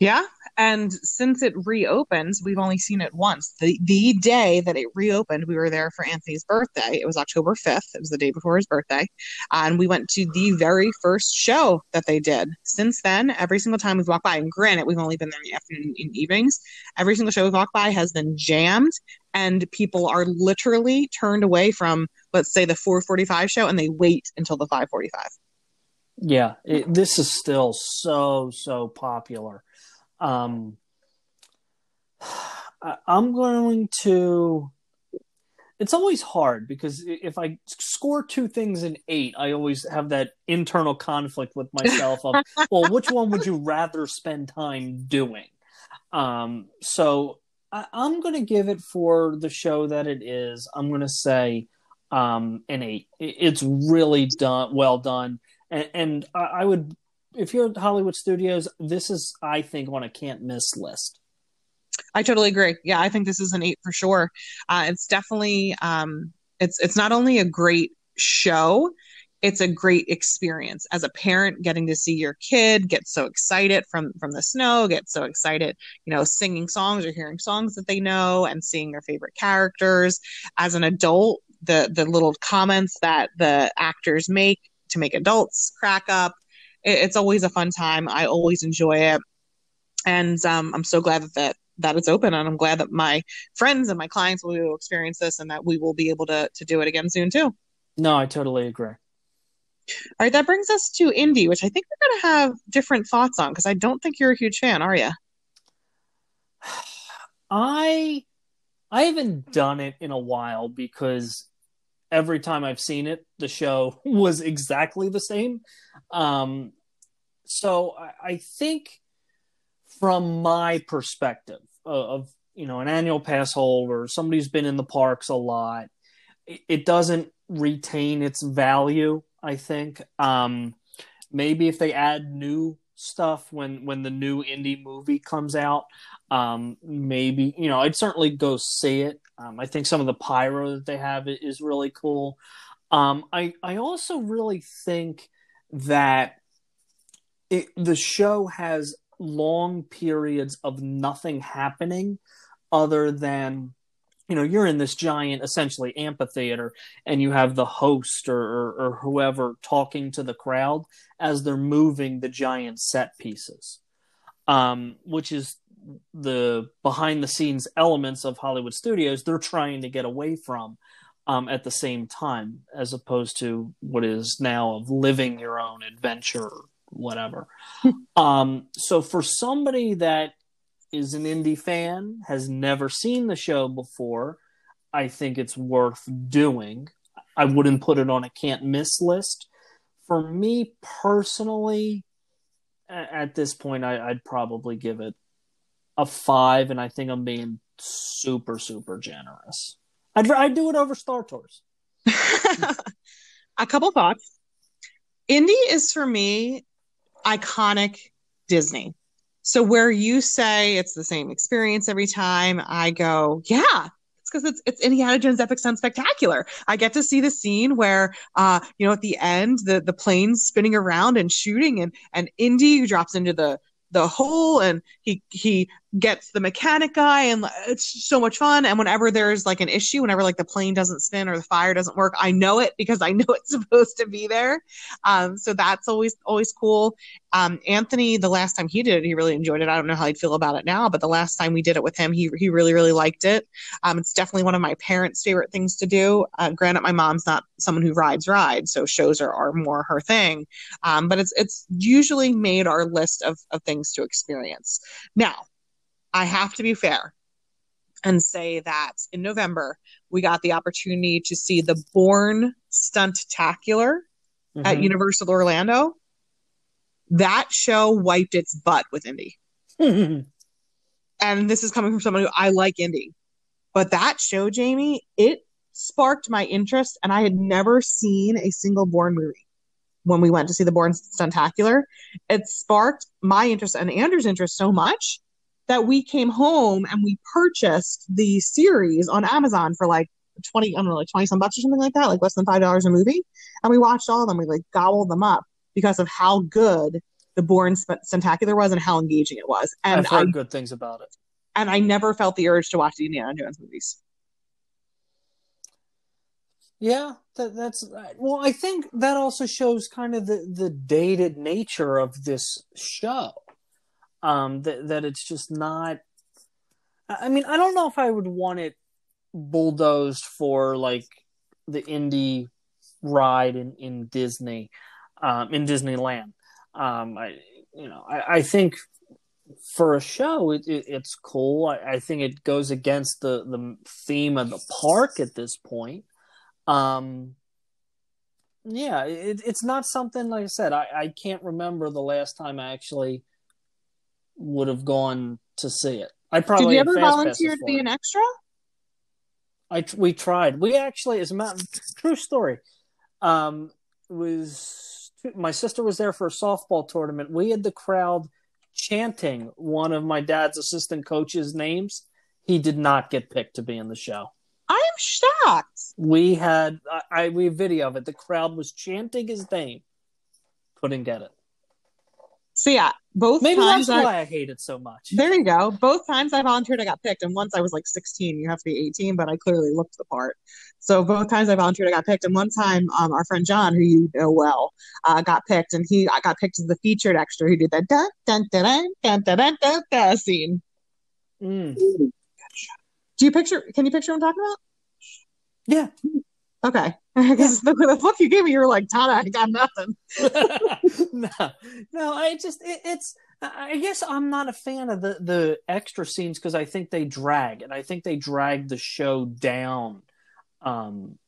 Yeah, 0.00 0.22
and 0.56 0.92
since 0.92 1.42
it 1.42 1.54
reopens, 1.64 2.40
we've 2.44 2.58
only 2.58 2.78
seen 2.78 3.00
it 3.00 3.14
once. 3.14 3.54
The 3.60 3.78
the 3.82 4.12
day 4.14 4.60
that 4.60 4.76
it 4.76 4.86
reopened, 4.94 5.46
we 5.46 5.56
were 5.56 5.70
there 5.70 5.90
for 5.90 6.04
Anthony's 6.06 6.44
birthday. 6.44 7.00
It 7.00 7.06
was 7.06 7.16
October 7.16 7.54
5th. 7.56 7.94
It 7.94 8.00
was 8.00 8.10
the 8.10 8.18
day 8.18 8.30
before 8.30 8.56
his 8.56 8.66
birthday. 8.66 9.06
And 9.52 9.76
we 9.78 9.88
went 9.88 10.08
to 10.10 10.26
the 10.34 10.52
very 10.52 10.90
first 11.02 11.34
show 11.34 11.82
that 11.92 12.06
they 12.06 12.20
did. 12.20 12.48
Since 12.62 13.02
then, 13.02 13.30
every 13.30 13.58
single 13.58 13.78
time 13.78 13.96
we've 13.96 14.08
walked 14.08 14.24
by, 14.24 14.36
and 14.36 14.50
granted, 14.50 14.86
we've 14.86 14.98
only 14.98 15.16
been 15.16 15.30
there 15.30 15.40
in 15.44 15.50
the 15.50 15.56
afternoon 15.56 15.94
and 15.98 16.16
evenings, 16.16 16.60
every 16.96 17.16
single 17.16 17.32
show 17.32 17.44
we've 17.44 17.52
walked 17.52 17.72
by 17.72 17.90
has 17.90 18.12
been 18.12 18.36
jammed 18.36 18.92
and 19.34 19.70
people 19.72 20.06
are 20.06 20.24
literally 20.26 21.08
turned 21.08 21.44
away 21.44 21.70
from, 21.72 22.06
let's 22.32 22.52
say, 22.52 22.64
the 22.64 22.76
445 22.76 23.50
show 23.50 23.66
and 23.66 23.78
they 23.78 23.88
wait 23.88 24.30
until 24.36 24.56
the 24.56 24.66
545. 24.66 25.22
Yeah, 26.20 26.54
it, 26.64 26.92
this 26.92 27.18
is 27.18 27.30
still 27.30 27.72
so, 27.72 28.50
so 28.52 28.88
popular. 28.88 29.62
Um, 30.20 30.76
I'm 33.06 33.32
going 33.34 33.88
to. 34.02 34.70
It's 35.78 35.94
always 35.94 36.22
hard 36.22 36.66
because 36.66 37.04
if 37.06 37.38
I 37.38 37.58
score 37.66 38.24
two 38.24 38.48
things 38.48 38.82
in 38.82 38.96
eight, 39.06 39.36
I 39.38 39.52
always 39.52 39.88
have 39.88 40.08
that 40.08 40.32
internal 40.48 40.96
conflict 40.96 41.54
with 41.54 41.68
myself 41.72 42.18
of, 42.24 42.34
well, 42.70 42.90
which 42.90 43.12
one 43.12 43.30
would 43.30 43.46
you 43.46 43.58
rather 43.58 44.08
spend 44.08 44.48
time 44.48 45.04
doing? 45.06 45.46
Um, 46.12 46.66
so 46.82 47.38
I, 47.70 47.86
am 47.92 48.20
going 48.20 48.34
to 48.34 48.40
give 48.40 48.68
it 48.68 48.80
for 48.80 49.36
the 49.36 49.50
show 49.50 49.86
that 49.86 50.08
it 50.08 50.20
is. 50.22 50.68
I'm 50.74 50.88
going 50.88 51.02
to 51.02 51.08
say 51.08 51.68
um, 52.10 52.64
an 52.68 52.82
eight. 52.82 53.06
It's 53.20 53.62
really 53.62 54.26
done, 54.26 54.74
well 54.74 54.98
done, 54.98 55.38
and, 55.70 55.90
and 55.94 56.26
I, 56.34 56.64
would 56.64 56.94
if 57.34 57.54
you're 57.54 57.70
at 57.70 57.76
Hollywood 57.76 58.16
Studios, 58.16 58.68
this 58.80 59.10
is, 59.10 59.34
I 59.42 59.62
think, 59.62 59.88
on 59.90 60.02
a 60.02 60.08
can't 60.08 60.42
miss 60.42 60.76
list. 60.76 61.20
I 62.14 62.22
totally 62.22 62.48
agree. 62.48 62.76
Yeah, 62.84 63.00
I 63.00 63.08
think 63.08 63.26
this 63.26 63.40
is 63.40 63.52
an 63.52 63.62
eight 63.62 63.78
for 63.82 63.92
sure. 63.92 64.30
Uh, 64.68 64.86
it's 64.88 65.06
definitely, 65.06 65.74
um, 65.82 66.32
it's 66.58 66.80
it's 66.80 66.96
not 66.96 67.12
only 67.12 67.38
a 67.38 67.44
great 67.44 67.92
show, 68.16 68.90
it's 69.42 69.60
a 69.60 69.68
great 69.68 70.06
experience 70.08 70.86
as 70.92 71.04
a 71.04 71.08
parent 71.10 71.62
getting 71.62 71.86
to 71.86 71.96
see 71.96 72.14
your 72.14 72.34
kid 72.34 72.88
get 72.88 73.06
so 73.06 73.26
excited 73.26 73.84
from 73.90 74.12
from 74.18 74.32
the 74.32 74.42
snow 74.42 74.88
get 74.88 75.08
so 75.08 75.24
excited 75.24 75.76
you 76.04 76.12
know 76.12 76.24
singing 76.24 76.68
songs 76.68 77.04
or 77.06 77.12
hearing 77.12 77.38
songs 77.38 77.74
that 77.74 77.86
they 77.86 78.00
know 78.00 78.46
and 78.46 78.64
seeing 78.64 78.90
their 78.90 79.02
favorite 79.02 79.34
characters 79.34 80.20
as 80.58 80.74
an 80.74 80.84
adult 80.84 81.40
the 81.62 81.88
the 81.92 82.04
little 82.04 82.34
comments 82.40 82.96
that 83.00 83.30
the 83.38 83.70
actors 83.78 84.28
make 84.28 84.60
to 84.90 84.98
make 84.98 85.14
adults 85.14 85.72
crack 85.78 86.04
up 86.08 86.34
it, 86.84 86.98
it's 87.04 87.16
always 87.16 87.42
a 87.42 87.48
fun 87.48 87.70
time. 87.70 88.08
I 88.08 88.26
always 88.26 88.62
enjoy 88.62 88.98
it, 88.98 89.20
and 90.06 90.44
um, 90.44 90.74
I'm 90.74 90.84
so 90.84 91.00
glad 91.00 91.22
that, 91.22 91.34
that 91.34 91.56
that 91.78 91.96
it's 91.96 92.08
open, 92.08 92.34
and 92.34 92.48
I'm 92.48 92.56
glad 92.56 92.78
that 92.78 92.90
my 92.90 93.22
friends 93.54 93.88
and 93.88 93.98
my 93.98 94.08
clients 94.08 94.42
will 94.42 94.54
be 94.54 94.58
able 94.58 94.70
to 94.70 94.74
experience 94.74 95.18
this, 95.18 95.38
and 95.38 95.50
that 95.50 95.64
we 95.64 95.78
will 95.78 95.94
be 95.94 96.10
able 96.10 96.26
to 96.26 96.48
to 96.54 96.64
do 96.64 96.80
it 96.80 96.88
again 96.88 97.10
soon 97.10 97.30
too. 97.30 97.54
No, 97.96 98.16
I 98.16 98.26
totally 98.26 98.66
agree. 98.66 98.94
All 99.90 100.24
right, 100.24 100.32
that 100.32 100.46
brings 100.46 100.68
us 100.68 100.90
to 100.96 101.10
Indy, 101.12 101.48
which 101.48 101.64
I 101.64 101.70
think 101.70 101.86
we're 101.86 102.08
going 102.08 102.20
to 102.20 102.26
have 102.26 102.52
different 102.68 103.06
thoughts 103.06 103.38
on 103.38 103.50
because 103.52 103.64
I 103.64 103.72
don't 103.72 104.02
think 104.02 104.20
you're 104.20 104.32
a 104.32 104.36
huge 104.36 104.58
fan, 104.58 104.82
are 104.82 104.94
you? 104.94 105.10
I 107.50 108.24
I 108.90 109.02
haven't 109.02 109.52
done 109.52 109.80
it 109.80 109.94
in 110.00 110.10
a 110.10 110.18
while 110.18 110.68
because 110.68 111.46
every 112.10 112.40
time 112.40 112.64
I've 112.64 112.80
seen 112.80 113.06
it, 113.06 113.24
the 113.38 113.48
show 113.48 114.00
was 114.04 114.40
exactly 114.40 115.08
the 115.08 115.20
same. 115.20 115.60
Um, 116.10 116.72
so 117.44 117.94
I, 117.98 118.32
I 118.32 118.36
think 118.36 118.90
from 120.00 120.42
my 120.42 120.82
perspective 120.86 121.60
of, 121.84 122.04
of, 122.04 122.28
you 122.54 122.66
know 122.66 122.80
an 122.80 122.88
annual 122.88 123.20
pass 123.20 123.52
holder, 123.52 124.08
somebody 124.08 124.38
who's 124.38 124.48
been 124.48 124.64
in 124.64 124.76
the 124.76 124.82
parks 124.82 125.28
a 125.28 125.34
lot, 125.36 125.86
it, 126.44 126.60
it 126.68 126.84
doesn't 126.84 127.30
retain 127.48 128.20
its 128.20 128.42
value. 128.42 129.22
I 129.40 129.54
think 129.54 130.02
um, 130.18 130.74
maybe 131.30 131.68
if 131.68 131.78
they 131.78 131.92
add 131.92 132.32
new 132.32 132.76
stuff 132.96 133.52
when 133.52 133.84
when 133.84 134.02
the 134.02 134.10
new 134.10 134.42
Indy 134.42 134.80
movie 134.82 135.20
comes 135.20 135.54
out, 135.54 135.84
um, 136.32 136.76
maybe 136.82 137.54
you 137.56 137.68
know 137.68 137.80
I'd 137.80 137.94
certainly 137.96 138.30
go 138.30 138.56
see 138.56 139.02
it. 139.02 139.20
Um, 139.38 139.60
I 139.60 139.66
think 139.66 139.86
some 139.86 140.00
of 140.00 140.06
the 140.06 140.14
pyro 140.14 140.72
that 140.72 140.86
they 140.86 140.96
have 140.96 141.28
is 141.28 141.60
really 141.60 141.90
cool. 141.90 142.38
Um, 142.90 143.24
I 143.32 143.54
I 143.62 143.76
also 143.76 144.18
really 144.18 144.62
think 144.84 145.28
that 145.72 146.36
it, 147.50 147.68
the 147.76 147.96
show 147.96 148.46
has 148.46 148.96
long 149.18 149.82
periods 149.82 150.58
of 150.64 150.80
nothing 150.80 151.40
happening 151.40 152.18
other 152.70 153.10
than 153.10 153.74
you 154.28 154.36
know 154.36 154.42
you're 154.42 154.66
in 154.66 154.78
this 154.78 154.94
giant 154.94 155.42
essentially 155.42 155.96
amphitheater 155.96 156.72
and 157.04 157.20
you 157.20 157.32
have 157.32 157.54
the 157.54 157.64
host 157.64 158.28
or, 158.28 158.40
or, 158.40 158.72
or, 158.72 158.98
whoever 159.02 159.56
talking 159.62 160.12
to 160.12 160.22
the 160.22 160.34
crowd 160.34 160.84
as 161.18 161.42
they're 161.42 161.56
moving 161.56 162.20
the 162.20 162.28
giant 162.28 162.78
set 162.78 163.18
pieces 163.18 163.80
um, 164.46 164.96
which 165.04 165.32
is 165.32 165.56
the 166.14 166.68
behind 166.82 167.22
the 167.22 167.28
scenes 167.28 167.68
elements 167.76 168.24
of 168.24 168.38
hollywood 168.38 168.74
studios 168.74 169.22
they're 169.22 169.38
trying 169.38 169.82
to 169.82 169.88
get 169.88 170.04
away 170.04 170.36
from 170.36 170.76
um, 171.26 171.48
at 171.48 171.62
the 171.62 171.70
same 171.70 172.06
time 172.06 172.62
as 172.74 172.92
opposed 172.92 173.38
to 173.38 173.74
what 173.80 174.04
is 174.04 174.38
now 174.40 174.76
of 174.76 174.90
living 174.90 175.38
your 175.38 175.60
own 175.60 175.82
adventure 175.82 176.50
whatever 176.86 177.46
um, 178.16 178.66
so 178.72 179.02
for 179.02 179.22
somebody 179.22 179.94
that 179.94 180.32
is 180.92 181.14
an 181.14 181.26
Indy 181.26 181.54
fan, 181.54 182.20
has 182.26 182.48
never 182.48 182.88
seen 182.88 183.26
the 183.26 183.36
show 183.36 183.68
before, 183.68 184.38
I 184.92 185.08
think 185.08 185.38
it's 185.38 185.56
worth 185.56 186.08
doing. 186.28 186.88
I 187.36 187.44
wouldn't 187.44 187.82
put 187.82 187.98
it 187.98 188.10
on 188.10 188.24
a 188.24 188.30
can't 188.30 188.64
miss 188.64 189.00
list. 189.00 189.48
For 190.06 190.26
me 190.26 190.72
personally, 191.02 192.04
at 192.88 193.34
this 193.34 193.54
point, 193.54 193.84
I, 193.84 194.08
would 194.08 194.24
probably 194.24 194.76
give 194.76 195.00
it 195.00 195.14
a 195.98 196.06
five, 196.06 196.70
and 196.70 196.80
I 196.80 196.88
think 196.88 197.10
I'm 197.10 197.24
being 197.24 197.58
super, 197.78 198.58
super 198.58 198.98
generous. 198.98 199.76
I'd, 200.14 200.30
I'd 200.30 200.54
do 200.54 200.70
it 200.70 200.76
over 200.76 200.94
Star 200.94 201.24
Tours. 201.24 201.60
a 203.58 203.66
couple 203.66 203.90
thoughts. 203.90 204.38
Indy 205.26 205.52
is 205.52 205.92
for 205.92 206.06
me 206.06 206.64
iconic 207.26 207.98
Disney. 208.46 208.94
So 209.42 209.62
where 209.62 209.90
you 209.90 210.20
say 210.20 210.76
it's 210.76 210.94
the 210.94 211.04
same 211.04 211.30
experience 211.30 211.88
every 211.88 212.06
time, 212.06 212.62
I 212.64 212.90
go, 212.90 213.42
yeah, 213.46 213.88
it's 214.20 214.30
because 214.30 214.44
it's 214.44 214.62
it's 214.66 214.80
Indiana 214.80 215.18
Jones 215.18 215.40
Epic 215.40 215.58
Stunt 215.58 215.78
Spectacular. 215.78 216.46
I 216.66 216.76
get 216.76 216.92
to 216.94 217.02
see 217.02 217.20
the 217.20 217.30
scene 217.30 217.76
where 217.76 218.14
uh, 218.36 218.60
you 218.78 218.86
know, 218.86 218.92
at 218.92 219.00
the 219.00 219.16
end, 219.18 219.60
the 219.64 219.80
the 219.80 219.92
plane's 219.92 220.42
spinning 220.42 220.74
around 220.74 221.16
and 221.16 221.32
shooting 221.32 221.80
and 221.80 221.92
and 222.12 222.30
Indy 222.38 222.86
drops 222.86 223.14
into 223.14 223.32
the 223.32 223.58
the 223.90 224.06
hole 224.06 224.60
and 224.60 224.82
he 225.00 225.22
he 225.30 225.70
gets 225.98 226.32
the 226.32 226.40
mechanic 226.40 226.92
guy 226.92 227.22
and 227.22 227.46
it's 227.66 228.04
so 228.06 228.20
much 228.20 228.36
fun. 228.36 228.66
And 228.66 228.78
whenever 228.78 229.10
there's 229.10 229.46
like 229.46 229.60
an 229.60 229.68
issue 229.68 230.02
whenever 230.02 230.22
like 230.22 230.36
the 230.36 230.44
plane 230.44 230.74
doesn't 230.74 231.00
spin 231.00 231.28
or 231.28 231.36
the 231.36 231.42
fire 231.42 231.72
doesn't 231.72 231.96
work 231.96 232.14
i 232.18 232.30
know 232.30 232.60
it 232.60 232.74
because 232.76 233.00
i 233.00 233.12
know 233.18 233.24
it's 233.28 233.50
supposed 233.50 233.96
to 233.98 234.06
be 234.06 234.26
there. 234.26 234.62
Um, 235.04 235.36
so 235.36 235.54
that's 235.54 235.88
always 235.88 236.16
always 236.26 236.52
cool. 236.52 236.96
Um, 237.32 237.60
anthony 237.66 238.16
the 238.16 238.28
last 238.28 238.54
time 238.54 238.68
he 238.68 238.82
did 238.82 238.98
it 238.98 239.04
he 239.04 239.14
really 239.14 239.34
enjoyed 239.34 239.62
it. 239.62 239.68
I 239.68 239.76
don't 239.76 239.86
know 239.86 239.94
how 239.94 240.06
he'd 240.06 240.18
feel 240.18 240.34
about 240.34 240.56
it 240.56 240.64
now 240.64 240.88
but 240.88 241.00
the 241.00 241.08
last 241.08 241.36
time 241.36 241.52
we 241.52 241.62
did 241.62 241.76
it 241.76 241.82
with 241.82 241.96
him 241.96 242.12
he, 242.12 242.30
he 242.36 242.50
really 242.50 242.74
really 242.74 242.92
liked 242.92 243.24
it. 243.24 243.48
Um, 243.82 243.98
it's 243.98 244.12
definitely 244.12 244.44
one 244.44 244.54
of 244.54 244.60
my 244.60 244.74
parents 244.74 245.22
favorite 245.22 245.52
things 245.52 245.76
to 245.76 245.86
do. 245.86 246.26
Uh, 246.38 246.50
granted 246.50 246.82
my 246.82 246.92
mom's 246.92 247.26
not 247.26 247.44
someone 247.58 247.82
who 247.82 247.92
rides 247.92 248.28
rides 248.28 248.72
so 248.72 248.84
shows 248.84 249.20
are, 249.20 249.32
are 249.32 249.52
more 249.52 249.84
her 249.84 250.00
thing. 250.00 250.46
Um, 250.82 251.08
but 251.08 251.18
it's 251.18 251.32
it's 251.36 251.66
usually 251.70 252.32
made 252.32 252.66
our 252.66 252.84
list 252.84 253.22
of, 253.22 253.38
of 253.50 253.62
things 253.62 253.92
to 253.94 254.02
experience. 254.02 254.80
Now 255.16 255.44
I 256.12 256.24
have 256.24 256.54
to 256.54 256.62
be 256.62 256.74
fair 256.74 257.14
and 258.04 258.22
say 258.22 258.60
that 258.60 258.92
in 259.12 259.22
November 259.22 259.76
we 260.10 260.20
got 260.20 260.42
the 260.42 260.52
opportunity 260.52 261.20
to 261.26 261.36
see 261.36 261.60
the 261.60 261.82
Bourne 261.92 262.54
Stuntacular 262.70 263.98
mm-hmm. 264.56 264.62
at 264.64 264.82
Universal 264.82 265.30
Orlando. 265.30 265.94
That 267.10 267.48
show 267.50 267.90
wiped 267.90 268.34
its 268.34 268.54
butt 268.54 268.86
with 268.92 269.06
Indy. 269.06 269.36
and 269.78 270.30
this 271.20 271.64
is 271.64 271.70
coming 271.70 271.90
from 271.92 272.00
someone 272.00 272.22
who 272.24 272.30
I 272.34 272.50
like 272.50 272.78
Indy. 272.78 273.14
But 273.74 273.90
that 273.92 274.20
show, 274.20 274.50
Jamie, 274.50 275.02
it 275.16 275.40
sparked 275.72 276.28
my 276.28 276.44
interest, 276.44 276.98
and 277.02 277.12
I 277.12 277.22
had 277.22 277.34
never 277.34 277.80
seen 277.80 278.36
a 278.36 278.50
single 278.50 278.86
Bourne 278.86 279.14
movie 279.14 279.46
when 280.04 280.20
we 280.20 280.30
went 280.30 280.48
to 280.48 280.54
see 280.54 280.64
the 280.64 280.72
Bourne 280.72 280.92
Stuntacular. 280.92 281.82
It 282.28 282.46
sparked 282.46 283.06
my 283.22 283.46
interest 283.46 283.76
and 283.76 283.90
Andrew's 283.90 284.26
interest 284.26 284.56
so 284.56 284.72
much 284.72 285.20
that 285.68 285.86
we 285.86 286.02
came 286.02 286.30
home 286.30 286.86
and 286.90 287.02
we 287.04 287.18
purchased 287.32 288.04
the 288.08 288.40
series 288.40 289.08
on 289.08 289.24
Amazon 289.24 289.74
for 289.74 289.86
like 289.86 290.08
20, 290.50 290.74
I 290.74 290.78
don't 290.78 290.86
know, 290.86 290.94
like 290.94 291.08
20 291.10 291.26
some 291.26 291.38
bucks 291.38 291.58
or 291.58 291.60
something 291.62 291.80
like 291.80 291.92
that, 291.94 292.06
like 292.06 292.22
less 292.22 292.34
than 292.34 292.44
$5 292.44 292.86
a 292.86 292.90
movie. 292.90 293.22
And 293.62 293.70
we 293.70 293.78
watched 293.78 294.08
all 294.08 294.22
of 294.22 294.28
them. 294.28 294.38
We 294.38 294.46
like 294.46 294.62
gobbled 294.72 295.10
them 295.10 295.22
up 295.22 295.44
because 295.74 295.98
of 295.98 296.08
how 296.08 296.40
good 296.40 297.00
the 297.36 297.42
Bourne 297.42 297.74
Stuntacular 297.74 298.56
was 298.56 298.72
and 298.72 298.80
how 298.80 298.98
engaging 298.98 299.38
it 299.38 299.48
was. 299.48 299.74
And 299.84 300.00
I've 300.00 300.06
heard 300.06 300.28
I, 300.28 300.30
good 300.32 300.50
things 300.50 300.72
about 300.72 301.02
it. 301.02 301.14
And 301.54 301.70
I 301.70 301.78
never 301.80 302.14
felt 302.14 302.36
the 302.36 302.48
urge 302.48 302.70
to 302.70 302.78
watch 302.78 302.94
the 302.96 303.06
Indiana 303.06 303.34
Jones 303.34 303.58
movies. 303.60 303.98
Yeah, 306.80 307.14
that, 307.36 307.56
that's 307.56 307.82
uh, 307.82 308.12
well. 308.16 308.38
I 308.40 308.52
think 308.52 308.86
that 308.92 309.16
also 309.16 309.46
shows 309.46 309.88
kind 309.88 310.14
of 310.14 310.26
the 310.26 310.48
the 310.48 310.70
dated 310.70 311.36
nature 311.36 311.98
of 311.98 312.22
this 312.22 312.62
show 312.76 313.32
um, 314.22 314.62
that 314.62 314.88
that 314.88 315.04
it's 315.04 315.26
just 315.26 315.50
not. 315.50 315.98
I 317.08 317.28
mean, 317.28 317.44
I 317.44 317.56
don't 317.56 317.74
know 317.74 317.88
if 317.88 317.98
I 317.98 318.10
would 318.10 318.26
want 318.26 318.58
it 318.58 318.74
bulldozed 319.32 320.24
for 320.24 320.76
like 320.76 321.06
the 321.66 321.84
Indy 321.84 322.48
ride 323.02 323.56
in 323.56 323.74
in 323.78 324.06
Disney, 324.06 324.70
um, 325.22 325.52
in 325.54 325.66
Disneyland. 325.66 326.32
Um, 326.74 327.16
I 327.18 327.38
you 327.74 327.88
know 327.88 328.04
I, 328.08 328.36
I 328.36 328.42
think 328.42 328.76
for 329.74 329.94
a 329.94 330.00
show 330.00 330.50
it, 330.50 330.66
it, 330.66 330.84
it's 330.88 331.14
cool. 331.14 331.66
I, 331.66 331.92
I, 331.92 332.00
think 332.00 332.20
it 332.20 332.44
goes 332.44 332.70
against 332.70 333.22
the 333.22 333.44
the 333.44 333.76
theme 333.86 334.36
of 334.36 334.50
the 334.50 334.60
park 334.80 335.20
at 335.20 335.34
this 335.34 335.56
point. 335.56 336.04
Um, 336.66 337.34
yeah, 338.64 339.04
it, 339.04 339.40
it's 339.46 339.64
not 339.64 339.86
something 339.86 340.28
like 340.28 340.44
I 340.44 340.48
said. 340.48 340.72
I, 340.72 340.86
I 340.94 341.08
can't 341.08 341.42
remember 341.42 341.88
the 341.88 342.02
last 342.02 342.34
time 342.34 342.60
I 342.60 342.72
actually 342.72 343.22
would 344.38 344.68
have 344.68 344.84
gone 344.84 345.38
to 345.58 345.68
see 345.68 346.00
it. 346.00 346.10
I 346.30 346.40
probably 346.40 346.66
did. 346.66 346.72
You 346.74 346.80
ever 346.80 347.00
volunteer 347.00 347.56
to 347.56 347.64
be 347.64 347.78
an 347.78 347.88
extra? 347.88 348.22
I 349.70 349.84
we 349.96 350.12
tried. 350.12 350.60
We 350.60 350.76
actually, 350.76 351.20
as 351.20 351.30
a 351.30 351.34
matter 351.34 351.62
true 351.96 352.16
story, 352.16 352.58
um, 353.20 353.70
was 354.08 355.12
my 355.34 355.50
sister 355.50 355.82
was 355.82 355.98
there 355.98 356.12
for 356.12 356.26
a 356.26 356.30
softball 356.30 356.88
tournament. 356.88 357.30
We 357.30 357.50
had 357.50 357.62
the 357.62 357.72
crowd 357.72 358.28
chanting 358.74 359.50
one 359.56 359.92
of 359.92 360.04
my 360.04 360.20
dad's 360.20 360.56
assistant 360.56 361.04
coaches' 361.04 361.54
names. 361.54 362.06
He 362.44 362.58
did 362.58 362.78
not 362.78 363.10
get 363.10 363.30
picked 363.30 363.56
to 363.56 363.62
be 363.62 363.76
in 363.76 363.88
the 363.88 363.96
show. 363.96 364.28
I'm 364.68 364.78
shocked. 364.98 365.80
We 365.96 366.34
had 366.34 366.80
I, 366.90 367.02
I 367.10 367.28
we 367.30 367.46
have 367.46 367.54
video 367.54 367.88
of 367.88 367.96
it. 367.96 368.04
The 368.04 368.12
crowd 368.12 368.56
was 368.56 368.72
chanting 368.72 369.28
his 369.28 369.50
name. 369.50 369.82
Couldn't 370.80 371.04
get 371.04 371.22
it. 371.22 371.30
So 372.68 372.72
yeah, 372.72 372.92
both 373.14 373.40
maybe 373.40 373.62
times 373.62 373.86
that's 373.86 373.98
I, 373.98 374.04
why 374.04 374.18
I 374.18 374.24
hate 374.26 374.50
it 374.50 374.60
so 374.60 374.78
much. 374.78 375.12
There 375.12 375.32
you 375.32 375.42
go. 375.42 375.70
Both 375.70 376.06
times 376.06 376.34
I 376.34 376.42
volunteered, 376.42 376.82
I 376.82 376.84
got 376.84 377.02
picked, 377.02 377.22
and 377.22 377.34
once 377.34 377.54
I 377.54 377.62
was 377.62 377.72
like 377.72 377.86
16. 377.86 378.38
You 378.38 378.50
have 378.50 378.58
to 378.58 378.64
be 378.66 378.86
18, 378.88 379.16
but 379.16 379.26
I 379.26 379.38
clearly 379.38 379.70
looked 379.72 379.96
the 379.96 380.04
part. 380.04 380.36
So 380.78 381.02
both 381.02 381.30
times 381.30 381.48
I 381.48 381.54
volunteered, 381.54 381.88
I 381.88 381.92
got 381.92 382.04
picked, 382.04 382.24
and 382.24 382.34
one 382.34 382.50
time, 382.50 382.86
um, 383.00 383.10
our 383.12 383.24
friend 383.24 383.46
John, 383.46 383.72
who 383.72 383.80
you 383.80 384.10
know 384.14 384.30
well, 384.30 384.74
uh, 385.04 385.22
got 385.22 385.46
picked, 385.46 385.72
and 385.72 385.86
he 385.88 386.10
I 386.10 386.20
got 386.20 386.36
picked 386.36 386.58
as 386.58 386.66
the 386.66 386.76
featured 386.82 387.16
extra 387.16 387.48
who 387.48 387.56
did 387.56 387.70
that 387.70 387.88
dun 387.88 388.06
dun 388.26 388.44
dun 388.52 388.64
dun 388.64 388.86
dun 389.02 389.22
dun 389.22 389.38
dun, 389.38 389.56
dun, 389.62 389.82
dun 389.90 390.16
scene. 390.18 390.60
Mm. 391.42 391.74
Do 391.74 393.24
you 393.24 393.30
picture? 393.30 393.62
Can 393.74 393.86
you 393.86 393.90
picture 393.90 394.12
what 394.12 394.16
I'm 394.16 394.20
talking 394.20 394.42
about? 394.44 394.58
Yeah. 395.66 396.22
Okay. 396.68 396.94
Because 397.18 397.62
the, 397.62 397.74
the 397.74 397.98
look 398.00 398.20
you 398.20 398.28
gave 398.28 398.44
me, 398.44 398.52
you 398.52 398.60
were 398.60 398.68
like, 398.68 398.86
Tana, 398.86 399.14
I 399.14 399.24
got 399.24 399.48
nothing. 399.50 399.96
no, 401.12 401.50
no, 401.92 402.12
I 402.12 402.36
just 402.40 402.62
it, 402.62 402.80
it's. 402.84 403.16
I 403.42 403.76
guess 403.78 404.04
I'm 404.08 404.30
not 404.30 404.48
a 404.48 404.52
fan 404.52 404.88
of 404.88 405.00
the 405.00 405.18
the 405.20 405.58
extra 405.66 406.06
scenes 406.06 406.38
because 406.38 406.54
I 406.54 406.64
think 406.64 406.90
they 406.90 407.04
drag, 407.04 407.62
and 407.62 407.72
I 407.72 407.82
think 407.82 408.04
they 408.04 408.14
drag 408.14 408.68
the 408.68 408.76
show 408.76 409.24
down 409.24 410.02
um, 410.62 411.18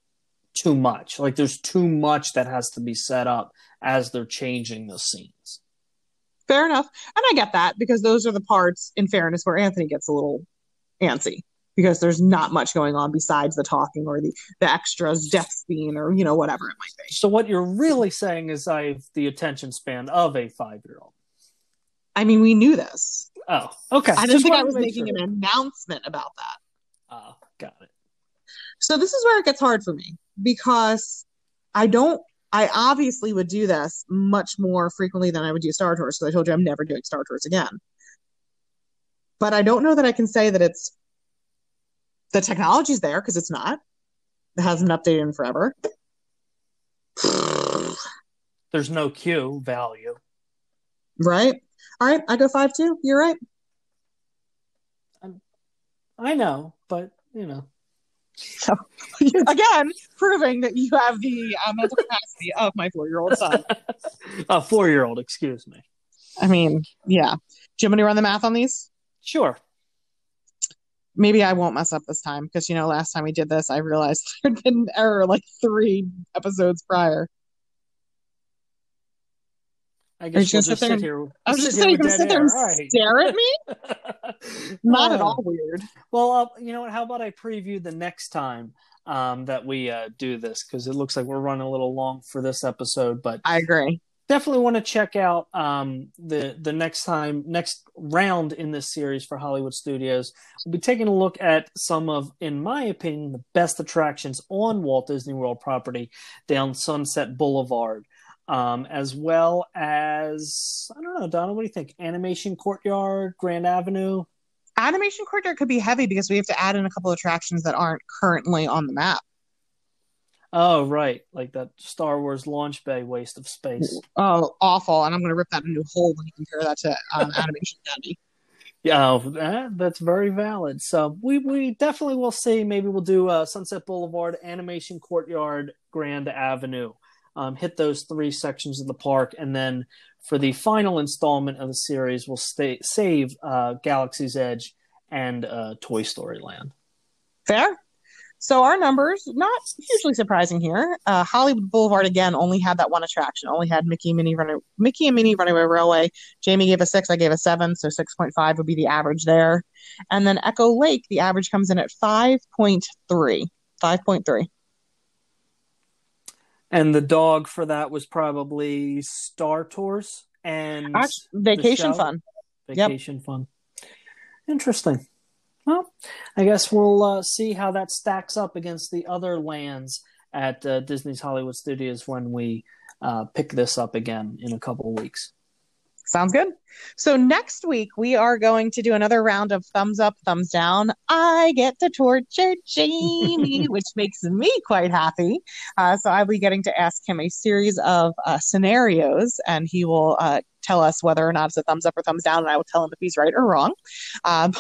too 0.55 0.77
much. 0.77 1.19
Like 1.19 1.35
there's 1.35 1.59
too 1.59 1.89
much 1.89 2.35
that 2.35 2.47
has 2.47 2.71
to 2.71 2.81
be 2.81 2.95
set 2.95 3.27
up 3.27 3.51
as 3.83 4.13
they're 4.13 4.25
changing 4.27 4.87
the 4.87 4.99
scenes. 5.01 5.61
Fair 6.47 6.67
enough. 6.67 6.87
And 7.17 7.25
I 7.31 7.33
get 7.35 7.53
that 7.55 7.81
because 7.81 8.03
those 8.03 8.27
are 8.27 8.33
the 8.33 8.41
parts, 8.41 8.93
in 8.95 9.09
fairness, 9.09 9.43
where 9.43 9.59
Anthony 9.59 9.89
gets 9.89 10.09
a 10.09 10.13
little 10.13 10.47
antsy 11.03 11.41
because 11.81 11.99
there's 11.99 12.21
not 12.21 12.53
much 12.53 12.75
going 12.75 12.95
on 12.95 13.11
besides 13.11 13.57
the 13.57 13.63
talking 13.63 14.07
or 14.07 14.21
the, 14.21 14.33
the 14.61 14.71
extras, 14.71 15.29
death 15.29 15.51
scene, 15.51 15.97
or, 15.97 16.13
you 16.13 16.25
know, 16.25 16.35
whatever 16.35 16.69
it 16.69 16.77
might 16.79 17.07
be. 17.07 17.15
So 17.15 17.27
what 17.27 17.49
you're 17.49 17.65
really 17.65 18.11
saying 18.11 18.51
is 18.51 18.69
I 18.69 18.89
have 18.89 19.03
the 19.15 19.27
attention 19.27 19.73
span 19.73 20.11
of 20.11 20.37
a 20.37 20.49
five 20.49 20.81
year 20.85 20.99
old. 21.01 21.15
I 22.15 22.25
mean, 22.25 22.43
we 22.43 22.55
knew 22.55 22.77
this. 22.77 23.31
Oh, 23.49 23.71
okay. 23.91 24.13
I 24.13 24.27
didn't 24.27 24.43
think 24.43 24.55
I 24.55 24.63
was 24.63 24.75
making 24.75 25.07
sure. 25.07 25.17
an 25.17 25.23
announcement 25.23 26.03
about 26.05 26.33
that. 26.37 26.57
Oh, 27.11 27.37
got 27.59 27.75
it. 27.81 27.89
So 28.79 28.99
this 28.99 29.13
is 29.13 29.25
where 29.25 29.39
it 29.39 29.45
gets 29.45 29.61
hard 29.61 29.83
for 29.83 29.95
me 29.95 30.17
because 30.43 31.25
I 31.75 31.87
don't 31.87 32.21
I 32.53 32.69
obviously 32.75 33.33
would 33.33 33.49
do 33.49 33.67
this 33.67 34.05
much 34.09 34.59
more 34.59 34.91
frequently 34.91 35.31
than 35.31 35.45
I 35.45 35.53
would 35.53 35.63
do 35.63 35.73
Star 35.73 35.95
Tours 35.95 36.19
because 36.19 36.33
I 36.33 36.35
told 36.35 36.49
you 36.49 36.53
I'm 36.53 36.65
never 36.65 36.85
doing 36.85 37.03
Star 37.05 37.23
Tours 37.25 37.47
again. 37.47 37.79
But 39.39 39.55
I 39.55 39.63
don't 39.63 39.83
know 39.83 39.95
that 39.95 40.05
I 40.05 40.13
can 40.13 40.27
say 40.27 40.51
that 40.51 40.61
it's 40.61 40.93
the 42.33 42.41
technology's 42.41 43.01
there 43.01 43.21
because 43.21 43.37
it's 43.37 43.51
not. 43.51 43.81
It 44.57 44.63
hasn't 44.63 44.91
updated 44.91 45.23
in 45.23 45.33
forever. 45.33 45.75
There's 48.73 48.91
no 48.91 49.11
Q 49.11 49.61
value. 49.65 50.15
Right. 51.19 51.63
All 52.01 52.09
right. 52.09 52.23
I 52.29 52.37
go 52.37 52.49
five 52.49 52.73
two. 52.75 52.99
You're 53.03 53.19
right. 53.19 53.37
I'm, 55.23 55.41
I 56.19 56.35
know, 56.35 56.75
but 56.89 57.11
you 57.35 57.47
know. 57.47 57.65
So, 58.37 58.75
again, 59.21 59.93
proving 60.17 60.63
that 60.63 60.77
you 60.77 60.89
have 60.97 61.21
the 61.21 61.57
uh, 61.67 61.73
mental 61.75 61.97
capacity 61.97 62.53
of 62.57 62.73
my 62.75 62.89
four 62.91 63.07
year 63.09 63.21
old 63.21 63.37
son. 63.37 63.63
A 64.49 64.63
four 64.63 64.89
year 64.89 65.05
old, 65.05 65.19
excuse 65.19 65.67
me. 65.67 65.83
I 66.41 66.47
mean, 66.47 66.85
yeah. 67.07 67.35
Do 67.79 67.87
you 67.87 67.89
want 67.89 67.97
me 67.97 68.03
to 68.03 68.07
run 68.07 68.17
the 68.17 68.23
math 68.23 68.45
on 68.45 68.55
these? 68.55 68.91
Sure. 69.23 69.59
Maybe 71.17 71.43
I 71.43 71.53
won't 71.55 71.75
mess 71.75 71.93
up 71.93 72.03
this 72.07 72.23
time 72.23 72.45
because, 72.45 72.69
you 72.69 72.75
know, 72.75 72.87
last 72.87 73.13
time 73.13 73.25
we 73.25 73.33
did 73.33 73.49
this, 73.49 73.71
I 73.71 73.79
realized 73.79 74.23
there'd 74.43 74.63
been 74.63 74.81
an 74.81 74.89
error 74.97 75.27
like 75.27 75.43
three 75.61 76.07
episodes 76.35 76.83
prior. 76.83 77.29
I 80.23 80.29
guess 80.29 80.53
we'll 80.53 80.61
just 80.61 80.81
sit 80.81 80.91
and, 80.91 81.01
here. 81.01 81.27
I 81.47 81.53
was 81.53 81.65
just 81.65 81.79
saying, 81.79 81.97
you're 81.99 82.11
sit 82.11 82.29
there 82.29 82.43
and 82.43 82.51
right. 82.53 82.91
stare 82.91 83.21
at 83.21 83.35
me? 83.35 83.55
Not 84.85 85.13
uh, 85.13 85.15
at 85.15 85.21
all 85.23 85.43
weird. 85.43 85.83
Well, 86.13 86.33
uh, 86.33 86.47
you 86.61 86.75
know 86.75 86.83
what? 86.83 86.91
How 86.91 87.05
about 87.05 87.23
I 87.23 87.31
preview 87.31 87.83
the 87.83 87.93
next 87.93 88.29
time 88.29 88.75
um, 89.07 89.47
that 89.47 89.65
we 89.65 89.91
uh, 89.91 90.11
do 90.19 90.37
this? 90.37 90.63
Because 90.63 90.87
it 90.87 90.95
looks 90.95 91.17
like 91.17 91.25
we're 91.25 91.41
running 91.41 91.63
a 91.63 91.71
little 91.71 91.95
long 91.95 92.21
for 92.21 92.43
this 92.43 92.65
episode. 92.65 93.23
But 93.23 93.41
I 93.47 93.57
agree. 93.59 94.03
Definitely 94.31 94.63
want 94.63 94.77
to 94.77 94.83
check 94.83 95.17
out 95.17 95.49
um, 95.53 96.09
the 96.17 96.57
the 96.59 96.73
next 96.73 97.05
time, 97.05 97.45
next 97.47 97.83
round 97.97 98.53
in 98.53 98.71
this 98.71 98.95
series 98.95 99.25
for 99.25 99.37
Hollywood 99.37 99.75
Studios. 99.75 100.33
We'll 100.65 100.73
be 100.73 100.79
taking 100.79 101.09
a 101.09 101.15
look 101.15 101.37
at 101.41 101.69
some 101.77 102.09
of, 102.09 102.31
in 102.41 102.63
my 102.63 102.85
opinion, 102.85 103.33
the 103.33 103.45
best 103.55 103.81
attractions 103.81 104.41
on 104.49 104.83
Walt 104.83 105.09
Disney 105.09 105.35
World 105.35 105.61
property 105.61 106.11
down 106.47 106.75
Sunset 106.75 107.37
Boulevard 107.37 108.07
um, 108.51 108.85
as 108.91 109.15
well 109.15 109.69
as 109.77 110.91
I 110.97 111.01
don't 111.01 111.21
know, 111.21 111.29
Donna. 111.29 111.53
What 111.53 111.63
do 111.63 111.67
you 111.67 111.73
think? 111.73 111.95
Animation 112.01 112.57
Courtyard, 112.57 113.35
Grand 113.39 113.67
Avenue. 113.67 114.25
Animation 114.77 115.25
Courtyard 115.25 115.57
could 115.57 115.69
be 115.69 115.79
heavy 115.79 116.07
because 116.07 116.29
we 116.29 116.37
have 116.37 116.47
to 116.47 116.61
add 116.61 116.75
in 116.75 116.85
a 116.85 116.91
couple 116.91 117.13
of 117.13 117.17
attractions 117.17 117.63
that 117.63 117.77
aren't 117.77 118.03
currently 118.21 118.67
on 118.67 118.87
the 118.89 118.93
map. 118.93 119.21
Oh 120.53 120.85
right, 120.85 121.23
like 121.33 121.53
that 121.53 121.71
Star 121.77 122.21
Wars 122.21 122.47
launch 122.47 122.85
bay 122.85 123.03
waste 123.03 123.39
of 123.39 123.47
space. 123.47 124.01
Oh, 124.17 124.57
awful! 124.61 125.05
And 125.05 125.15
I'm 125.15 125.21
going 125.21 125.31
to 125.31 125.37
rip 125.37 125.49
that 125.51 125.65
a 125.65 125.69
new 125.69 125.85
hole 125.93 126.15
when 126.15 126.27
you 126.27 126.33
compare 126.35 126.63
that 126.63 126.79
to 126.79 126.91
um, 127.15 127.31
Animation 127.37 127.79
Academy. 127.87 128.19
Yeah, 128.83 129.11
oh, 129.11 129.69
that's 129.77 130.01
very 130.01 130.31
valid. 130.31 130.81
So 130.83 131.17
we 131.23 131.39
we 131.39 131.75
definitely 131.75 132.17
will 132.17 132.33
see. 132.33 132.65
Maybe 132.65 132.89
we'll 132.89 133.03
do 133.03 133.29
uh, 133.29 133.45
Sunset 133.47 133.87
Boulevard, 133.87 134.37
Animation 134.43 134.99
Courtyard, 134.99 135.73
Grand 135.93 136.29
Avenue 136.29 136.95
um, 137.37 137.57
hit 137.57 137.77
those 137.77 138.05
three 138.05 138.31
sections 138.31 138.81
of 138.81 138.87
the 138.87 138.95
park, 138.95 139.35
and 139.39 139.55
then 139.55 139.87
for 140.23 140.39
the 140.39 140.53
final 140.53 140.99
installment 140.99 141.59
of 141.59 141.69
the 141.69 141.75
series, 141.75 142.29
we'll 142.29 142.37
stay, 142.37 142.79
save 142.83 143.35
uh, 143.43 143.75
Galaxy's 143.83 144.37
Edge 144.37 144.75
and 145.11 145.45
uh, 145.45 145.75
Toy 145.81 146.03
Story 146.03 146.39
Land. 146.41 146.73
Fair. 147.47 147.79
So 148.43 148.65
our 148.65 148.79
numbers, 148.79 149.23
not 149.27 149.61
hugely 149.79 150.15
surprising 150.15 150.63
here. 150.63 150.99
Uh, 151.05 151.25
Hollywood 151.25 151.71
Boulevard 151.71 152.07
again 152.07 152.35
only 152.35 152.59
had 152.59 152.79
that 152.79 152.91
one 152.91 153.05
attraction, 153.05 153.51
only 153.51 153.69
had 153.69 153.85
Mickey 153.85 154.15
Minnie 154.15 154.35
Runaway, 154.35 154.63
Mickey 154.79 155.07
and 155.07 155.15
Minnie 155.15 155.35
Runaway 155.35 155.61
Railway. 155.61 156.11
Jamie 156.43 156.65
gave 156.65 156.81
a 156.81 156.87
six, 156.87 157.11
I 157.11 157.17
gave 157.17 157.33
a 157.33 157.37
seven, 157.37 157.77
so 157.77 157.91
six 157.91 158.15
point 158.15 158.33
five 158.35 158.57
would 158.57 158.67
be 158.67 158.75
the 158.75 158.87
average 158.87 159.25
there. 159.25 159.63
And 160.11 160.27
then 160.27 160.41
Echo 160.43 160.75
Lake, 160.75 161.05
the 161.11 161.21
average 161.21 161.51
comes 161.51 161.69
in 161.69 161.79
at 161.79 161.91
five 161.91 162.41
point 162.57 162.87
three. 163.11 163.47
Five 163.79 164.03
point 164.07 164.25
three. 164.25 164.49
And 166.71 166.95
the 166.95 167.03
dog 167.03 167.47
for 167.47 167.67
that 167.67 167.91
was 167.91 168.07
probably 168.07 169.03
Star 169.03 169.65
Tours 169.65 170.25
and 170.43 170.97
Vacation 171.35 171.93
Fun. 171.93 172.23
Vacation 172.67 173.17
yep. 173.17 173.25
Fun. 173.25 173.49
Interesting. 174.49 175.07
Well, 175.71 175.93
I 176.37 176.43
guess 176.43 176.73
we'll 176.73 177.01
uh, 177.05 177.23
see 177.23 177.53
how 177.53 177.71
that 177.71 177.93
stacks 177.93 178.37
up 178.37 178.57
against 178.57 178.91
the 178.91 179.07
other 179.07 179.39
lands 179.39 180.03
at 180.33 180.67
uh, 180.67 180.81
Disney's 180.81 181.21
Hollywood 181.21 181.55
Studios 181.55 182.09
when 182.09 182.33
we 182.33 182.65
uh, 183.01 183.27
pick 183.27 183.53
this 183.53 183.79
up 183.79 183.95
again 183.95 184.39
in 184.41 184.53
a 184.53 184.59
couple 184.59 184.91
of 184.91 185.01
weeks. 185.01 185.33
Sounds 186.07 186.33
good. 186.33 186.49
So 186.97 187.17
next 187.17 187.65
week 187.65 187.91
we 187.97 188.17
are 188.17 188.37
going 188.37 188.73
to 188.73 188.83
do 188.83 188.95
another 188.95 189.23
round 189.23 189.53
of 189.53 189.65
thumbs 189.67 190.01
up, 190.01 190.17
thumbs 190.25 190.51
down. 190.51 190.91
I 191.09 191.53
get 191.55 191.79
to 191.79 191.89
torture 191.89 192.57
Jamie, 192.67 193.67
which 193.69 193.85
makes 193.95 194.25
me 194.25 194.51
quite 194.67 194.91
happy. 194.91 195.39
Uh, 195.79 195.99
so 195.99 196.11
I'll 196.11 196.27
be 196.27 196.41
getting 196.41 196.65
to 196.65 196.77
ask 196.77 197.09
him 197.09 197.21
a 197.21 197.29
series 197.29 197.79
of 197.79 198.15
uh, 198.27 198.41
scenarios, 198.41 199.39
and 199.47 199.69
he 199.71 199.85
will 199.85 200.17
uh, 200.19 200.41
tell 200.63 200.83
us 200.83 201.03
whether 201.03 201.27
or 201.27 201.33
not 201.33 201.47
it's 201.47 201.57
a 201.57 201.63
thumbs 201.63 201.87
up 201.87 201.95
or 201.97 202.03
thumbs 202.03 202.23
down, 202.23 202.39
and 202.39 202.51
I 202.51 202.57
will 202.57 202.65
tell 202.65 202.85
him 202.85 202.91
if 202.93 202.99
he's 203.01 203.17
right 203.17 203.33
or 203.35 203.47
wrong. 203.47 203.75
But 204.25 204.57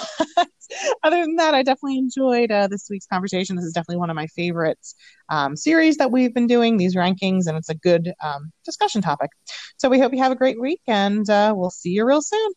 other 1.02 1.20
than 1.20 1.36
that, 1.36 1.52
I 1.52 1.64
definitely 1.64 1.98
enjoyed 1.98 2.52
uh, 2.52 2.68
this 2.68 2.86
week's 2.88 3.06
conversation. 3.06 3.56
This 3.56 3.64
is 3.64 3.72
definitely 3.72 3.96
one 3.96 4.10
of 4.10 4.16
my 4.16 4.28
favorites 4.28 4.94
um, 5.28 5.56
series 5.56 5.96
that 5.96 6.12
we've 6.12 6.32
been 6.32 6.46
doing, 6.46 6.76
these 6.76 6.94
rankings, 6.94 7.46
and 7.46 7.56
it's 7.56 7.68
a 7.68 7.74
good 7.74 8.12
um, 8.22 8.52
discussion 8.64 9.02
topic. 9.02 9.30
So 9.78 9.88
we 9.88 9.98
hope 9.98 10.12
you 10.12 10.22
have 10.22 10.32
a 10.32 10.36
great 10.36 10.60
week, 10.60 10.80
and 10.86 11.28
uh, 11.28 11.54
we'll 11.56 11.70
see 11.70 11.90
you 11.90 12.06
real 12.06 12.22
soon. 12.22 12.52